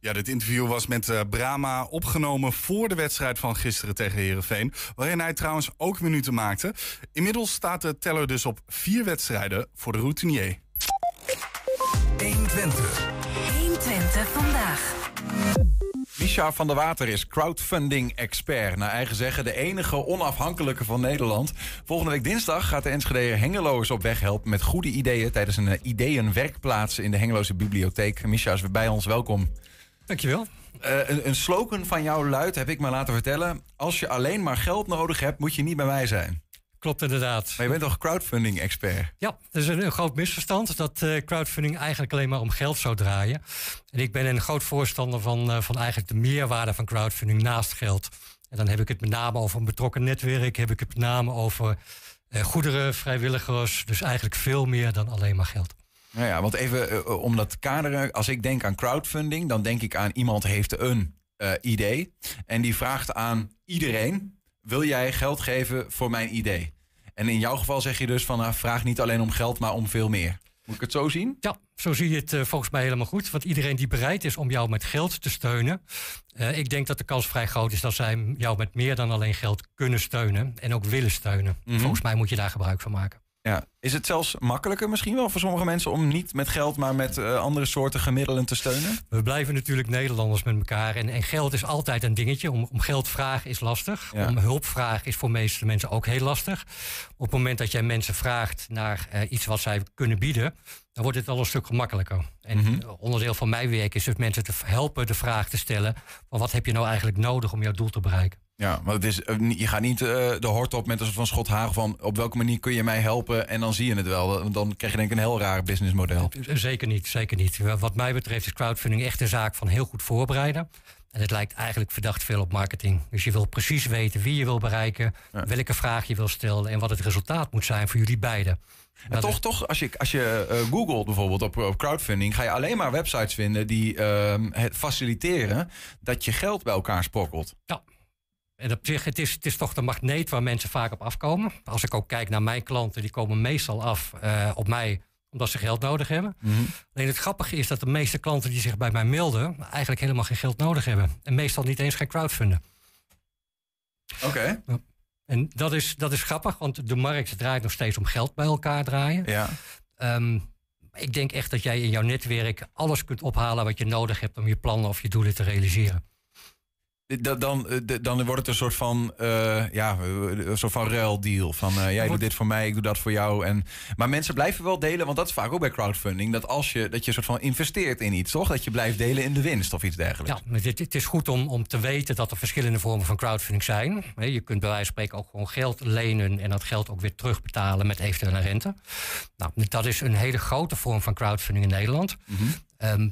Ja, 0.00 0.12
dit 0.12 0.28
interview 0.28 0.68
was 0.68 0.86
met 0.86 1.08
uh, 1.08 1.20
Brama 1.30 1.84
opgenomen 1.84 2.52
voor 2.52 2.88
de 2.88 2.94
wedstrijd 2.94 3.38
van 3.38 3.56
gisteren 3.56 3.94
tegen 3.94 4.18
Herenveen, 4.18 4.72
waarin 4.94 5.20
hij 5.20 5.32
trouwens 5.32 5.70
ook 5.76 6.00
minuten 6.00 6.34
maakte. 6.34 6.74
Inmiddels 7.12 7.52
staat 7.52 7.82
de 7.82 7.98
teller 7.98 8.26
dus 8.26 8.46
op 8.46 8.60
vier 8.66 9.04
wedstrijden 9.04 9.66
voor 9.74 9.92
de 9.92 9.98
routinier. 9.98 10.58
120. 12.18 13.10
120 13.58 14.28
vandaag. 14.28 14.94
Misha 16.18 16.52
van 16.52 16.66
der 16.66 16.76
Water 16.76 17.08
is 17.08 17.26
crowdfunding-expert. 17.26 18.76
Naar 18.76 18.90
eigen 18.90 19.16
zeggen 19.16 19.44
de 19.44 19.56
enige 19.56 20.06
onafhankelijke 20.06 20.84
van 20.84 21.00
Nederland. 21.00 21.52
Volgende 21.84 22.12
week 22.12 22.24
dinsdag 22.24 22.68
gaat 22.68 22.82
de 22.82 22.88
Enschede 22.88 23.18
Hengeloers 23.18 23.90
op 23.90 24.02
weg 24.02 24.20
helpen... 24.20 24.50
met 24.50 24.62
goede 24.62 24.88
ideeën 24.88 25.30
tijdens 25.30 25.56
een 25.56 25.78
ideeënwerkplaats 25.82 26.98
in 26.98 27.10
de 27.10 27.16
Hengeloze 27.16 27.54
Bibliotheek. 27.54 28.26
Misha 28.26 28.52
is 28.52 28.60
weer 28.60 28.70
bij 28.70 28.88
ons, 28.88 29.06
welkom. 29.06 29.48
Dankjewel. 30.06 30.46
Uh, 30.84 31.08
een, 31.08 31.26
een 31.28 31.34
slogan 31.34 31.86
van 31.86 32.02
jou 32.02 32.28
luidt, 32.28 32.56
heb 32.56 32.68
ik 32.68 32.80
me 32.80 32.90
laten 32.90 33.12
vertellen... 33.14 33.60
als 33.76 34.00
je 34.00 34.08
alleen 34.08 34.42
maar 34.42 34.56
geld 34.56 34.86
nodig 34.86 35.20
hebt, 35.20 35.38
moet 35.38 35.54
je 35.54 35.62
niet 35.62 35.76
bij 35.76 35.86
mij 35.86 36.06
zijn. 36.06 36.42
Klopt 36.78 37.02
inderdaad. 37.02 37.54
Maar 37.56 37.66
je 37.66 37.72
bent 37.72 37.82
toch 37.82 37.98
crowdfunding-expert? 37.98 39.12
Ja, 39.18 39.38
dat 39.50 39.62
is 39.62 39.68
een, 39.68 39.84
een 39.84 39.92
groot 39.92 40.14
misverstand 40.14 40.76
dat 40.76 41.00
uh, 41.02 41.16
crowdfunding 41.16 41.78
eigenlijk 41.78 42.12
alleen 42.12 42.28
maar 42.28 42.40
om 42.40 42.50
geld 42.50 42.78
zou 42.78 42.96
draaien. 42.96 43.42
En 43.90 43.98
ik 44.00 44.12
ben 44.12 44.26
een 44.26 44.40
groot 44.40 44.62
voorstander 44.62 45.20
van, 45.20 45.50
uh, 45.50 45.60
van 45.60 45.76
eigenlijk 45.76 46.08
de 46.08 46.14
meerwaarde 46.14 46.74
van 46.74 46.84
crowdfunding 46.84 47.42
naast 47.42 47.72
geld. 47.72 48.08
En 48.48 48.56
dan 48.56 48.68
heb 48.68 48.80
ik 48.80 48.88
het 48.88 49.00
met 49.00 49.10
name 49.10 49.38
over 49.38 49.58
een 49.58 49.64
betrokken 49.64 50.04
netwerk, 50.04 50.56
heb 50.56 50.70
ik 50.70 50.80
het 50.80 50.88
met 50.88 50.98
name 50.98 51.32
over 51.32 51.78
uh, 52.30 52.42
goederen, 52.42 52.94
vrijwilligers. 52.94 53.84
Dus 53.84 54.00
eigenlijk 54.02 54.34
veel 54.34 54.64
meer 54.64 54.92
dan 54.92 55.08
alleen 55.08 55.36
maar 55.36 55.46
geld. 55.46 55.74
Nou 56.10 56.26
ja, 56.26 56.42
want 56.42 56.54
even 56.54 57.20
om 57.20 57.36
dat 57.36 57.58
kaderen. 57.58 58.12
Als 58.12 58.28
ik 58.28 58.42
denk 58.42 58.64
aan 58.64 58.74
crowdfunding, 58.74 59.48
dan 59.48 59.62
denk 59.62 59.82
ik 59.82 59.96
aan 59.96 60.10
iemand 60.14 60.42
heeft 60.42 60.80
een 60.80 61.14
idee. 61.60 62.14
En 62.46 62.62
die 62.62 62.76
vraagt 62.76 63.14
aan 63.14 63.50
iedereen: 63.64 64.35
wil 64.66 64.84
jij 64.84 65.12
geld 65.12 65.40
geven 65.40 65.84
voor 65.88 66.10
mijn 66.10 66.36
idee? 66.36 66.72
En 67.14 67.28
in 67.28 67.38
jouw 67.38 67.56
geval 67.56 67.80
zeg 67.80 67.98
je 67.98 68.06
dus 68.06 68.24
van, 68.24 68.38
nou, 68.38 68.54
vraag 68.54 68.84
niet 68.84 69.00
alleen 69.00 69.20
om 69.20 69.30
geld, 69.30 69.58
maar 69.58 69.72
om 69.72 69.86
veel 69.86 70.08
meer. 70.08 70.38
Moet 70.64 70.74
ik 70.74 70.80
het 70.80 70.92
zo 70.92 71.08
zien? 71.08 71.36
Ja, 71.40 71.56
zo 71.74 71.92
zie 71.92 72.10
je 72.10 72.16
het 72.16 72.32
uh, 72.32 72.44
volgens 72.44 72.70
mij 72.70 72.82
helemaal 72.82 73.06
goed. 73.06 73.30
Want 73.30 73.44
iedereen 73.44 73.76
die 73.76 73.86
bereid 73.86 74.24
is 74.24 74.36
om 74.36 74.50
jou 74.50 74.68
met 74.68 74.84
geld 74.84 75.22
te 75.22 75.30
steunen. 75.30 75.82
Uh, 76.36 76.58
ik 76.58 76.68
denk 76.68 76.86
dat 76.86 76.98
de 76.98 77.04
kans 77.04 77.26
vrij 77.26 77.46
groot 77.46 77.72
is 77.72 77.80
dat 77.80 77.94
zij 77.94 78.34
jou 78.36 78.56
met 78.56 78.74
meer 78.74 78.94
dan 78.94 79.10
alleen 79.10 79.34
geld 79.34 79.68
kunnen 79.74 80.00
steunen. 80.00 80.54
En 80.60 80.74
ook 80.74 80.84
willen 80.84 81.10
steunen. 81.10 81.56
Mm 81.64 81.72
-hmm. 81.72 81.80
Volgens 81.80 82.02
mij 82.02 82.14
moet 82.14 82.28
je 82.28 82.36
daar 82.36 82.50
gebruik 82.50 82.80
van 82.80 82.92
maken. 82.92 83.20
Ja. 83.46 83.64
Is 83.80 83.92
het 83.92 84.06
zelfs 84.06 84.36
makkelijker 84.38 84.88
misschien 84.88 85.14
wel 85.14 85.28
voor 85.28 85.40
sommige 85.40 85.64
mensen 85.64 85.90
om 85.90 86.08
niet 86.08 86.34
met 86.34 86.48
geld, 86.48 86.76
maar 86.76 86.94
met 86.94 87.18
eh, 87.18 87.38
andere 87.38 87.66
soorten 87.66 88.00
gemiddelen 88.00 88.44
te 88.44 88.54
steunen? 88.54 88.98
We 89.08 89.22
blijven 89.22 89.54
natuurlijk 89.54 89.88
Nederlanders 89.88 90.42
met 90.42 90.56
elkaar. 90.56 90.96
En, 90.96 91.08
en 91.08 91.22
geld 91.22 91.52
is 91.52 91.64
altijd 91.64 92.02
een 92.02 92.14
dingetje. 92.14 92.50
Om, 92.50 92.68
om 92.72 92.80
geld 92.80 93.08
vragen 93.08 93.50
is 93.50 93.60
lastig. 93.60 94.10
Ja. 94.14 94.28
Om 94.28 94.38
hulp 94.38 94.64
vragen 94.64 95.06
is 95.06 95.16
voor 95.16 95.30
meeste 95.30 95.66
mensen 95.66 95.90
ook 95.90 96.06
heel 96.06 96.20
lastig. 96.24 96.64
Op 97.16 97.26
het 97.26 97.30
moment 97.30 97.58
dat 97.58 97.72
jij 97.72 97.82
mensen 97.82 98.14
vraagt 98.14 98.66
naar 98.68 99.06
eh, 99.10 99.30
iets 99.30 99.44
wat 99.44 99.60
zij 99.60 99.82
kunnen 99.94 100.18
bieden, 100.18 100.54
dan 100.92 101.02
wordt 101.02 101.18
het 101.18 101.28
al 101.28 101.38
een 101.38 101.46
stuk 101.46 101.66
gemakkelijker. 101.66 102.24
En 102.40 102.58
Mhm. 102.58 102.88
onderdeel 102.98 103.34
van 103.34 103.48
mijn 103.48 103.70
werk 103.70 103.94
is 103.94 104.04
dus 104.04 104.16
mensen 104.16 104.42
te 104.44 104.52
helpen 104.64 105.06
de 105.06 105.14
vraag 105.14 105.48
te 105.48 105.58
stellen: 105.58 105.94
van 106.28 106.38
wat 106.38 106.52
heb 106.52 106.66
je 106.66 106.72
nou 106.72 106.86
eigenlijk 106.86 107.16
nodig 107.16 107.52
om 107.52 107.62
jouw 107.62 107.72
doel 107.72 107.90
te 107.90 108.00
bereiken? 108.00 108.44
Ja, 108.56 108.80
want 108.84 109.02
het 109.02 109.04
is, 109.04 109.22
eh, 109.22 109.58
je 109.58 109.66
gaat 109.66 109.80
niet 109.80 110.00
eh, 110.00 110.08
de 110.38 110.46
hort 110.46 110.74
op 110.74 110.86
met 110.86 110.98
een 110.98 111.04
soort 111.04 111.16
van 111.16 111.26
schot 111.26 111.48
hagel 111.48 111.72
van 111.72 111.96
op 112.00 112.16
welke 112.16 112.36
manier 112.36 112.60
kun 112.60 112.72
je 112.72 112.82
mij 112.82 113.00
helpen 113.00 113.48
en 113.48 113.60
dan 113.60 113.74
zie 113.74 113.86
je 113.86 113.94
het 113.94 114.06
wel. 114.06 114.50
Dan 114.50 114.76
krijg 114.76 114.92
je 114.92 114.98
denk 114.98 115.10
ik 115.10 115.16
een 115.16 115.22
heel 115.22 115.40
raar 115.40 115.62
businessmodel. 115.62 116.30
Zeker 116.40 116.88
niet, 116.88 117.06
zeker 117.06 117.36
niet. 117.36 117.58
Wat 117.78 117.94
mij 117.94 118.12
betreft 118.12 118.46
is 118.46 118.52
crowdfunding 118.52 119.02
echt 119.02 119.20
een 119.20 119.28
zaak 119.28 119.54
van 119.54 119.68
heel 119.68 119.84
goed 119.84 120.02
voorbereiden. 120.02 120.70
En 121.10 121.20
het 121.20 121.30
lijkt 121.30 121.52
eigenlijk 121.52 121.90
verdacht 121.90 122.24
veel 122.24 122.40
op 122.40 122.52
marketing. 122.52 123.00
Dus 123.10 123.24
je 123.24 123.32
wil 123.32 123.46
precies 123.46 123.86
weten 123.86 124.20
wie 124.20 124.34
je 124.34 124.44
wil 124.44 124.58
bereiken, 124.58 125.14
welke 125.30 125.74
vraag 125.74 126.06
je 126.06 126.14
wil 126.14 126.28
stellen 126.28 126.70
en 126.70 126.78
wat 126.78 126.90
het 126.90 127.00
resultaat 127.00 127.52
moet 127.52 127.64
zijn 127.64 127.88
voor 127.88 128.00
jullie 128.00 128.18
beiden. 128.18 128.60
En 129.08 129.20
toch, 129.20 129.40
toch 129.40 129.68
als 129.68 129.78
je, 129.78 129.90
als 129.96 130.10
je 130.10 130.46
eh, 130.50 130.58
googelt 130.58 131.04
bijvoorbeeld 131.04 131.42
op, 131.42 131.56
op 131.56 131.76
crowdfunding, 131.76 132.34
ga 132.34 132.42
je 132.42 132.50
alleen 132.50 132.76
maar 132.76 132.90
websites 132.90 133.34
vinden 133.34 133.66
die 133.66 133.96
ehm, 133.96 134.48
het 134.50 134.76
faciliteren 134.76 135.70
dat 136.00 136.24
je 136.24 136.32
geld 136.32 136.62
bij 136.62 136.72
elkaar 136.72 137.02
sprokkelt. 137.02 137.54
Ja. 137.66 137.82
En 138.56 138.72
op 138.72 138.78
zich, 138.82 139.04
het 139.04 139.18
is, 139.18 139.32
het 139.32 139.46
is 139.46 139.56
toch 139.56 139.74
de 139.74 139.82
magneet 139.82 140.30
waar 140.30 140.42
mensen 140.42 140.68
vaak 140.68 140.92
op 140.92 141.02
afkomen. 141.02 141.52
Als 141.64 141.84
ik 141.84 141.94
ook 141.94 142.08
kijk 142.08 142.28
naar 142.28 142.42
mijn 142.42 142.62
klanten, 142.62 143.00
die 143.00 143.10
komen 143.10 143.40
meestal 143.40 143.82
af 143.82 144.12
eh, 144.20 144.50
op 144.54 144.68
mij 144.68 145.00
omdat 145.30 145.50
ze 145.50 145.58
geld 145.58 145.80
nodig 145.80 146.08
hebben. 146.08 146.36
Alleen 146.92 147.06
het 147.06 147.16
grappige 147.16 147.56
is 147.56 147.66
dat 147.66 147.80
de 147.80 147.86
meeste 147.86 148.18
klanten 148.18 148.50
die 148.50 148.60
zich 148.60 148.76
bij 148.76 148.90
mij 148.90 149.04
melden, 149.04 149.56
eigenlijk 149.70 150.00
helemaal 150.00 150.24
geen 150.24 150.36
geld 150.36 150.56
nodig 150.58 150.84
hebben. 150.84 151.10
En 151.22 151.34
meestal 151.34 151.64
niet 151.64 151.78
eens 151.78 151.94
gaan 151.94 152.06
crowdfunden. 152.06 152.62
Oké. 154.22 154.62
En 155.24 155.50
dat 155.54 155.72
is, 155.72 155.96
dat 155.96 156.12
is 156.12 156.22
grappig, 156.22 156.58
want 156.58 156.88
de 156.88 156.96
markt 156.96 157.38
draait 157.38 157.62
nog 157.62 157.72
steeds 157.72 157.98
om 157.98 158.04
geld 158.04 158.34
bij 158.34 158.46
elkaar 158.46 158.84
draaien. 158.84 159.24
Ja. 159.26 159.48
Ehm, 159.94 160.38
ik 160.92 161.12
denk 161.12 161.32
echt 161.32 161.50
dat 161.50 161.62
jij 161.62 161.80
in 161.80 161.90
jouw 161.90 162.02
netwerk 162.02 162.66
alles 162.72 163.04
kunt 163.04 163.22
ophalen 163.22 163.64
wat 163.64 163.78
je 163.78 163.86
nodig 163.86 164.20
hebt 164.20 164.38
om 164.38 164.48
je 164.48 164.56
plannen 164.56 164.88
of 164.88 165.02
je 165.02 165.08
doelen 165.08 165.34
te 165.34 165.42
realiseren. 165.42 166.04
Dan, 167.06 167.38
dan, 167.38 167.68
eh, 167.68 167.78
de- 167.84 168.00
dan 168.00 168.24
wordt 168.24 168.38
het 168.40 168.48
een 168.48 168.54
soort 168.54 168.74
van, 168.74 169.12
eh, 169.16 169.70
ja, 169.72 169.98
een 170.00 170.58
soort 170.58 170.72
van 170.72 170.88
ruildeal. 170.88 171.52
Van 171.52 171.72
eh, 171.78 171.92
jij 171.94 172.08
doet 172.08 172.20
dit 172.20 172.34
voor 172.34 172.46
mij, 172.46 172.66
ik 172.66 172.72
doe 172.72 172.82
dat 172.82 172.98
voor 172.98 173.12
jou. 173.12 173.46
En, 173.46 173.64
maar 173.96 174.08
mensen 174.08 174.34
blijven 174.34 174.64
wel 174.64 174.78
delen, 174.78 175.04
want 175.04 175.16
dat 175.16 175.26
is 175.28 175.32
vaak 175.32 175.52
ook 175.52 175.60
bij 175.60 175.70
crowdfunding. 175.70 176.32
Dat 176.32 176.48
als 176.48 176.72
je, 176.72 176.88
dat 176.88 177.04
je 177.04 177.12
soort 177.12 177.26
van 177.26 177.40
investeert 177.40 178.00
in 178.00 178.12
iets, 178.12 178.30
toch? 178.30 178.48
Dat 178.48 178.64
je 178.64 178.70
blijft 178.70 178.98
delen 178.98 179.24
in 179.24 179.32
de 179.32 179.40
winst 179.40 179.72
of 179.72 179.82
iets 179.82 179.96
dergelijks. 179.96 180.40
Ja, 180.44 180.50
maar 180.50 180.60
het, 180.62 180.78
het 180.78 180.94
is 180.94 181.04
goed 181.06 181.28
om, 181.28 181.48
om 181.48 181.66
te 181.68 181.80
weten 181.80 182.14
dat 182.14 182.30
er 182.30 182.36
verschillende 182.36 182.78
vormen 182.78 183.06
van 183.06 183.16
crowdfunding 183.16 183.62
zijn. 183.64 184.04
Je 184.18 184.40
kunt 184.40 184.60
bij 184.60 184.68
wijze 184.68 184.84
van 184.84 184.92
spreken 184.92 185.18
ook 185.18 185.28
gewoon 185.30 185.48
geld 185.48 185.80
lenen 185.80 186.38
en 186.38 186.50
dat 186.50 186.64
geld 186.64 186.90
ook 186.90 187.00
weer 187.00 187.14
terugbetalen 187.14 187.86
met 187.86 187.98
eventuele 187.98 188.38
rente. 188.40 188.74
Nou, 189.36 189.50
dat 189.68 189.86
is 189.86 190.00
een 190.00 190.14
hele 190.14 190.38
grote 190.38 190.76
vorm 190.76 191.02
van 191.02 191.14
crowdfunding 191.14 191.64
in 191.66 191.70
Nederland. 191.72 192.16
Ehm, 192.76 193.08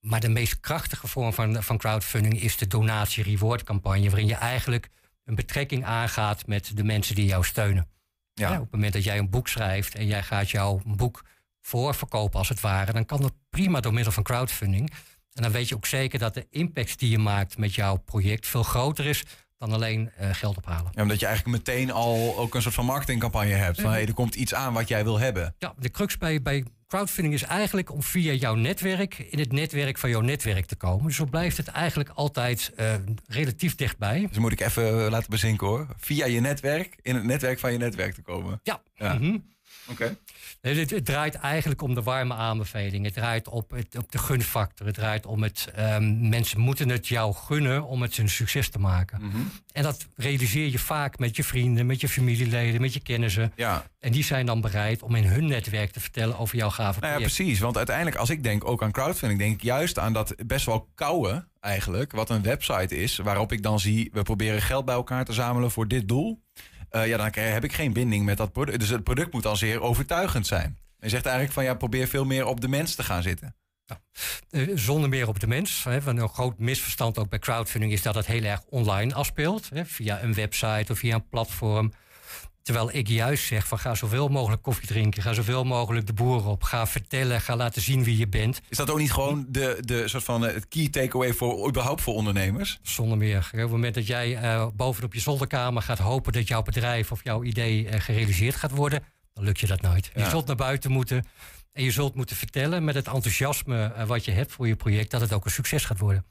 maar 0.00 0.20
de 0.20 0.28
meest 0.28 0.60
krachtige 0.60 1.06
vorm 1.06 1.32
van, 1.32 1.62
van 1.62 1.78
crowdfunding 1.78 2.40
is 2.40 2.56
de 2.56 2.66
donatie-reward 2.66 3.62
campagne, 3.62 4.08
waarin 4.08 4.26
je 4.26 4.34
eigenlijk 4.34 4.88
een 5.24 5.34
betrekking 5.34 5.84
aangaat 5.84 6.46
met 6.46 6.76
de 6.76 6.84
mensen 6.84 7.14
die 7.14 7.26
jou 7.26 7.44
steunen. 7.44 7.88
Ja. 8.32 8.52
op 8.54 8.60
het 8.60 8.72
moment 8.72 8.92
dat 8.92 9.04
jij 9.04 9.18
een 9.18 9.30
boek 9.30 9.48
schrijft 9.48 9.94
en 9.94 10.06
jij 10.06 10.22
gaat 10.22 10.50
jouw 10.50 10.80
boek 10.84 11.24
voorverkopen 11.60 12.38
als 12.38 12.48
het 12.48 12.60
ware, 12.60 12.92
dan 12.92 13.04
kan 13.04 13.20
dat 13.20 13.32
prima 13.50 13.80
door 13.80 13.94
middel 13.94 14.12
van 14.12 14.22
crowdfunding. 14.22 14.90
En 15.32 15.42
dan 15.42 15.52
weet 15.52 15.68
je 15.68 15.74
ook 15.74 15.86
zeker 15.86 16.18
dat 16.18 16.34
de 16.34 16.46
impact 16.50 16.98
die 16.98 17.10
je 17.10 17.18
maakt 17.18 17.58
met 17.58 17.74
jouw 17.74 17.96
project 17.96 18.46
veel 18.46 18.62
groter 18.62 19.06
is 19.06 19.24
dan 19.58 19.72
alleen 19.72 20.10
eh, 20.16 20.28
geld 20.32 20.56
ophalen. 20.56 20.92
Ja, 20.94 21.02
omdat 21.02 21.20
je 21.20 21.26
eigenlijk 21.26 21.56
meteen 21.58 21.90
al 21.90 22.38
ook 22.38 22.54
een 22.54 22.62
soort 22.62 22.74
van 22.74 22.84
marketingcampagne 22.84 23.52
hebt. 23.52 23.80
Van 23.80 23.90
hey, 23.90 24.06
er 24.06 24.14
komt 24.14 24.34
iets 24.34 24.54
aan 24.54 24.72
wat 24.72 24.88
jij 24.88 25.04
wil 25.04 25.18
hebben. 25.18 25.54
Ja, 25.58 25.74
de 25.78 25.90
crux 25.90 26.18
bij, 26.18 26.42
bij 26.42 26.64
crowdfunding 26.88 27.34
is 27.34 27.42
eigenlijk 27.42 27.92
om 27.92 28.02
via 28.02 28.32
jouw 28.32 28.54
netwerk 28.54 29.18
in 29.18 29.38
het 29.38 29.52
netwerk 29.52 29.98
van 29.98 30.10
jouw 30.10 30.20
netwerk 30.20 30.66
te 30.66 30.76
komen. 30.76 31.06
Dus 31.06 31.16
zo 31.16 31.24
blijft 31.24 31.56
het 31.56 31.68
eigenlijk 31.68 32.10
altijd 32.14 32.72
eh, 32.76 32.94
relatief 33.26 33.74
dichtbij. 33.74 34.26
Dus 34.28 34.38
moet 34.38 34.52
ik 34.52 34.60
even 34.60 35.04
eh, 35.04 35.10
laten 35.10 35.30
bezinken 35.30 35.66
hoor. 35.66 35.86
Via 35.96 36.26
je 36.26 36.40
netwerk, 36.40 36.98
in 37.02 37.14
het 37.14 37.24
netwerk 37.24 37.58
van 37.58 37.72
je 37.72 37.78
netwerk 37.78 38.14
te 38.14 38.22
komen. 38.22 38.60
Ja. 38.62 38.82
Ja. 38.94 39.14
Mhm. 39.14 39.36
Oké. 39.90 40.16
Het, 40.60 40.90
het 40.90 41.04
draait 41.04 41.34
eigenlijk 41.34 41.82
om 41.82 41.94
de 41.94 42.02
warme 42.02 42.34
aanbeveling. 42.34 43.04
Het 43.04 43.14
draait 43.14 43.48
op, 43.48 43.70
het, 43.70 43.96
op 43.96 44.12
de 44.12 44.18
gunfactor. 44.18 44.86
Het 44.86 44.94
draait 44.94 45.26
om 45.26 45.42
het. 45.42 45.70
ehm, 45.74 46.28
mensen 46.28 46.60
moeten 46.60 46.88
het 46.88 47.08
jou 47.08 47.34
gunnen 47.34 47.84
om 47.84 48.02
het 48.02 48.18
een 48.18 48.28
succes 48.28 48.68
te 48.68 48.78
maken. 48.78 49.18
Mhm. 49.22 49.36
En 49.72 49.82
dat 49.82 50.06
realiseer 50.16 50.70
je 50.70 50.78
vaak 50.78 51.18
met 51.18 51.36
je 51.36 51.44
vrienden, 51.44 51.86
met 51.86 52.00
je 52.00 52.08
familieleden, 52.08 52.80
met 52.80 52.92
je 52.92 53.00
kennissen. 53.00 53.52
Ja. 53.56 53.86
En 54.00 54.12
die 54.12 54.24
zijn 54.24 54.46
dan 54.46 54.60
bereid 54.60 55.02
om 55.02 55.14
in 55.14 55.24
hun 55.24 55.46
netwerk 55.46 55.90
te 55.90 56.00
vertellen 56.00 56.38
over 56.38 56.56
jouw 56.56 56.70
gave 56.70 57.00
Nou 57.00 57.12
ja, 57.12 57.18
precies. 57.18 57.58
Want 57.58 57.76
uiteindelijk, 57.76 58.16
als 58.16 58.30
ik 58.30 58.42
denk 58.42 58.64
ook 58.64 58.82
aan 58.82 58.92
crowdfunding, 58.92 59.40
denk 59.40 59.54
ik 59.54 59.62
juist 59.62 59.98
aan 59.98 60.12
dat 60.12 60.34
best 60.46 60.66
wel 60.66 60.88
koude 60.94 61.46
eigenlijk, 61.60 62.12
wat 62.12 62.30
een 62.30 62.42
website 62.42 62.96
is, 62.96 63.16
waarop 63.16 63.52
ik 63.52 63.62
dan 63.62 63.80
zie, 63.80 64.10
we 64.12 64.22
proberen 64.22 64.62
geld 64.62 64.84
bij 64.84 64.94
elkaar 64.94 65.24
te 65.24 65.32
zamelen 65.32 65.70
voor 65.70 65.88
dit 65.88 66.08
doel. 66.08 66.42
Eh, 66.90 67.06
ja, 67.06 67.16
dan 67.16 67.30
heb 67.32 67.64
ik 67.64 67.72
geen 67.72 67.92
binding 67.92 68.24
met 68.24 68.36
dat 68.36 68.52
product. 68.52 68.80
Dus 68.80 68.88
het 68.88 69.04
product 69.04 69.32
moet 69.32 69.42
dan 69.42 69.56
zeer 69.56 69.80
overtuigend 69.80 70.46
zijn. 70.46 70.78
Je 71.00 71.08
zegt 71.08 71.24
eigenlijk 71.24 71.54
van 71.54 71.64
ja, 71.64 71.74
probeer 71.74 72.08
veel 72.08 72.24
meer 72.24 72.46
op 72.46 72.60
de 72.60 72.68
mens 72.68 72.94
te 72.94 73.02
gaan 73.02 73.22
zitten. 73.22 73.54
Eh, 74.50 74.68
zonder 74.74 75.08
meer 75.08 75.28
op 75.28 75.40
de 75.40 75.46
mens. 75.46 75.84
Hè. 75.84 76.00
Een 76.06 76.28
groot 76.28 76.58
misverstand 76.58 77.18
ook 77.18 77.28
bij 77.28 77.38
crowdfunding 77.38 77.92
is 77.92 78.02
dat 78.02 78.14
het 78.14 78.26
heel 78.26 78.42
erg 78.42 78.62
online 78.68 79.14
afspeelt. 79.14 79.68
Hè, 79.68 79.84
via 79.84 80.22
een 80.22 80.34
website 80.34 80.92
of 80.92 80.98
via 80.98 81.14
een 81.14 81.28
platform. 81.28 81.92
Terwijl 82.68 82.90
ik 82.92 83.08
juist 83.08 83.44
zeg 83.44 83.66
van 83.66 83.78
ga 83.78 83.94
zoveel 83.94 84.28
mogelijk 84.28 84.62
koffie 84.62 84.86
drinken. 84.86 85.22
Ga 85.22 85.32
zoveel 85.32 85.64
mogelijk 85.64 86.06
de 86.06 86.12
boeren 86.12 86.50
op. 86.50 86.62
Ga 86.62 86.86
vertellen, 86.86 87.40
ga 87.40 87.56
laten 87.56 87.82
zien 87.82 88.04
wie 88.04 88.16
je 88.16 88.28
bent. 88.28 88.60
Is 88.68 88.76
dat 88.76 88.90
ook 88.90 88.98
niet 88.98 89.12
gewoon 89.12 89.46
de, 89.48 89.78
de 89.80 90.08
soort 90.08 90.24
van 90.24 90.46
eh, 90.46 90.54
het 90.54 90.68
key 90.68 90.88
takeaway 90.88 91.32
voor 91.32 91.68
überhaupt 91.68 92.02
voor 92.02 92.14
ondernemers? 92.14 92.78
Zonder 92.82 93.18
meer. 93.18 93.50
Op 93.52 93.58
het 93.58 93.70
moment 93.70 93.94
dat 93.94 94.06
jij 94.06 94.36
eh, 94.36 94.66
bovenop 94.74 95.14
je 95.14 95.20
zolderkamer 95.20 95.82
gaat 95.82 95.98
hopen 95.98 96.32
dat 96.32 96.48
jouw 96.48 96.62
bedrijf 96.62 97.12
of 97.12 97.24
jouw 97.24 97.42
idee 97.42 97.88
eh, 97.88 98.00
gerealiseerd 98.00 98.54
gaat 98.54 98.70
worden, 98.70 99.02
dan 99.32 99.44
lukt 99.44 99.60
je 99.60 99.66
dat 99.66 99.80
nooit. 99.80 100.10
Je 100.14 100.28
zult 100.28 100.46
naar 100.46 100.56
buiten 100.56 100.90
moeten 100.90 101.26
en 101.72 101.84
je 101.84 101.90
zult 101.90 102.14
moeten 102.14 102.36
vertellen 102.36 102.84
met 102.84 102.94
het 102.94 103.06
enthousiasme 103.06 104.06
wat 104.06 104.24
je 104.24 104.30
hebt 104.30 104.52
voor 104.52 104.68
je 104.68 104.76
project 104.76 105.10
dat 105.10 105.20
het 105.20 105.32
ook 105.32 105.44
een 105.44 105.50
succes 105.50 105.84
gaat 105.84 105.98
worden. 105.98 106.24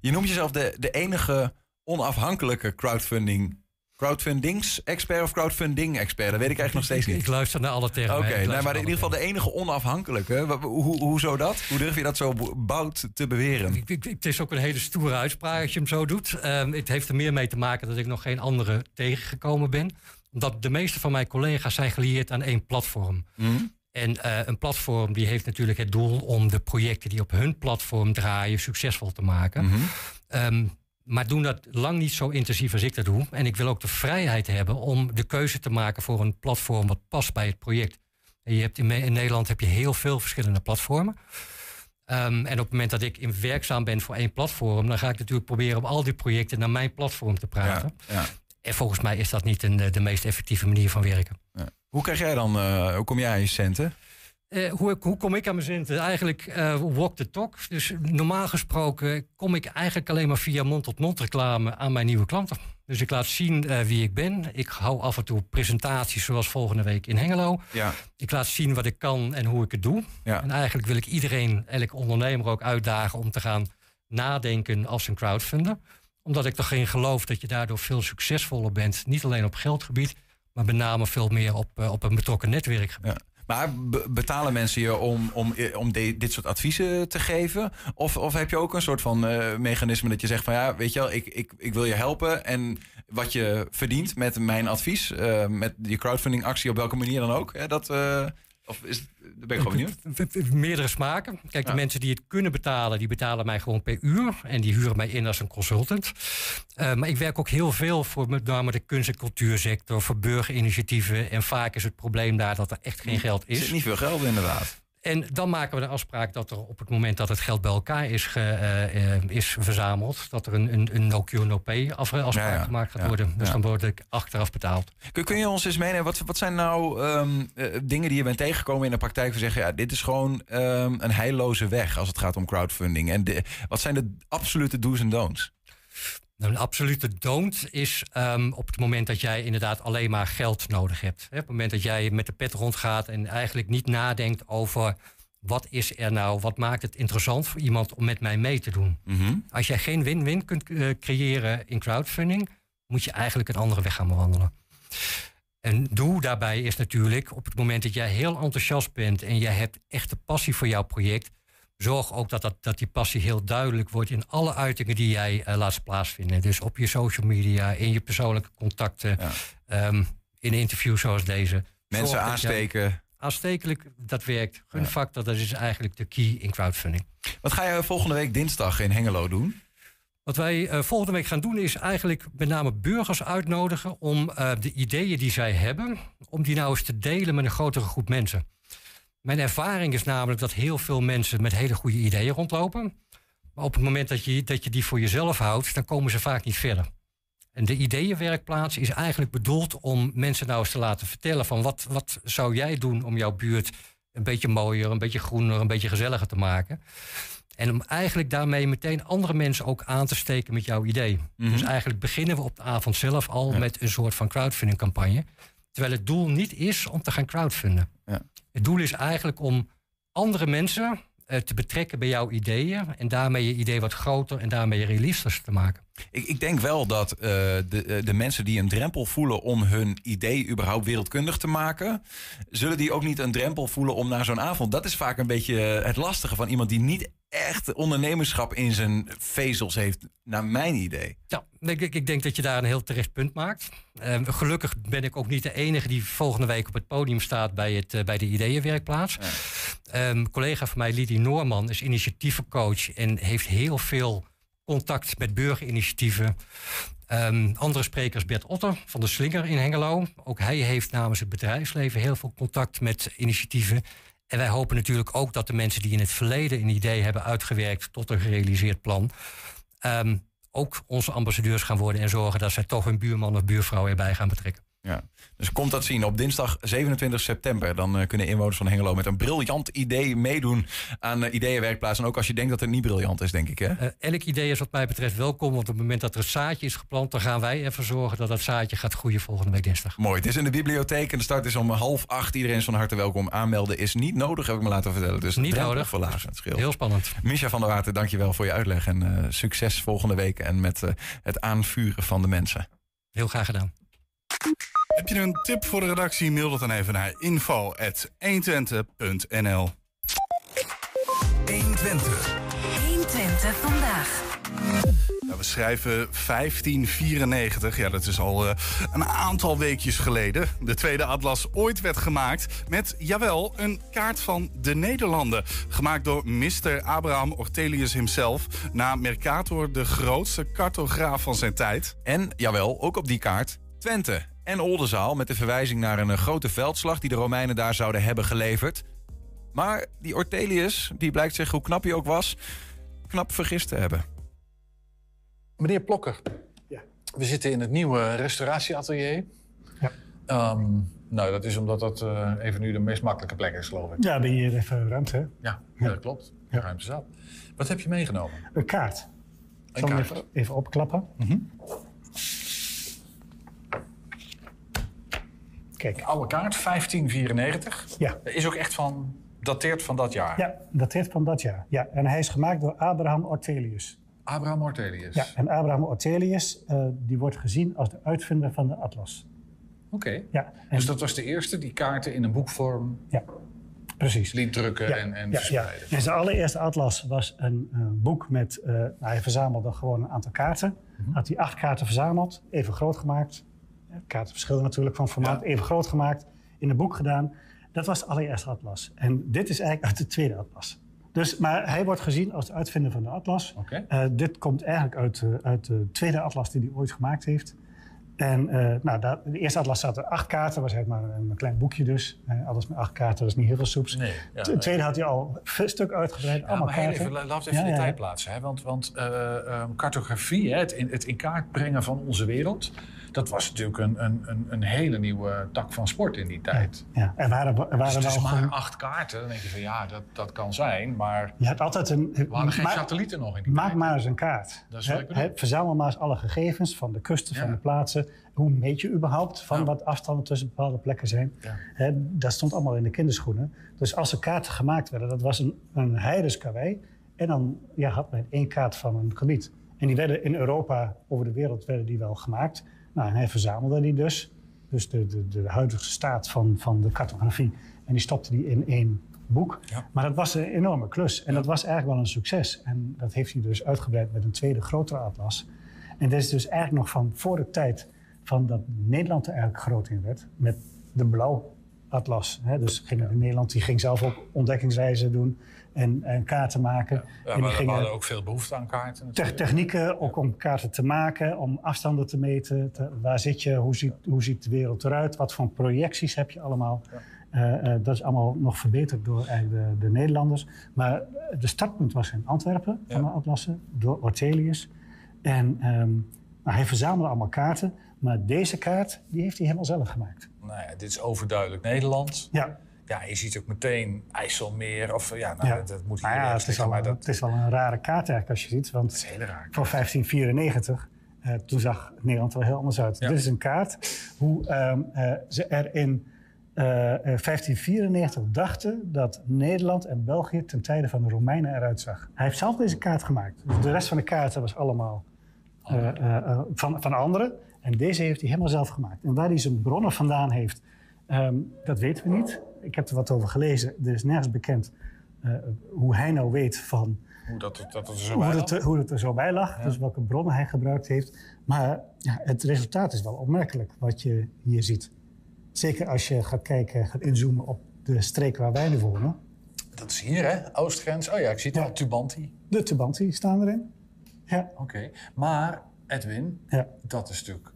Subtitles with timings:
[0.00, 1.52] Je noemt jezelf de, de enige
[1.84, 3.61] onafhankelijke crowdfunding.
[4.02, 6.30] Crowdfundings-expert of crowdfunding-expert?
[6.30, 7.16] Dat weet ik eigenlijk nog steeds niet.
[7.16, 8.16] Ik luister naar alle termen.
[8.16, 10.46] Oké, maar in ieder geval de enige onafhankelijke.
[10.46, 11.62] Wa- Hoe, hoezo dat?
[11.68, 13.74] Hoe durf je dat zo bout te beweren?
[13.74, 16.32] Ik- ik- Het is ook een hele stoere uitspraak als je hem zo doet.
[16.40, 19.90] Ehm, het heeft er meer mee te maken dat ik nog geen andere tegengekomen ben.
[20.32, 23.24] Omdat de meeste van mijn collega's zijn gelieerd aan één platform.
[23.92, 27.58] En eh, een platform die heeft natuurlijk het doel om de projecten die op hun
[27.58, 29.70] platform draaien succesvol te maken.
[30.28, 30.64] Ehm,
[31.04, 33.26] maar doen dat lang niet zo intensief als ik dat doe.
[33.30, 36.86] En ik wil ook de vrijheid hebben om de keuze te maken voor een platform
[36.86, 37.98] wat past bij het project.
[38.42, 41.16] En je hebt in, Nederland heb je heel veel verschillende platformen.
[42.04, 45.08] Ehm, en op het moment dat ik in werkzaam ben voor één platform, dan ga
[45.08, 47.96] ik natuurlijk proberen om al die projecten naar mijn platform te praten.
[48.08, 48.24] Ja.
[48.60, 51.40] En volgens mij is dat niet een, de meest effectieve manier van werken.
[51.88, 53.94] Hoe krijg jij dan, eh, hoe kom jij aan je centen?
[54.52, 55.98] Eh, hoe, hoe kom ik aan mijn centen?
[55.98, 57.56] Eigenlijk eh, walk the talk.
[57.68, 62.56] Dus normaal gesproken kom ik eigenlijk alleen maar via mond-tot-mond reclame aan mijn nieuwe klanten.
[62.86, 64.44] Dus ik laat zien eh, wie ik ben.
[64.52, 67.60] Ik hou af en toe presentaties zoals volgende week in Hengelo.
[67.70, 67.92] Ja.
[68.16, 70.04] Ik laat zien wat ik kan en hoe ik het doe.
[70.24, 70.42] Ja.
[70.42, 73.66] En eigenlijk wil ik iedereen, elke ondernemer ook uitdagen om te gaan
[74.08, 75.78] nadenken als een crowdfunder.
[76.22, 79.06] Omdat ik toch geen geloof dat je daardoor veel succesvoller bent.
[79.06, 80.14] Niet alleen op geldgebied,
[80.52, 83.30] maar met name veel meer op, op een betrokken netwerkgebied.
[83.52, 87.72] Maar be- betalen mensen je om, om, om de- dit soort adviezen te geven?
[87.94, 90.76] Of, of heb je ook een soort van eh, mechanisme dat je zegt van ja,
[90.76, 92.44] weet je wel, ik, ik, ik wil je helpen.
[92.44, 92.78] En
[93.08, 97.30] wat je verdient met mijn advies, eh, met je crowdfunding actie op welke manier dan
[97.30, 97.68] ook.
[97.68, 98.26] Dat, eh,
[98.66, 100.52] of is, daar ben ik gewoon benieuwd.
[100.52, 101.40] Meerdere smaken.
[101.50, 101.76] Kijk, de Ja.
[101.76, 104.34] mensen die het kunnen betalen, die betalen mij gewoon per uur.
[104.42, 106.12] En die huren mij in als een consultant.
[106.74, 110.18] Eh, maar ik werk ook heel veel voor met name de kunst- en cultuursector, voor
[110.18, 111.30] burgerinitiatieven.
[111.30, 113.58] En vaak is het probleem daar dat er echt geen geld Er is.
[113.58, 114.80] zit niet veel geld inderdaad.
[115.02, 117.70] En dan maken we de afspraak dat er op het moment dat het geld bij
[117.70, 121.58] elkaar is, ge, eh, eh, is verzameld, dat er een, een, een no cure no
[121.58, 122.62] pay af- afspraak Ja, ja.
[122.64, 123.34] gemaakt gaat Ja, worden.
[123.36, 124.92] Dus dan word ik achteraf betaald.
[125.12, 128.24] Kun, kun je ons eens meenemen, wat, wat zijn nou ehm, eh, dingen die je
[128.24, 129.30] bent tegengekomen in de praktijk?
[129.30, 133.10] Van zeggen, ja, dit is gewoon ehm, een heilloze weg als het gaat om crowdfunding.
[133.10, 135.52] En de- wat zijn de absolute do's en don'ts?
[136.42, 141.00] Een absolute don't is ehm, op het moment dat jij inderdaad alleen maar geld nodig
[141.00, 141.28] hebt.
[141.30, 144.96] Op het moment dat jij met de pet rondgaat en eigenlijk niet nadenkt over
[145.38, 148.70] wat is er nou, wat maakt het interessant voor iemand om met mij mee te
[148.70, 148.98] doen.
[149.50, 152.48] Als jij geen win-win kunt eh, creëren in crowdfunding,
[152.86, 154.52] moet je eigenlijk een andere weg gaan bewandelen.
[155.60, 159.54] En doe daarbij is natuurlijk op het moment dat jij heel enthousiast bent en jij
[159.54, 161.30] hebt echte passie voor jouw project,
[161.82, 165.42] zorg ook dat, dat, dat die passie heel duidelijk wordt in alle uitingen die jij
[165.44, 166.40] eh, laat plaatsvinden.
[166.40, 169.18] Dus op je social media, in je persoonlijke contacten,
[169.66, 170.02] ehm,
[170.38, 171.64] in interviews zoals deze.
[171.88, 173.02] Mensen Zorg dat jij- aansteken.
[173.16, 174.62] Aanstekelijk, dat werkt.
[174.68, 177.06] Gunfactor, dat is eigenlijk de key in crowdfunding.
[177.40, 179.60] Wat ga je volgende week dinsdag in Hengelo doen?
[180.24, 184.52] Wat wij eh, volgende week gaan doen is eigenlijk met name burgers uitnodigen om eh,
[184.60, 185.98] de ideeën die zij hebben,
[186.30, 188.46] om die nou eens te delen met een grotere groep mensen.
[189.22, 192.96] Mijn ervaring is namelijk dat heel veel mensen met hele goede ideeën rondlopen.
[193.54, 196.20] Maar op het moment dat je, dat je die voor jezelf houdt, dan komen ze
[196.20, 196.86] vaak niet verder.
[197.52, 201.86] En de ideeënwerkplaats is eigenlijk bedoeld om mensen nou eens te laten vertellen van wat,
[201.88, 203.70] wat zou jij doen om jouw buurt
[204.12, 206.82] een beetje mooier, een beetje groener, een beetje gezelliger te maken.
[207.54, 211.18] En om eigenlijk daarmee meteen andere mensen ook aan te steken met jouw idee.
[211.36, 215.24] Dus eigenlijk beginnen we op de avond zelf al met een soort van crowdfunding campagne.
[215.70, 217.88] Terwijl het doel niet is om te gaan crowdfunden.
[218.52, 219.68] Het doel is eigenlijk om
[220.12, 222.96] andere mensen eh, te betrekken bij jouw ideeën.
[222.96, 225.81] En daarmee je idee wat groter en daarmee realistischer te maken.
[226.10, 229.62] Ik, ik denk wel dat eh, de, eh, de mensen die een drempel voelen om
[229.62, 232.02] hun idee überhaupt wereldkundig te maken,
[232.50, 234.72] zullen die ook niet een drempel voelen om naar zo'n avond.
[234.72, 239.08] Dat is vaak een beetje het lastige van iemand die niet echt ondernemerschap in zijn
[239.18, 241.16] vezels heeft, naar mijn idee.
[241.26, 243.68] Ja, ik, ik- denk dat je daar een heel terecht punt maakt.
[244.00, 247.54] Eh, gelukkig ben ik ook niet de enige die volgende week op het podium staat
[247.54, 249.18] bij, het, eh, bij de Ideeënwerkplaats.
[249.90, 254.24] Ehm, Een collega van mij, Lidie Noorman, is initiatievencoach en heeft heel veel
[254.64, 256.36] contact met burgerinitiatieven.
[257.06, 260.06] Ehm, andere sprekers, Bert Otter van de Slinger in Hengelo.
[260.24, 263.82] Ook hij heeft namens het bedrijfsleven heel veel contact met initiatieven.
[264.26, 267.24] En wij hopen natuurlijk ook dat de mensen die in het verleden een idee hebben
[267.24, 269.10] uitgewerkt tot een gerealiseerd plan,
[269.78, 270.16] ehm,
[270.50, 274.14] ook onze ambassadeurs gaan worden en zorgen dat zij toch hun buurman of buurvrouw erbij
[274.14, 274.64] gaan betrekken.
[274.82, 275.02] Ja.
[275.36, 277.74] Dus komt dat zien op dinsdag 27 september.
[277.74, 280.66] Dan eh, kunnen inwoners van Hengelo met een briljant idee meedoen
[280.98, 281.98] aan uh, Ideeënwerkplaats.
[281.98, 283.58] En ook als je denkt dat het niet briljant is, denk ik.
[283.58, 283.66] Hè?
[283.66, 286.26] Eh, elk idee is wat mij betreft welkom, want op het moment dat er een
[286.26, 289.62] zaadje is geplant, dan gaan wij ervoor zorgen dat dat zaadje gaat groeien volgende week
[289.62, 289.96] dinsdag.
[289.98, 290.16] Mooi.
[290.16, 292.34] Het is in de bibliotheek en de start is om half acht.
[292.34, 293.30] Iedereen is van harte welkom.
[293.30, 295.20] Aanmelden is niet nodig, heb ik me laten vertellen.
[295.20, 295.88] Dus Niet nodig.
[295.88, 296.58] verlagen, het scheelt.
[296.58, 297.12] Heel spannend.
[297.22, 298.86] Misha van der Water, dankjewel voor je uitleg.
[298.86, 300.82] En succes volgende week en met
[301.22, 302.68] het aanvuren van de mensen.
[303.10, 303.72] Heel graag gedaan.
[305.02, 306.30] Heb je een tip voor de redactie?
[306.30, 309.70] Mail dat dan even naar info.120.nl
[311.46, 312.38] 120.
[312.86, 314.22] 120 vandaag.
[315.28, 317.76] Ja, we schrijven 1594.
[317.76, 318.54] Ja, dat is al eh,
[318.92, 320.48] een aantal weekjes geleden.
[320.60, 325.44] De tweede atlas ooit werd gemaakt met, jawel, een kaart van de Nederlanden.
[325.68, 326.82] Gemaakt door Mr.
[326.82, 328.46] Abraham Ortelius himself.
[328.72, 331.96] Na Mercator de grootste cartograaf van zijn tijd.
[332.02, 335.14] En, jawel, ook op die kaart Twente en Oldenzaal...
[335.14, 336.98] met de verwijzing naar een eh, grote veldslag...
[336.98, 338.82] die de Romeinen daar zouden hebben geleverd.
[339.52, 342.36] Maar die Ortelius, die blijkt zich, hoe knap hij ook was...
[343.06, 344.04] knap vergist te hebben.
[345.56, 346.20] Meneer Plokker,
[347.16, 349.24] we zitten in het nieuwe restauratieatelier.
[349.80, 349.90] Ja.
[350.26, 350.64] Ehm,
[351.08, 354.04] nou, dat is omdat dat eh, even nu de meest makkelijke plek is, geloof ik.
[354.04, 355.16] Ja, ben je even ruimte.
[355.16, 355.26] hè?
[355.40, 356.32] Ja, ja, dat klopt.
[356.48, 357.04] Ruimte zat.
[357.56, 358.36] Wat heb je meegenomen?
[358.52, 358.98] Een kaart.
[359.66, 360.10] Ik Een zal hem kaart.
[360.10, 361.06] even, even opklappen.
[365.82, 366.02] Kijk.
[366.02, 367.86] Oude kaart, 1594.
[367.98, 368.18] Ja.
[368.24, 370.38] Is ook echt van, dateert van dat jaar.
[370.38, 371.66] Ja, dateert van dat jaar.
[371.68, 374.00] Ja, en hij is gemaakt door Abraham Ortelius.
[374.24, 375.14] Abraham Ortelius.
[375.14, 379.26] Ja, en Abraham Ortelius eh, die wordt gezien als de uitvinder van de atlas.
[379.90, 380.22] Oké.
[380.30, 383.22] Ja, Dus dat was de eerste die kaarten in een boekvorm Ja,
[383.96, 384.32] precies.
[384.32, 385.86] liet drukken Ja, en, en ja, verspreiden.
[385.88, 385.96] ja.
[385.96, 388.56] En zijn allereerste atlas was een eh, boek met...
[388.56, 390.76] eh, nou, hij verzamelde gewoon een aantal kaarten.
[390.98, 391.12] Mhm.
[391.12, 393.44] Had hij acht kaarten verzameld, even groot gemaakt.
[394.06, 395.42] Kaarten verschillen natuurlijk van formaat.
[395.42, 396.26] Even groot gemaakt,
[396.58, 397.32] in een boek gedaan.
[397.72, 398.92] Dat was de allereerste atlas.
[398.94, 400.80] En dit is eigenlijk uit de tweede atlas.
[401.12, 403.56] Dus, maar hij wordt gezien als de uitvinder van de atlas.
[403.88, 407.56] Eh, dit komt eigenlijk uit, uit de tweede atlas die hij ooit gemaakt heeft.
[408.22, 411.36] En eh, nou, daar, de eerste atlas zaten acht kaarten, was eigenlijk maar een, een
[411.36, 412.20] klein boekje dus.
[412.26, 413.96] Eh, alles met acht kaarten, dat is niet heel veel soeps.
[413.96, 416.92] Nee, ja, de tweede had hij al een stuk uitgebreid, Ja, allemaal maar kaarten.
[417.00, 417.76] even, laten we even Ja, de ja.
[417.76, 418.32] tijd plaatsen.
[418.32, 418.40] Hè?
[418.40, 422.72] Want, want eh, ehm, cartografie, hè, het, in, het in kaart brengen van onze wereld...
[423.12, 426.84] dat was natuurlijk een, een, een, een hele nieuwe tak van sport in die tijd.
[426.92, 429.18] Ja, er waren, er Dus waren is wel maar gewoon- acht kaarten.
[429.20, 430.96] Dan denk je van ja, dat, dat kan zijn.
[430.96, 432.10] Maar Je had altijd een.
[432.14, 433.78] we hadden geen satellieten nog in die Maak tijd.
[433.78, 434.64] maar eens een kaart.
[434.70, 435.16] Dat is bedoel.
[435.16, 438.06] hè, verzamel maar eens alle gegevens van de kusten, van de plaatsen.
[438.32, 441.32] Hoe meet je überhaupt van wat afstanden tussen bepaalde plekken zijn?
[441.76, 441.92] Ja.
[441.94, 443.52] Dat stond allemaal in de kinderschoenen.
[443.76, 445.98] Dus als er kaarten gemaakt werden, dat was een, een.
[447.16, 449.52] En dan ja, had men één kaart van een gebied.
[449.76, 452.64] En die werden in Europa, over de wereld, werden die wel gemaakt.
[452.92, 454.32] Nou, en hij verzamelde die dus.
[454.68, 457.52] Dus de, de, de huidige staat van, van de cartografie.
[457.84, 459.60] En die stopte die in één boek.
[459.92, 461.24] Maar dat was een enorme klus.
[461.24, 462.62] En dat was eigenlijk wel een succes.
[462.62, 465.48] En dat heeft hij dus uitgebreid met een tweede grotere atlas.
[465.98, 467.88] En dat is dus eigenlijk nog van voor de tijd
[468.24, 470.26] van dat Nederland er eigenlijk groot in werd.
[470.36, 470.56] Met
[470.92, 472.40] de blauwatlas.
[472.44, 472.58] Hè?
[472.58, 475.38] Dus ging Nederland die ging zelf ook ontdekkingsreizen doen
[475.72, 476.96] en, en kaarten maken.
[476.96, 478.94] Ja, en die maar we gingen hadden ook veel behoefte aan kaarten.
[478.94, 479.36] te- natuurlijk.
[479.36, 482.70] technieken ook om kaarten te maken, om afstanden te meten.
[482.72, 486.30] te- waar zit je, hoe ziet, hoe ziet de wereld eruit, wat voor projecties heb
[486.30, 486.82] je allemaal.
[487.30, 490.46] Eh, eh, dat is allemaal nog verbeterd door eigenlijk de, de Nederlanders.
[490.72, 491.02] Maar
[491.38, 494.68] de startpunt was in Antwerpen van de atlassen, door Ortelius.
[495.22, 495.90] En ehm,
[496.44, 500.28] nou, hij verzamelde allemaal kaarten, maar deze kaart die heeft hij helemaal zelf gemaakt.
[500.40, 502.28] Nou ja, dit is overduidelijk Nederland.
[502.32, 502.58] Ja.
[502.86, 504.94] Ja, je ziet ook meteen IJsselmeer.
[504.94, 505.56] Of ja, nou, Ja.
[505.56, 507.30] dat, dat moet hier Nou ja, het is, liggen, wel, maar dat, het is wel
[507.30, 508.70] een rare kaart eigenlijk als je ziet.
[508.70, 509.48] Want is heel raar.
[509.50, 510.88] Voor 1594,
[511.20, 512.98] eh, toen zag Nederland er wel heel anders uit.
[512.98, 513.78] Dit is een kaart
[514.18, 516.06] hoe ehm, eh, ze er in
[516.54, 522.10] eh, eh, 1594 dachten dat Nederland en België ten tijde van de Romeinen eruit zag.
[522.14, 523.42] Hij heeft zelf deze kaart gemaakt.
[523.46, 525.04] Dus de rest van de kaarten was allemaal
[525.62, 527.32] eh, van, van anderen.
[527.62, 529.04] En deze heeft hij helemaal zelf gemaakt.
[529.04, 530.60] En waar hij zijn bronnen vandaan heeft,
[531.06, 531.34] ehm,
[531.64, 532.40] dat weten we niet.
[532.60, 533.74] Ik heb er wat over gelezen.
[533.84, 534.72] Er is nergens bekend
[535.20, 535.32] eh,
[535.70, 536.98] hoe hij nou weet van
[537.28, 538.58] hoe dat, dat het er zo hoe bij het, lag.
[538.60, 539.62] er- hoe het er zo bij lag.
[539.62, 541.18] Dus welke bronnen hij gebruikt heeft.
[541.44, 544.90] Maar ja, het resultaat is wel opmerkelijk wat je hier ziet.
[545.52, 549.16] Zeker als je gaat kijken, gaat inzoomen op de streek waar wij nu wonen.
[549.74, 550.58] Dat is hier, hè?
[550.58, 551.10] Oostgrens.
[551.10, 551.72] Oh ja, ik zie het al.
[551.72, 552.32] Tubanti.
[552.48, 553.72] De Tubanti staan erin.
[554.24, 554.50] Ja.
[554.56, 554.90] Oké.
[555.14, 556.66] Maar, Edwin, Ja.
[556.86, 557.51] dat is natuurlijk...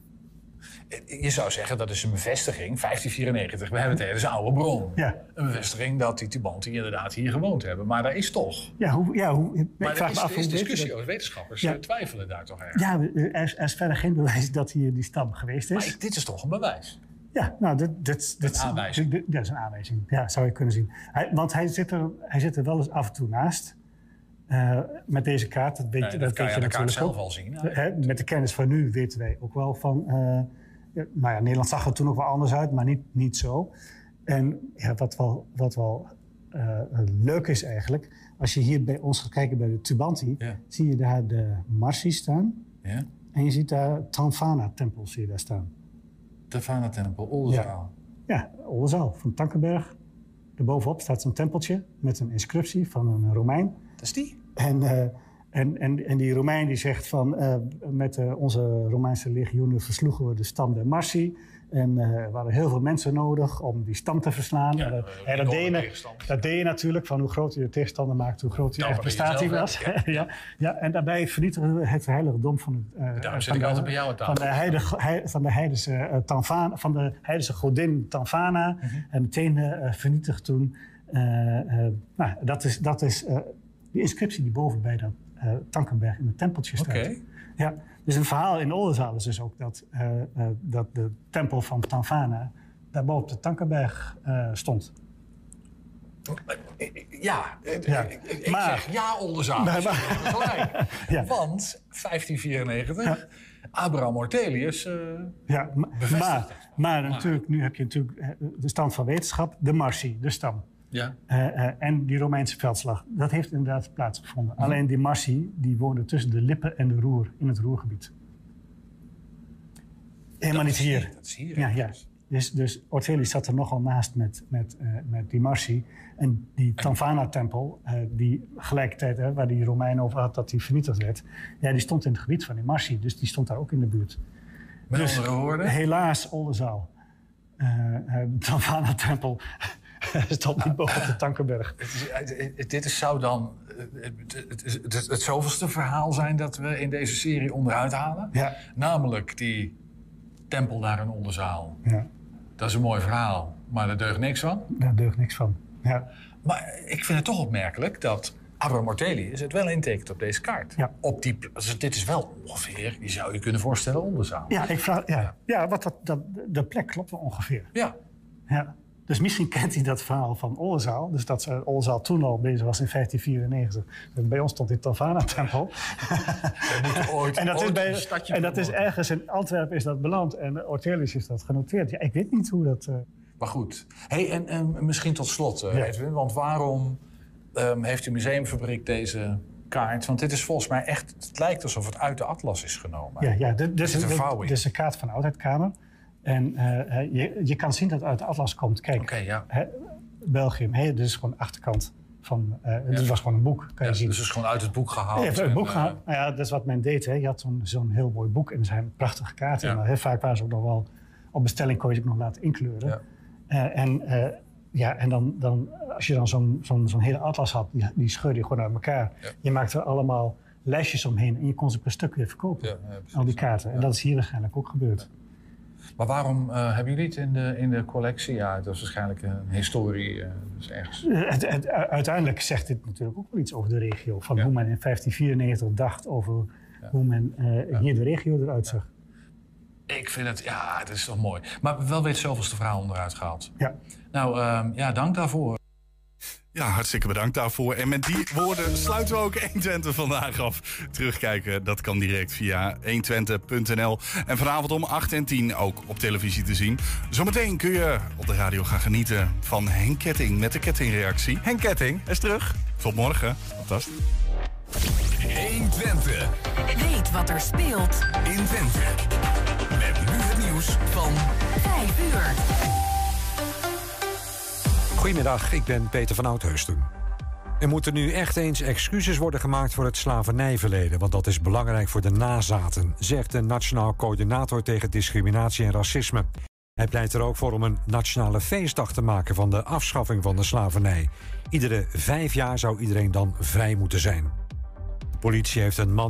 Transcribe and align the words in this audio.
Je 1.07 1.31
zou 1.31 1.51
zeggen, 1.51 1.79
dat 1.79 1.91
is 1.91 2.03
een 2.03 2.11
bevestiging. 2.11 2.81
1594, 2.81 3.69
we 3.69 3.79
hebben 3.79 3.97
het 3.99 4.07
dat 4.07 4.17
is 4.17 4.23
een 4.23 4.29
oude 4.29 4.53
bron. 4.53 4.93
Ja. 4.95 5.15
Een 5.35 5.47
bevestiging 5.47 5.99
dat 5.99 6.19
die 6.19 6.29
Tubanti 6.29 6.73
inderdaad 6.73 7.15
hier 7.15 7.31
gewoond 7.31 7.63
hebben. 7.63 7.87
Maar 7.87 8.03
daar 8.03 8.15
is 8.17 8.31
toch... 8.31 8.73
Ja, 8.79 8.91
hoe, 8.91 9.17
ja, 9.17 9.35
hoe, 9.35 9.59
ik 9.59 9.67
Maar 9.79 9.97
vraag 9.97 9.99
er 9.99 10.05
me 10.05 10.11
is, 10.11 10.19
af 10.19 10.31
er 10.33 10.37
is 10.39 10.45
hoe 10.45 10.53
discussie 10.53 10.87
dat? 10.87 10.95
over. 10.97 11.07
Wetenschappers 11.09 11.61
Ja. 11.61 11.73
eh, 11.73 11.79
twijfelen 11.79 12.29
daar 12.29 12.45
toch 12.45 12.61
erg. 12.61 12.81
Ja, 12.81 13.01
er 13.15 13.43
is, 13.43 13.57
er 13.57 13.65
is 13.65 13.75
verder 13.75 13.97
geen 13.97 14.15
bewijs 14.15 14.53
dat 14.53 14.73
hier 14.73 14.95
die 14.95 15.03
stam 15.03 15.33
geweest 15.33 15.71
is. 15.71 15.77
Maar 15.77 15.87
ik- 15.87 16.01
dit 16.01 16.17
is 16.17 16.25
toch 16.25 16.43
een 16.43 16.49
bewijs? 16.49 17.01
Ja, 17.33 17.57
nou, 17.61 17.79
Een 17.83 18.55
aanwijzing. 18.63 19.11
dit- 19.11 19.23
dat 19.27 19.43
is 19.43 19.49
een 19.49 19.57
aanwijzing. 19.57 20.03
Ja, 20.07 20.29
zou 20.29 20.47
je 20.47 20.53
kunnen 20.53 20.75
zien. 20.75 20.87
Hij, 20.91 21.31
want 21.33 21.53
hij 21.53 21.67
zit, 21.67 21.91
er, 21.91 22.11
hij 22.21 22.41
zit 22.41 22.57
er 22.57 22.63
wel 22.65 22.77
eens 22.77 22.91
af 22.91 23.07
en 23.07 23.13
toe 23.13 23.29
naast. 23.29 23.77
Eh, 24.47 24.79
met 25.07 25.25
deze 25.25 25.49
kaart, 25.49 25.77
dat 25.77 25.89
weet, 25.89 26.01
Nee, 26.01 26.11
dat 26.11 26.21
dat 26.21 26.33
kan 26.33 26.45
weet 26.47 26.55
je 26.55 26.61
je 26.61 26.65
aan 26.65 26.71
de 26.71 26.77
kaart 26.77 26.87
natuurlijk 26.87 26.91
zelf 26.91 27.11
ook. 27.11 27.17
al 27.17 27.31
zien, 27.95 28.07
met 28.07 28.19
de 28.19 28.25
kennis 28.25 28.55
van 28.55 28.69
nu 28.69 28.91
weten 28.91 29.19
wij 29.19 29.37
ook 29.41 29.55
wel 29.55 29.75
van... 29.75 30.05
eh, 30.09 30.41
nou 31.13 31.35
ja, 31.35 31.41
Nederland 31.41 31.69
zag 31.69 31.87
er 31.87 31.93
toen 31.93 32.09
ook 32.09 32.17
wel 32.17 32.25
anders 32.25 32.55
uit, 32.55 32.73
maar 32.73 32.85
niet, 32.85 33.01
niet 33.13 33.37
zo. 33.37 33.71
En 34.25 34.73
ja, 34.75 34.95
wat 34.95 35.17
wel, 35.17 35.47
wat 35.57 35.75
wel 35.75 36.09
eh, 36.49 36.81
leuk 37.21 37.47
is 37.47 37.63
eigenlijk... 37.63 38.35
als 38.39 38.55
je 38.55 38.61
hier 38.61 38.85
bij 38.85 38.99
ons 38.99 39.21
gaat 39.21 39.31
kijken 39.31 39.59
bij 39.59 39.69
de 39.69 39.81
Tubanti... 39.81 40.37
zie 40.69 40.89
je 40.89 40.97
daar 40.97 41.27
de 41.27 41.57
Marsi 41.67 42.11
staan. 42.11 42.65
Ja. 42.83 43.07
En 43.33 43.45
je 43.45 43.51
ziet 43.51 43.69
daar 43.69 44.11
Tanfana-tempels 44.11 45.13
zie 45.13 45.23
je 45.23 45.29
daar 45.29 45.39
staan. 45.39 45.73
Tafana-tempel, 46.49 47.25
Oldenzaal. 47.25 47.91
Ja, 48.27 48.51
Oldenzaal 48.67 49.13
van 49.13 49.35
Tankenberg. 49.35 49.97
Daarbovenop 50.55 51.01
staat 51.01 51.23
zo'n 51.23 51.33
tempeltje 51.33 51.85
met 51.99 52.21
een 52.21 52.31
inscriptie 52.31 52.91
van 52.91 53.07
een 53.07 53.35
Romein. 53.35 53.75
Dat 53.95 54.03
is 54.03 54.13
die? 54.13 54.37
En, 54.55 54.83
eh, 54.83 55.07
en, 55.51 55.79
en, 55.81 56.07
en 56.07 56.17
die 56.17 56.33
Romein 56.33 56.67
die 56.67 56.77
zegt 56.77 57.09
van... 57.09 57.37
eh, 57.37 57.55
met 57.91 58.17
eh, 58.17 58.37
onze 58.41 58.87
Romeinse 58.89 59.31
legioenen 59.31 59.81
versloegen 59.81 60.29
we 60.29 60.35
de 60.35 60.45
stam 60.45 60.75
der 60.75 60.87
Marsi. 60.87 61.37
En 61.71 61.99
eh, 61.99 62.09
er 62.11 62.31
waren 62.31 62.53
heel 62.53 62.69
veel 62.69 62.81
mensen 62.81 63.15
nodig 63.15 63.61
om 63.61 63.85
die 63.85 63.95
stam 63.95 64.21
te 64.21 64.31
verslaan. 64.31 64.79
En 64.79 64.91
dat- 64.91 65.09
en 65.25 65.37
dat, 65.37 65.51
deed 65.51 65.67
je, 65.67 66.03
dat 66.27 66.43
deed 66.43 66.59
je 66.59 66.65
natuurlijk 66.65 67.07
van 67.07 67.21
hoe 67.21 67.29
groot 67.29 67.55
je 67.55 67.61
de 67.61 67.69
tegenstander 67.69 68.17
maakt... 68.17 68.41
hoe 68.41 68.51
groot 68.51 68.77
je 68.77 68.83
ben 68.83 68.91
je 68.95 68.99
prestatie 69.01 69.51
was. 69.51 69.81
ja. 70.05 70.27
Ja, 70.59 70.75
en 70.77 70.93
daarbij 70.93 71.29
vernietigen 71.29 71.75
we 71.79 71.87
het 71.87 72.07
heiligdom 72.07 72.59
van, 72.59 72.87
het, 72.97 73.23
Daarom 73.23 73.41
zit 73.41 73.49
van, 73.49 73.57
ik 73.57 73.63
de, 73.63 73.67
altijd 73.67 73.85
bij 73.85 73.95
jou 73.95 74.11
aan 74.11 74.17
tafel. 74.17 74.35
van 74.35 74.45
de, 74.45 74.53
heilige, 74.53 75.23
van 75.25 75.43
de 75.43 75.53
heidense, 75.53 76.23
Tanfana, 76.25 76.77
van 76.77 76.93
de 76.93 77.13
heidense 77.23 77.53
godin 77.53 78.07
Tanfana. 78.09 78.73
Mhm. 78.73 78.97
En 79.11 79.23
meteen 79.23 79.75
vernietigd 79.91 80.45
toen. 80.45 80.77
Nou, 82.17 82.31
dat 82.41 82.65
is, 82.65 82.79
dat 82.79 83.03
is 83.03 83.25
die 83.93 84.01
inscriptie 84.03 84.43
die 84.43 84.53
boven 84.53 84.83
bij 84.83 84.97
dat 84.97 85.11
eh, 85.37 85.53
Tankenberg 85.71 86.19
in 86.19 86.27
het 86.27 86.39
tempeltje 86.39 86.77
staat. 86.77 87.11
Ja, 87.57 87.75
dus 88.05 88.15
een 88.15 88.25
verhaal 88.25 88.61
in 88.61 88.73
Oldenzaal 88.73 89.15
is 89.17 89.25
dus 89.25 89.41
ook 89.41 89.59
dat, 89.59 89.85
eh, 89.91 90.21
eh, 90.23 90.27
dat 90.61 90.95
de 90.95 91.11
tempel 91.31 91.61
van 91.63 91.81
Tanfana 91.81 92.53
daarboven 92.91 93.23
op 93.23 93.29
de 93.29 93.41
Tankenberg 93.41 94.17
eh, 94.23 94.49
stond. 94.53 94.93
Ja, 97.09 97.59
Ja. 97.81 98.03
ik, 98.03 98.23
ik- 98.25 98.51
Maar- 98.51 98.63
zeg 98.71 98.93
ja, 98.93 99.17
Oldenzaal. 99.19 99.65
Maar-. 99.65 99.83
Ja. 101.09 101.25
Want 101.25 101.83
1594, 101.89 103.27
Abraham 103.71 104.17
Ortelius... 104.17 104.85
eh, 104.85 104.95
Ja, 105.47 105.71
maar, 105.75 106.47
maar 106.77 107.03
natuurlijk, 107.03 107.49
nu 107.49 107.63
heb 107.63 107.75
je 107.77 107.83
natuurlijk 107.83 108.37
de 108.57 108.69
stand 108.69 108.95
van 108.95 109.05
wetenschap, 109.05 109.57
de 109.59 109.73
Marsi, 109.73 110.19
de 110.21 110.31
stam. 110.31 110.65
Ja. 110.89 111.15
Eh, 111.27 111.67
eh, 111.67 111.75
en 111.79 112.07
die 112.07 112.19
Romeinse 112.19 112.59
veldslag. 112.59 113.05
Dat 113.09 113.31
heeft 113.31 113.53
inderdaad 113.53 113.95
plaatsgevonden. 113.95 114.55
Mhm. 114.55 114.65
Alleen 114.65 114.87
die 114.87 114.99
Marsi, 114.99 115.53
die 115.57 115.77
woonde 115.77 116.05
tussen 116.05 116.31
de 116.31 116.41
Lippen 116.41 116.79
en 116.79 116.89
de 116.89 117.01
Roer, 117.01 117.33
in 117.39 117.49
het 117.49 117.59
Roergebied. 117.59 118.13
Helemaal 120.39 120.65
Dat 120.65 120.73
niet 120.73 120.77
hier. 120.77 120.99
hier, 120.99 121.11
dat 121.15 121.25
is 121.25 121.35
hier 121.35 121.59
Ja, 121.59 121.69
ja. 121.69 121.91
Dus, 122.29 122.51
dus 122.51 122.81
Ortelis 122.89 123.31
zat 123.31 123.47
er 123.47 123.55
nogal 123.55 123.81
naast 123.81 124.15
met, 124.15 124.45
met, 124.49 124.77
eh, 124.77 124.89
met 125.09 125.31
die 125.31 125.41
Marci. 125.41 125.85
En 126.17 126.49
die 126.55 126.75
Tanvana-tempel, 126.75 127.81
eh, 127.85 127.95
die 128.11 128.49
gelijkertijd, 128.57 129.17
hè, 129.17 129.33
waar 129.33 129.49
die 129.49 129.65
Romein 129.65 130.01
over 130.01 130.21
had 130.21 130.35
dat 130.35 130.51
die 130.51 130.63
vernietigd 130.63 131.03
werd, 131.03 131.23
ja, 131.61 131.71
die 131.71 131.81
stond 131.81 132.05
in 132.05 132.13
het 132.13 132.21
gebied 132.21 132.45
van 132.45 132.55
die 132.55 132.65
Marci. 132.65 133.01
Dus 133.01 133.19
die 133.19 133.29
stond 133.29 133.47
daar 133.47 133.57
ook 133.57 133.73
in 133.73 133.81
de 133.81 133.87
buurt. 133.87 134.19
Met 134.89 135.01
dus, 135.01 135.19
andere 135.19 135.37
woorden? 135.37 135.69
Helaas, 135.69 136.29
Oldenzaal. 136.29 136.91
Uh, 137.59 137.67
de 138.09 138.37
Tanvana-tempel 138.39 139.41
stond 140.29 140.65
niet 140.65 140.77
boven 140.77 141.07
de 141.07 141.17
Tankenberg. 141.17 141.75
Het 142.13 142.31
is, 142.57 142.67
dit 142.67 142.85
is, 142.85 142.99
zou 142.99 143.21
dan 143.21 143.53
het, 143.77 144.33
het, 144.33 144.63
het, 144.63 144.93
het, 144.93 145.07
het 145.07 145.23
zoveelste 145.23 145.69
verhaal 145.69 146.13
zijn 146.13 146.37
dat 146.37 146.57
we 146.57 146.81
in 146.81 146.91
deze 146.91 147.15
serie 147.15 147.55
onderuit 147.55 147.93
halen. 147.93 148.29
Ja. 148.33 148.57
Namelijk 148.75 149.37
die 149.37 149.77
tempel 150.49 150.81
daar 150.81 151.01
in 151.01 151.09
Onderzaal. 151.09 151.77
Ja. 151.83 152.07
Dat 152.57 152.69
is 152.69 152.75
een 152.75 152.81
mooi 152.81 153.01
verhaal, 153.01 153.57
maar 153.69 153.87
daar 153.87 153.97
deugt 153.97 154.19
niks 154.19 154.41
van. 154.41 154.63
Daar 154.69 154.95
deugt 154.95 155.17
niks 155.17 155.35
van. 155.35 155.57
Ja. 155.83 156.09
Maar 156.43 156.81
ik 156.85 157.05
vind 157.05 157.19
het 157.19 157.25
toch 157.25 157.39
opmerkelijk 157.39 158.01
dat 158.01 158.37
Abraham 158.59 158.85
Mortelius 158.85 159.41
het 159.41 159.53
wel 159.53 159.69
intekent 159.69 160.11
op 160.11 160.19
deze 160.19 160.41
kaart. 160.41 160.75
Ja. 160.77 160.91
Op 161.01 161.23
die, 161.23 161.39
dus 161.53 161.79
dit 161.79 161.95
is 161.95 162.05
wel 162.05 162.37
ongeveer, 162.45 162.97
je 163.01 163.09
zou 163.09 163.33
je 163.33 163.39
kunnen 163.39 163.61
voorstellen, 163.61 164.03
Onderzaal. 164.03 164.45
Ja, 164.49 164.69
ik 164.69 164.81
vraag, 164.81 165.03
ja. 165.07 165.35
ja 165.45 165.69
wat 165.69 165.83
dat, 165.83 165.95
dat, 166.03 166.19
de 166.47 166.65
plek 166.65 166.87
klopt 166.87 167.11
wel 167.11 167.21
ongeveer. 167.21 167.65
Ja. 167.73 167.97
ja. 168.47 168.75
Dus 169.07 169.21
misschien 169.21 169.49
kent 169.49 169.75
hij 169.75 169.83
dat 169.83 170.03
verhaal 170.03 170.35
van 170.35 170.57
Oldenzaal. 170.57 171.11
Dus 171.11 171.25
dat 171.25 171.43
ze- 171.43 171.65
Oldenzaal 171.65 172.01
toen 172.01 172.23
al 172.23 172.39
bezig 172.41 172.67
was 172.67 172.81
in 172.81 172.89
1594. 172.93 173.85
Dus 174.15 174.29
bij 174.29 174.39
ons 174.41 174.51
stond 174.53 174.69
die 174.69 174.79
Tanvana-tempel. 174.79 175.71
ooit- 177.13 177.37
en 177.39 177.47
dat, 177.47 177.57
is, 177.57 177.63
ooit 177.65 177.75
bij, 177.75 177.89
een 177.89 177.97
stadje 177.97 178.35
en 178.35 178.43
dat 178.43 178.57
is 178.57 178.71
ergens 178.71 179.11
in 179.11 179.31
Antwerpen 179.31 179.77
is 179.77 179.85
dat 179.85 180.01
beland. 180.01 180.35
En 180.35 180.67
Ortelius 180.67 181.15
is 181.15 181.27
dat 181.27 181.43
genoteerd. 181.43 181.91
Ja, 181.91 181.99
ik 182.01 182.13
weet 182.13 182.33
niet 182.33 182.49
hoe 182.49 182.65
dat... 182.65 182.87
eh, 182.87 182.95
Maar 183.39 183.49
goed. 183.49 183.87
Hey, 184.09 184.31
en, 184.31 184.49
en 184.49 184.85
misschien 184.85 185.15
tot 185.15 185.27
slot, 185.27 185.61
Ja. 185.61 185.69
Edwin. 185.85 186.13
Want 186.13 186.33
waarom 186.33 186.99
ehm, 187.55 187.83
heeft 187.83 188.05
de 188.05 188.11
museumfabriek 188.11 188.87
deze 188.87 189.39
kaart? 189.69 190.07
Want 190.07 190.19
dit 190.19 190.33
is 190.33 190.45
volgens 190.45 190.69
mij 190.69 190.85
echt... 190.85 191.15
Het 191.19 191.39
lijkt 191.39 191.63
alsof 191.63 191.87
het 191.87 191.99
uit 191.99 192.19
de 192.19 192.25
atlas 192.25 192.65
is 192.65 192.77
genomen. 192.77 193.25
Ja, 193.27 193.35
ja 193.39 193.53
dit, 193.53 193.77
dit, 193.77 193.87
is, 193.87 193.93
dit, 193.93 194.19
dit 194.41 194.51
is 194.51 194.65
een 194.65 194.71
kaart 194.71 194.97
van 194.97 195.09
de 195.09 195.15
Oudheidkamer. 195.15 195.71
En 196.27 196.57
eh, 196.57 197.01
eh, 197.01 197.13
je, 197.13 197.41
je 197.45 197.55
kan 197.55 197.73
zien 197.73 197.89
dat 197.89 198.01
het 198.01 198.09
uit 198.09 198.19
de 198.19 198.25
atlas 198.25 198.55
komt. 198.55 198.81
Kijk, 198.81 199.11
hè, 199.47 199.65
Belgium, 200.25 200.75
hè, 200.75 200.95
dit 200.95 201.07
is 201.07 201.15
gewoon 201.15 201.31
de 201.31 201.39
achterkant 201.39 201.95
van... 202.21 202.59
eh 202.63 202.77
Dit 202.89 203.07
was 203.07 203.21
gewoon 203.21 203.37
een 203.37 203.43
boek, 203.43 203.71
kan 203.75 203.87
je 203.87 203.95
zien. 203.95 204.07
Dus 204.07 204.17
het 204.17 204.27
is 204.27 204.33
gewoon 204.33 204.49
uit 204.49 204.63
het 204.63 204.73
boek 204.73 204.91
gehaald. 204.91 205.37
Ja, 205.37 205.43
het 205.43 205.53
boek 205.53 205.67
eh, 205.67 205.73
gehaald. 205.73 206.07
Nou 206.07 206.19
ja, 206.19 206.31
dat 206.31 206.39
is 206.39 206.51
wat 206.51 206.65
men 206.65 206.81
deed. 206.81 207.07
Hè. 207.07 207.13
Je 207.13 207.27
had 207.27 207.41
zo'n 207.41 207.61
zo'n 207.63 207.91
heel 207.91 208.11
mooi 208.11 208.31
boek 208.31 208.51
en 208.51 208.59
er 208.59 208.65
zijn 208.65 208.93
prachtige 208.97 209.35
kaarten. 209.35 209.69
Ja. 209.69 209.75
Maar 209.75 209.87
heel 209.87 209.97
vaak 209.97 210.21
waren 210.21 210.37
ze 210.37 210.43
ook 210.43 210.51
nog 210.51 210.63
wel... 210.63 210.87
Op 211.31 211.43
bestelling 211.43 211.79
kon 211.79 211.91
je 211.91 211.97
ze 211.97 212.03
ook 212.03 212.09
nog 212.09 212.19
laten 212.19 212.43
inkleuren. 212.43 213.01
En 213.47 214.03
ja, 214.71 214.97
en 214.97 215.09
dan, 215.09 215.35
dan, 215.39 215.69
als 215.95 216.07
je 216.07 216.15
dan 216.15 216.29
zo'n 216.29 216.59
zo'n 216.63 216.89
zo'n 216.89 217.01
hele 217.01 217.19
atlas 217.19 217.53
had, 217.53 217.69
die, 217.73 217.91
die 217.95 218.09
scheurde 218.09 218.39
je 218.39 218.47
gewoon 218.47 218.65
uit 218.65 218.73
elkaar. 218.73 219.13
Je 219.41 219.51
maakte 219.51 219.79
er 219.79 219.85
allemaal 219.85 220.37
lijstjes 220.63 221.05
omheen 221.05 221.37
en 221.37 221.47
je 221.47 221.55
kon 221.55 221.71
ze 221.71 221.79
per 221.79 221.91
stuk 221.91 222.15
weer 222.15 222.27
verkopen. 222.27 222.69
Ja, 222.69 222.77
ja, 222.89 223.19
al 223.19 223.25
die 223.25 223.35
kaarten. 223.35 223.73
En 223.73 223.81
dat 223.81 223.95
is 223.95 224.03
hier 224.03 224.15
waarschijnlijk 224.15 224.57
ook 224.57 224.69
gebeurd. 224.69 225.11
Maar 225.97 226.07
waarom 226.07 226.51
eh, 226.51 226.75
hebben 226.75 226.93
jullie 226.93 227.09
het 227.09 227.17
in 227.17 227.33
de, 227.33 227.55
in 227.59 227.71
de 227.71 227.85
collectie? 227.85 228.35
Ja, 228.35 228.61
dat 228.61 228.75
is 228.75 228.81
waarschijnlijk 228.81 229.23
een 229.23 229.49
historie. 229.51 230.23
eh, 230.23 230.31
dus 230.57 230.71
ergens. 230.71 231.07
Eh, 231.07 231.31
Het, 231.31 231.49
het- 231.51 231.69
uiteindelijk 231.69 232.41
zegt 232.41 232.67
dit 232.67 232.87
natuurlijk 232.87 233.19
ook 233.19 233.27
wel 233.31 233.41
iets 233.41 233.55
over 233.55 233.71
de 233.71 233.79
regio. 233.79 234.21
Van 234.21 234.41
hoe 234.41 234.53
men 234.53 234.67
in 234.67 234.79
1594 234.81 235.69
dacht 235.73 236.07
over 236.07 236.45
hoe 236.91 237.05
men 237.05 237.35
hier 237.81 237.95
de 237.95 238.03
regio 238.03 238.43
eruit 238.43 238.67
zag. 238.67 238.87
Ik 239.87 240.11
vind 240.11 240.27
het, 240.29 240.45
ja, 240.45 240.77
het 240.79 240.89
is 240.91 241.05
toch 241.05 241.17
mooi. 241.21 241.43
Maar 241.61 241.87
wel 241.89 242.03
weer 242.03 242.13
het 242.13 242.21
zoveelste 242.21 242.57
verhaal 242.57 242.81
onderuit 242.81 243.15
gehaald. 243.15 243.53
Ja. 243.59 243.75
Nou, 244.13 244.39
ehm, 244.41 244.71
ja, 244.75 244.93
dank 244.93 245.15
daarvoor. 245.15 245.59
Ja, 246.57 246.69
hartstikke 246.69 247.07
bedankt 247.07 247.35
daarvoor. 247.35 247.75
En 247.75 247.89
met 247.89 248.03
die 248.03 248.27
woorden 248.35 248.77
sluiten 248.77 249.15
we 249.15 249.21
ook 249.21 249.39
120 249.53 249.95
vandaag 249.95 250.41
af. 250.41 250.61
Terugkijken, 250.91 251.65
dat 251.65 251.81
kan 251.81 251.99
direct 251.99 252.33
via 252.33 252.77
120.nl. 252.85 253.99
En 254.27 254.39
vanavond 254.39 254.71
om 254.71 254.85
8 254.85 255.13
en 255.13 255.25
10 255.25 255.55
ook 255.55 255.83
op 255.87 255.99
televisie 255.99 256.43
te 256.43 256.55
zien. 256.55 256.79
Zometeen 257.11 257.57
kun 257.57 257.71
je 257.71 257.99
op 258.17 258.27
de 258.27 258.35
radio 258.35 258.65
gaan 258.65 258.81
genieten 258.81 259.35
van 259.41 259.69
Henk 259.69 259.99
Ketting 259.99 260.39
met 260.39 260.53
de 260.53 260.59
kettingreactie. 260.59 261.39
Henk 261.43 261.61
Ketting 261.61 262.01
is 262.09 262.19
terug. 262.19 262.55
Tot 262.77 262.95
morgen. 262.95 263.37
Fantastisch. 263.57 263.95
120. 265.23 266.29
Weet 266.77 267.11
wat 267.11 267.31
er 267.31 267.41
speelt 267.41 268.07
in 268.25 268.45
Twente. 268.45 268.79
Met 269.71 270.01
nu 270.01 270.23
het 270.23 270.39
nieuws 270.51 270.67
van 270.93 271.13
5 271.63 271.91
uur. 272.13 272.86
Goedemiddag, 274.97 275.53
ik 275.53 275.65
ben 275.65 275.89
Peter 275.89 276.15
van 276.15 276.27
Oudheusden. 276.27 276.85
Er 277.61 277.69
moeten 277.69 277.95
nu 277.95 278.13
echt 278.13 278.37
eens 278.37 278.61
excuses 278.61 279.17
worden 279.17 279.41
gemaakt 279.41 279.75
voor 279.75 279.85
het 279.85 279.97
slavernijverleden... 279.97 280.99
want 280.99 281.13
dat 281.13 281.27
is 281.27 281.41
belangrijk 281.41 281.89
voor 281.89 282.01
de 282.01 282.11
nazaten... 282.11 282.95
zegt 282.99 283.33
de 283.33 283.41
Nationaal 283.41 283.97
Coördinator 283.97 284.63
tegen 284.63 284.91
Discriminatie 284.91 285.65
en 285.65 285.73
Racisme. 285.73 286.25
Hij 286.75 286.87
pleit 286.87 287.13
er 287.13 287.21
ook 287.21 287.37
voor 287.37 287.53
om 287.53 287.63
een 287.63 287.79
nationale 287.87 288.41
feestdag 288.41 288.93
te 288.93 289.03
maken... 289.03 289.35
van 289.35 289.51
de 289.51 289.65
afschaffing 289.65 290.23
van 290.23 290.37
de 290.37 290.43
slavernij. 290.43 291.09
Iedere 291.51 291.87
vijf 291.89 292.35
jaar 292.35 292.59
zou 292.59 292.81
iedereen 292.81 293.11
dan 293.11 293.35
vrij 293.41 293.75
moeten 293.75 294.01
zijn. 294.01 294.33
De 295.11 295.19
politie 295.19 295.63
heeft 295.63 295.79
een 295.79 295.95
man... 295.95 296.05